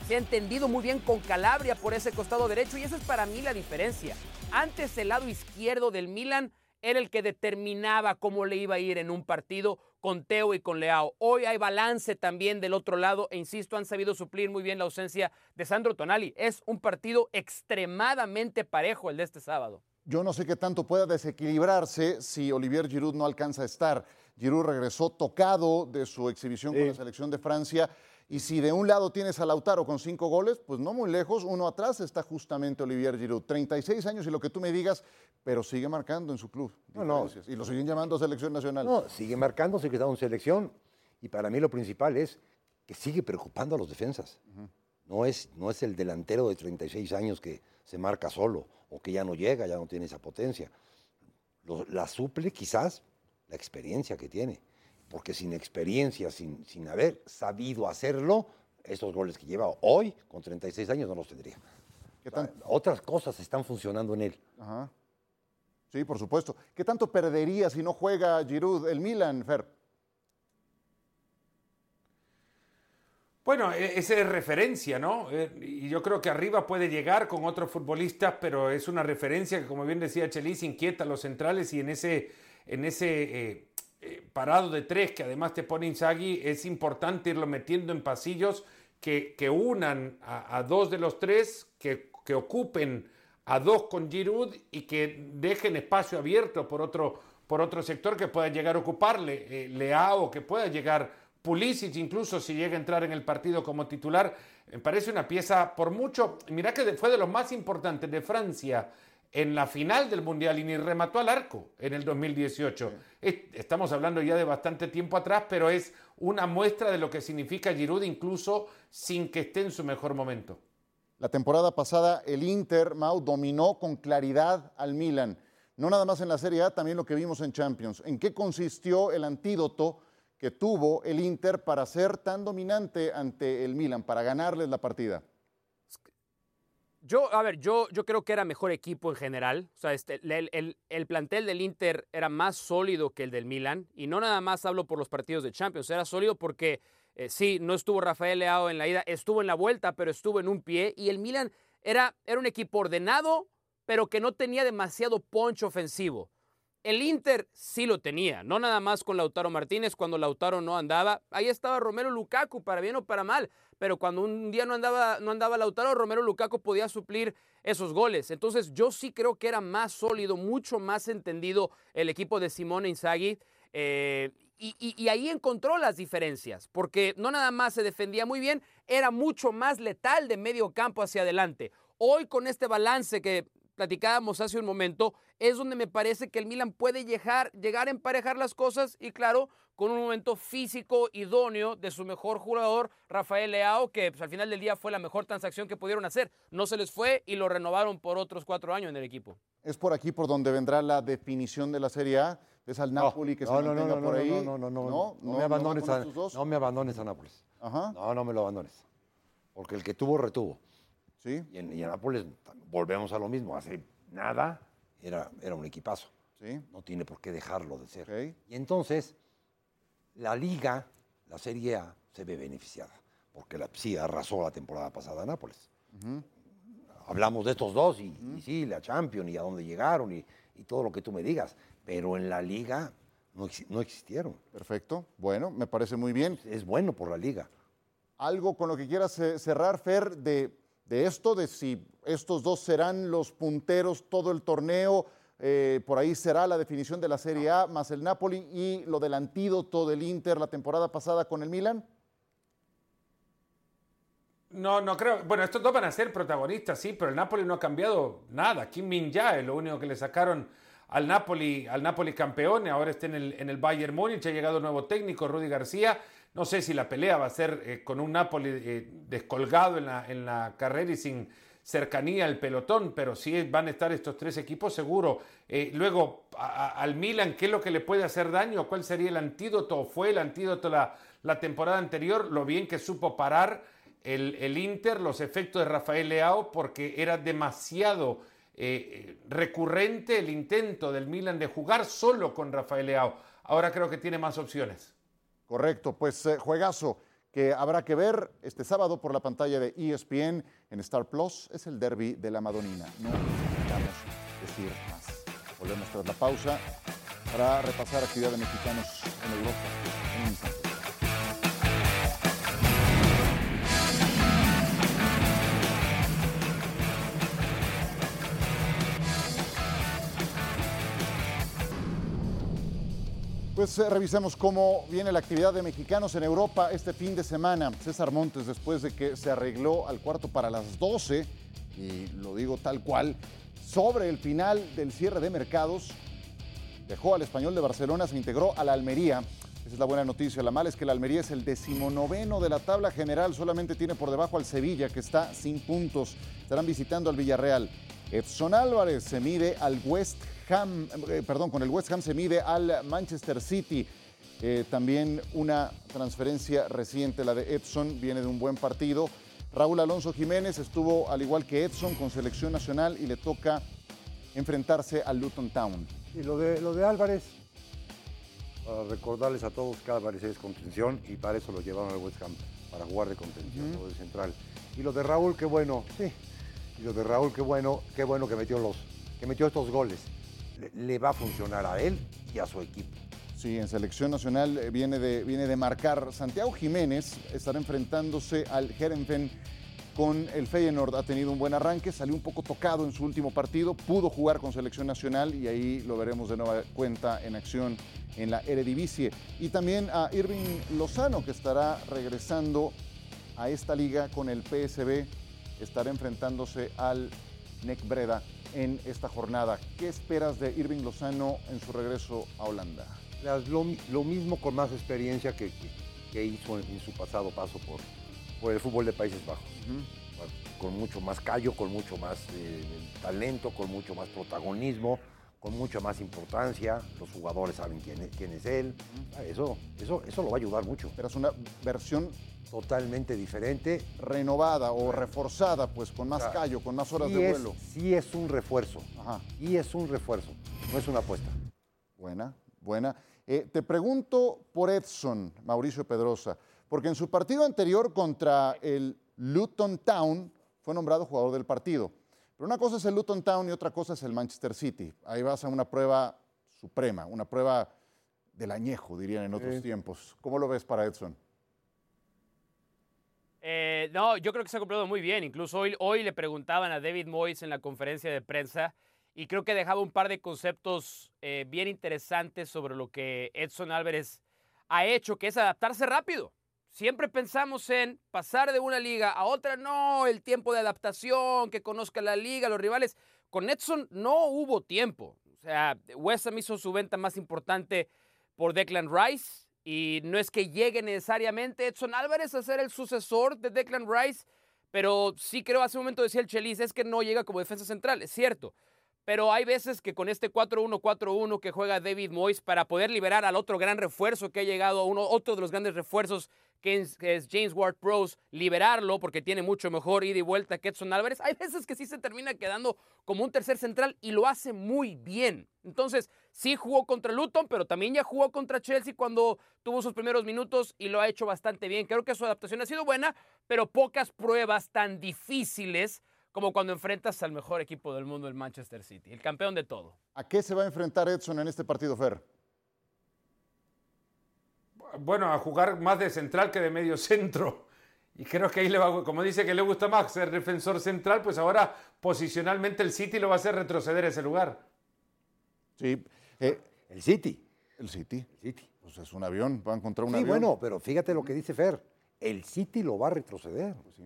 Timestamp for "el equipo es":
198.98-199.80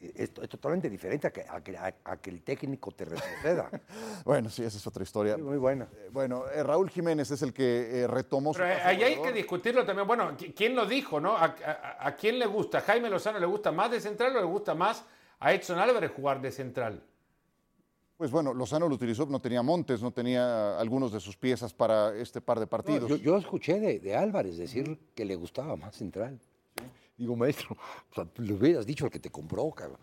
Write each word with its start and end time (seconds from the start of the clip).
es, 0.00 0.32
totalmente 0.32 0.88
diferente 0.88 1.26
a 1.26 1.30
que, 1.30 2.30
el 2.30 2.42
técnico 2.42 2.92
te 2.92 3.04
retroceda. 3.04 3.70
bueno, 4.24 4.50
sí, 4.50 4.62
esa 4.62 4.78
es 4.78 4.86
otra 4.86 5.02
historia. 5.02 5.36
muy 5.36 5.58
buena. 5.58 5.88
Eh, 5.92 6.10
bueno, 6.12 6.44
eh, 6.48 6.62
Raúl 6.62 6.90
Jiménez 6.90 7.30
es 7.30 7.42
el 7.42 7.52
que 7.52 8.02
eh, 8.02 8.06
retomó 8.06 8.52
Pero 8.52 8.66
ahí 8.84 9.02
hay 9.02 9.22
que 9.22 9.32
discutirlo 9.32 9.84
también. 9.84 10.06
Bueno, 10.06 10.36
¿quién 10.54 10.74
lo 10.74 10.86
dijo, 10.86 11.20
no? 11.20 11.36
¿A, 11.36 11.54
a, 12.00 12.16
quién 12.16 12.38
le 12.38 12.46
gusta? 12.46 12.80
¿Jaime 12.80 13.10
Lozano 13.10 13.38
le 13.38 13.46
gusta 13.46 13.72
más 13.72 13.90
de 13.90 14.00
central 14.00 14.36
o 14.36 14.40
le 14.40 14.46
gusta 14.46 14.74
más 14.74 15.04
a 15.40 15.52
Edson 15.52 15.78
Álvarez 15.78 16.10
jugar 16.14 16.40
de 16.40 16.50
central? 16.50 17.02
Pues 18.18 18.32
bueno, 18.32 18.52
Lozano 18.52 18.88
lo 18.88 18.96
utilizó, 18.96 19.26
no 19.26 19.40
tenía 19.40 19.62
Montes, 19.62 20.02
no 20.02 20.10
tenía 20.10 20.76
algunos 20.76 21.12
de 21.12 21.20
sus 21.20 21.36
piezas 21.36 21.72
para 21.72 22.16
este 22.16 22.40
par 22.40 22.58
de 22.58 22.66
partidos. 22.66 23.20
yo, 23.20 23.36
escuché 23.36 23.78
de, 23.78 24.16
Álvarez 24.16 24.56
decir 24.56 24.98
que 25.14 25.24
le 25.24 25.36
gustaba 25.36 25.76
más 25.76 25.94
central. 25.94 26.40
Digo, 27.18 27.34
maestro, 27.34 27.76
le 28.36 28.52
hubieras 28.52 28.86
dicho 28.86 29.04
al 29.04 29.10
que 29.10 29.18
te 29.18 29.28
compró, 29.28 29.70
cabrón. 29.72 30.00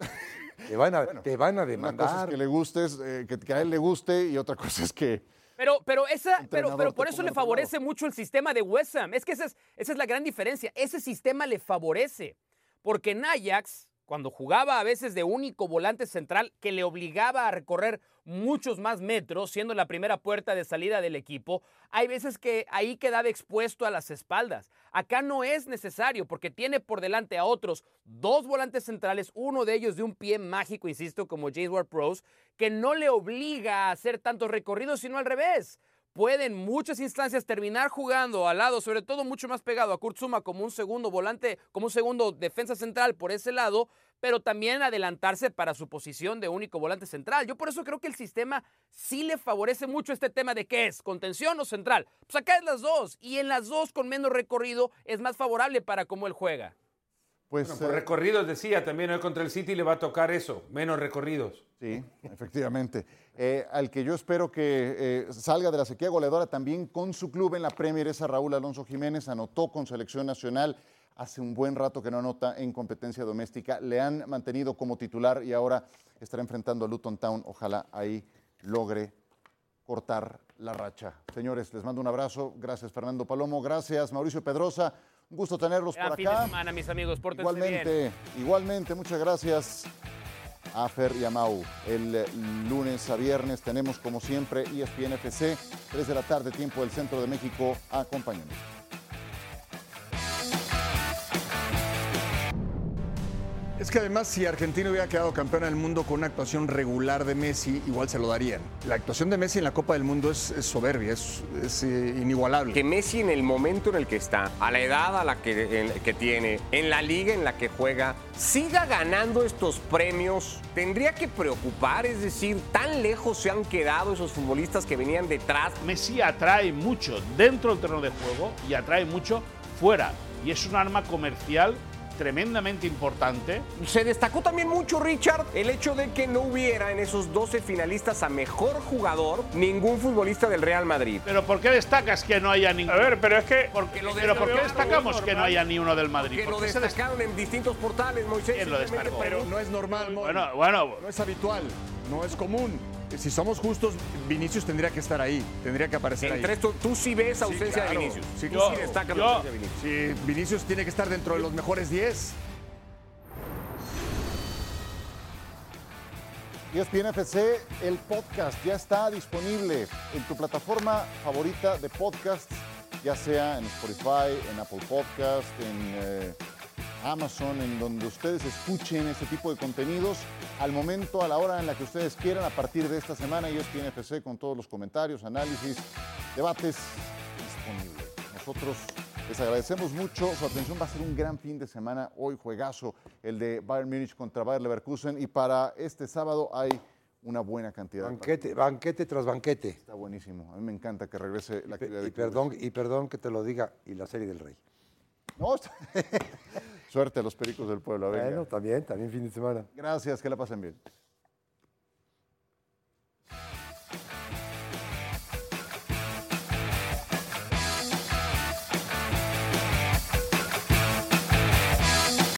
Te 0.68 0.76
van 0.76 0.94
a, 0.94 1.20
te 1.20 1.36
van 1.36 1.58
a 1.58 1.66
demandar. 1.66 2.06
Una 2.06 2.12
cosa 2.14 2.24
es 2.24 2.30
que 2.30 2.36
le 2.36 2.46
gustes, 2.46 2.98
eh, 3.04 3.26
que, 3.26 3.52
a 3.52 3.60
él 3.60 3.70
le 3.70 3.76
guste, 3.76 4.28
y 4.28 4.38
otra 4.38 4.54
cosa 4.54 4.84
es 4.84 4.92
que. 4.92 5.20
Pero, 5.56 5.82
pero, 5.84 6.06
esa, 6.06 6.46
pero, 6.48 6.76
pero 6.76 6.94
por 6.94 7.08
eso 7.08 7.24
le 7.24 7.32
favorece 7.32 7.80
mucho 7.80 8.06
el 8.06 8.12
sistema 8.12 8.54
de 8.54 8.62
West 8.62 8.94
Ham. 8.94 9.14
Es 9.14 9.24
que 9.24 9.32
esa 9.32 9.46
es, 9.46 9.56
esa 9.76 9.92
es 9.92 9.98
la 9.98 10.06
gran 10.06 10.22
diferencia. 10.22 10.72
Ese 10.76 11.00
sistema 11.00 11.44
le 11.46 11.58
favorece. 11.58 12.36
Porque 12.82 13.10
en 13.10 13.24
Ajax, 13.24 13.88
cuando 14.06 14.30
jugaba 14.30 14.80
a 14.80 14.84
veces 14.84 15.14
de 15.14 15.24
único 15.24 15.68
volante 15.68 16.06
central 16.06 16.52
que 16.60 16.72
le 16.72 16.84
obligaba 16.84 17.48
a 17.48 17.50
recorrer 17.50 18.00
muchos 18.24 18.78
más 18.78 19.00
metros, 19.00 19.50
siendo 19.50 19.74
la 19.74 19.86
primera 19.86 20.16
puerta 20.16 20.54
de 20.54 20.64
salida 20.64 21.00
del 21.00 21.16
equipo, 21.16 21.62
hay 21.90 22.06
veces 22.06 22.38
que 22.38 22.66
ahí 22.70 22.96
quedaba 22.96 23.28
expuesto 23.28 23.84
a 23.84 23.90
las 23.90 24.10
espaldas. 24.10 24.70
Acá 24.92 25.22
no 25.22 25.44
es 25.44 25.66
necesario 25.66 26.26
porque 26.26 26.50
tiene 26.50 26.80
por 26.80 27.00
delante 27.00 27.38
a 27.38 27.44
otros 27.44 27.84
dos 28.04 28.46
volantes 28.46 28.84
centrales, 28.84 29.30
uno 29.34 29.64
de 29.64 29.74
ellos 29.74 29.96
de 29.96 30.02
un 30.02 30.14
pie 30.14 30.38
mágico, 30.38 30.88
insisto, 30.88 31.26
como 31.26 31.48
James 31.52 31.70
Ward 31.70 31.86
Pros, 31.86 32.24
que 32.56 32.70
no 32.70 32.94
le 32.94 33.08
obliga 33.08 33.88
a 33.88 33.90
hacer 33.90 34.18
tantos 34.18 34.50
recorridos, 34.50 35.00
sino 35.00 35.18
al 35.18 35.24
revés 35.26 35.78
puede 36.14 36.46
en 36.46 36.54
muchas 36.54 37.00
instancias 37.00 37.44
terminar 37.44 37.90
jugando 37.90 38.48
al 38.48 38.58
lado, 38.58 38.80
sobre 38.80 39.02
todo 39.02 39.24
mucho 39.24 39.48
más 39.48 39.60
pegado 39.60 39.92
a 39.92 39.98
Kurtzuma 39.98 40.40
como 40.40 40.64
un 40.64 40.70
segundo 40.70 41.10
volante, 41.10 41.58
como 41.72 41.86
un 41.86 41.92
segundo 41.92 42.32
defensa 42.32 42.74
central 42.76 43.14
por 43.16 43.32
ese 43.32 43.52
lado, 43.52 43.88
pero 44.20 44.40
también 44.40 44.82
adelantarse 44.82 45.50
para 45.50 45.74
su 45.74 45.88
posición 45.88 46.40
de 46.40 46.48
único 46.48 46.78
volante 46.78 47.04
central. 47.04 47.46
Yo 47.46 47.56
por 47.56 47.68
eso 47.68 47.84
creo 47.84 47.98
que 47.98 48.06
el 48.06 48.14
sistema 48.14 48.64
sí 48.88 49.24
le 49.24 49.36
favorece 49.36 49.86
mucho 49.86 50.12
este 50.12 50.30
tema 50.30 50.54
de 50.54 50.66
qué 50.66 50.86
es, 50.86 51.02
contención 51.02 51.58
o 51.60 51.64
central. 51.64 52.06
Pues 52.26 52.40
acá 52.40 52.56
es 52.56 52.64
las 52.64 52.80
dos, 52.80 53.18
y 53.20 53.38
en 53.38 53.48
las 53.48 53.66
dos 53.66 53.92
con 53.92 54.08
menos 54.08 54.30
recorrido 54.30 54.92
es 55.04 55.20
más 55.20 55.36
favorable 55.36 55.82
para 55.82 56.06
cómo 56.06 56.28
él 56.28 56.32
juega. 56.32 56.76
Pues 57.54 57.70
por 57.70 57.92
eh, 57.92 57.94
recorridos 57.94 58.48
decía 58.48 58.84
también 58.84 59.10
hoy 59.10 59.20
contra 59.20 59.44
el 59.44 59.48
City 59.48 59.76
le 59.76 59.84
va 59.84 59.92
a 59.92 59.98
tocar 60.00 60.32
eso, 60.32 60.64
menos 60.72 60.98
recorridos. 60.98 61.62
Sí, 61.78 62.02
efectivamente. 62.24 63.06
Eh, 63.36 63.64
al 63.70 63.92
que 63.92 64.02
yo 64.02 64.12
espero 64.12 64.50
que 64.50 64.96
eh, 64.98 65.26
salga 65.32 65.70
de 65.70 65.78
la 65.78 65.84
sequía 65.84 66.08
goleadora 66.08 66.48
también 66.48 66.88
con 66.88 67.14
su 67.14 67.30
club 67.30 67.54
en 67.54 67.62
la 67.62 67.70
Premier 67.70 68.08
es 68.08 68.20
a 68.22 68.26
Raúl 68.26 68.54
Alonso 68.54 68.84
Jiménez, 68.84 69.28
anotó 69.28 69.70
con 69.70 69.86
selección 69.86 70.26
nacional. 70.26 70.76
Hace 71.14 71.40
un 71.40 71.54
buen 71.54 71.76
rato 71.76 72.02
que 72.02 72.10
no 72.10 72.18
anota 72.18 72.56
en 72.58 72.72
competencia 72.72 73.22
doméstica. 73.22 73.78
Le 73.78 74.00
han 74.00 74.28
mantenido 74.28 74.76
como 74.76 74.96
titular 74.96 75.44
y 75.44 75.52
ahora 75.52 75.84
estará 76.18 76.42
enfrentando 76.42 76.86
a 76.86 76.88
Luton 76.88 77.18
Town. 77.18 77.44
Ojalá 77.46 77.86
ahí 77.92 78.24
logre 78.62 79.12
cortar 79.84 80.40
la 80.58 80.72
racha. 80.72 81.14
Señores, 81.32 81.72
les 81.72 81.84
mando 81.84 82.00
un 82.00 82.08
abrazo. 82.08 82.52
Gracias, 82.56 82.90
Fernando 82.90 83.24
Palomo. 83.24 83.62
Gracias, 83.62 84.12
Mauricio 84.12 84.42
Pedrosa. 84.42 84.92
Un 85.30 85.36
gusto 85.36 85.58
tenerlos 85.58 85.96
por 85.96 86.16
fin 86.16 86.28
acá. 86.28 86.40
De 86.40 86.46
semana, 86.46 86.72
mis 86.72 86.88
amigos. 86.88 87.18
igualmente, 87.18 88.12
igualmente, 88.38 88.94
muchas 88.94 89.18
gracias 89.18 89.84
a 90.74 90.88
Fer 90.88 91.14
y 91.16 91.24
a 91.24 91.30
Mau. 91.30 91.62
El 91.86 92.24
lunes 92.68 93.08
a 93.10 93.16
viernes 93.16 93.62
tenemos, 93.62 93.98
como 93.98 94.20
siempre, 94.20 94.62
ESPN 94.62 95.14
FC, 95.14 95.56
3 95.92 96.06
de 96.06 96.14
la 96.14 96.22
tarde, 96.22 96.50
tiempo 96.50 96.80
del 96.82 96.90
centro 96.90 97.20
de 97.20 97.26
México. 97.26 97.76
Acompáñenos. 97.90 98.73
Es 103.84 103.90
que 103.90 103.98
además 103.98 104.28
si 104.28 104.46
Argentina 104.46 104.88
hubiera 104.88 105.08
quedado 105.08 105.34
campeón 105.34 105.64
del 105.64 105.76
mundo 105.76 106.04
con 106.04 106.14
una 106.14 106.28
actuación 106.28 106.68
regular 106.68 107.26
de 107.26 107.34
Messi, 107.34 107.82
igual 107.86 108.08
se 108.08 108.18
lo 108.18 108.28
darían. 108.28 108.62
La 108.88 108.94
actuación 108.94 109.28
de 109.28 109.36
Messi 109.36 109.58
en 109.58 109.64
la 109.64 109.72
Copa 109.72 109.92
del 109.92 110.04
Mundo 110.04 110.30
es, 110.30 110.54
soberbia, 110.60 111.12
es, 111.12 111.82
eh, 111.82 112.14
inigualable. 112.18 112.72
Que 112.72 112.82
Messi 112.82 113.20
en 113.20 113.28
el 113.28 113.42
momento 113.42 113.90
en 113.90 113.96
el 113.96 114.06
que 114.06 114.16
está, 114.16 114.50
a 114.58 114.70
la 114.70 114.80
edad 114.80 115.20
a 115.20 115.22
la 115.22 115.42
que, 115.42 116.00
que 116.02 116.14
tiene, 116.14 116.60
en 116.72 116.88
la 116.88 117.02
liga 117.02 117.34
en 117.34 117.44
la 117.44 117.58
que 117.58 117.68
juega, 117.68 118.16
siga 118.34 118.86
ganando 118.86 119.44
estos 119.44 119.80
premios, 119.80 120.60
tendría 120.74 121.14
que 121.14 121.28
preocupar, 121.28 122.06
es 122.06 122.22
decir, 122.22 122.58
tan 122.72 123.02
lejos 123.02 123.36
se 123.36 123.50
han 123.50 123.66
quedado 123.66 124.14
esos 124.14 124.32
futbolistas 124.32 124.86
que 124.86 124.96
venían 124.96 125.28
detrás. 125.28 125.74
Messi 125.84 126.22
atrae 126.22 126.72
mucho 126.72 127.20
dentro 127.36 127.72
del 127.72 127.80
terreno 127.80 128.00
de 128.00 128.08
juego 128.08 128.50
y 128.66 128.72
atrae 128.72 129.04
mucho 129.04 129.42
fuera. 129.78 130.12
Y 130.42 130.52
es 130.52 130.64
un 130.64 130.74
arma 130.74 131.02
comercial 131.04 131.74
tremendamente 132.16 132.86
importante. 132.86 133.62
Se 133.86 134.04
destacó 134.04 134.42
también 134.42 134.68
mucho, 134.68 135.00
Richard, 135.00 135.46
el 135.54 135.70
hecho 135.70 135.94
de 135.94 136.10
que 136.12 136.26
no 136.26 136.40
hubiera 136.40 136.90
en 136.90 136.98
esos 136.98 137.32
12 137.32 137.60
finalistas 137.60 138.22
a 138.22 138.28
mejor 138.28 138.80
jugador 138.80 139.44
ningún 139.54 139.98
futbolista 139.98 140.48
del 140.48 140.62
Real 140.62 140.84
Madrid. 140.86 141.20
Pero 141.24 141.44
¿por 141.44 141.60
qué 141.60 141.70
destacas 141.70 142.24
que 142.24 142.40
no 142.40 142.50
haya 142.50 142.72
ningún? 142.72 142.94
A 142.94 142.98
ver, 142.98 143.18
pero 143.20 143.38
es 143.38 143.44
que. 143.44 143.70
Porque 143.72 144.02
lo 144.02 144.14
pero 144.14 144.36
¿por 144.36 144.52
qué 144.52 144.62
destacamos 144.62 145.20
que 145.20 145.34
no 145.34 145.42
haya 145.42 145.64
ni 145.64 145.78
uno 145.78 145.94
del 145.94 146.08
Madrid? 146.08 146.38
Que 146.38 146.50
lo 146.50 146.60
destacaron 146.60 147.20
en 147.20 147.34
distintos 147.36 147.76
portales, 147.76 148.26
Moisés. 148.26 148.56
¿Quién 148.56 148.70
lo 148.70 148.78
destacó? 148.78 149.18
Pero 149.20 149.44
no 149.44 149.58
es 149.58 149.68
normal, 149.68 150.14
Bueno, 150.14 150.48
bueno. 150.54 150.96
No 151.02 151.08
es 151.08 151.20
habitual, 151.20 151.62
no 152.10 152.24
es 152.24 152.36
común 152.36 152.78
si 153.18 153.30
somos 153.30 153.58
justos, 153.58 153.94
Vinicius 154.28 154.64
tendría 154.64 154.90
que 154.90 155.00
estar 155.00 155.20
ahí, 155.20 155.42
tendría 155.62 155.88
que 155.88 155.96
aparecer 155.96 156.32
Entre 156.32 156.52
ahí. 156.52 156.54
Esto, 156.54 156.74
tú 156.82 156.94
sí 156.94 157.14
ves 157.14 157.42
ausencia 157.42 157.84
de 157.84 157.96
Vinicius. 157.96 158.26
Sí, 158.38 158.48
tú 158.48 158.58
sí 158.70 158.76
destacas 158.80 159.16
la 159.16 159.24
ausencia 159.24 159.50
de 159.50 159.58
Vinicius. 159.58 159.80
Sí, 159.82 160.22
Vinicius 160.26 160.62
tiene 160.64 160.84
que 160.84 160.90
estar 160.90 161.08
dentro 161.08 161.34
de 161.34 161.40
los 161.40 161.52
mejores 161.52 161.90
10. 161.90 162.32
ESPN 166.74 167.06
FC, 167.06 167.60
el 167.82 167.96
podcast 167.98 168.58
ya 168.64 168.74
está 168.74 169.08
disponible 169.08 169.86
en 170.12 170.22
tu 170.24 170.36
plataforma 170.36 171.04
favorita 171.22 171.78
de 171.78 171.88
podcasts, 171.88 172.52
ya 173.04 173.14
sea 173.14 173.58
en 173.58 173.64
Spotify, 173.66 174.36
en 174.50 174.58
Apple 174.58 174.80
Podcast, 174.88 175.46
en 175.60 175.94
eh, 176.02 176.34
Amazon, 177.04 177.60
en 177.60 177.78
donde 177.78 178.06
ustedes 178.06 178.42
escuchen 178.44 179.06
ese 179.08 179.26
tipo 179.26 179.50
de 179.52 179.58
contenidos 179.60 180.18
al 180.58 180.72
momento, 180.72 181.22
a 181.22 181.28
la 181.28 181.36
hora 181.36 181.60
en 181.60 181.66
la 181.66 181.74
que 181.74 181.84
ustedes 181.84 182.16
quieran, 182.16 182.44
a 182.44 182.50
partir 182.50 182.88
de 182.88 182.96
esta 182.96 183.14
semana, 183.14 183.48
ESPN 183.50 183.86
FC 183.86 184.22
con 184.22 184.38
todos 184.38 184.56
los 184.56 184.66
comentarios, 184.66 185.22
análisis, 185.22 185.76
debates 186.34 186.76
disponibles. 187.38 188.04
Nosotros 188.32 188.76
les 189.28 189.38
agradecemos 189.40 189.92
mucho 189.92 190.34
su 190.34 190.46
atención. 190.46 190.78
Va 190.80 190.86
a 190.86 190.88
ser 190.88 191.02
un 191.02 191.14
gran 191.14 191.38
fin 191.38 191.58
de 191.58 191.66
semana. 191.66 192.10
Hoy 192.16 192.38
juegazo 192.42 192.94
el 193.22 193.38
de 193.38 193.60
Bayern 193.60 193.90
Múnich 193.90 194.14
contra 194.14 194.42
Bayern 194.42 194.62
Leverkusen 194.62 195.20
y 195.20 195.26
para 195.26 195.74
este 195.76 196.06
sábado 196.06 196.50
hay 196.56 196.70
una 197.22 197.40
buena 197.40 197.70
cantidad. 197.72 198.04
Banquete, 198.06 198.54
banquete 198.54 199.04
tras 199.04 199.26
banquete. 199.26 199.68
Está 199.70 199.92
buenísimo. 199.94 200.52
A 200.54 200.56
mí 200.56 200.62
me 200.62 200.72
encanta 200.72 201.06
que 201.08 201.18
regrese 201.18 201.64
la 201.66 201.74
actividad 201.76 202.00
Y 202.00 202.04
de 202.04 202.12
perdón, 202.12 202.56
y 202.58 202.70
perdón 202.70 203.08
que 203.10 203.18
te 203.18 203.30
lo 203.30 203.42
diga, 203.44 203.72
y 203.84 203.94
la 203.94 204.06
serie 204.06 204.26
del 204.26 204.38
rey. 204.38 204.56
No, 205.38 205.54
está- 205.54 205.72
Suerte 206.94 207.18
a 207.18 207.24
los 207.24 207.34
Pericos 207.34 207.68
del 207.68 207.80
Pueblo. 207.80 208.08
Bueno, 208.10 208.46
también, 208.46 208.84
también 208.84 209.10
fin 209.10 209.24
de 209.24 209.30
semana. 209.30 209.66
Gracias, 209.74 210.22
que 210.22 210.30
la 210.30 210.36
pasen 210.36 210.60
bien. 210.60 210.80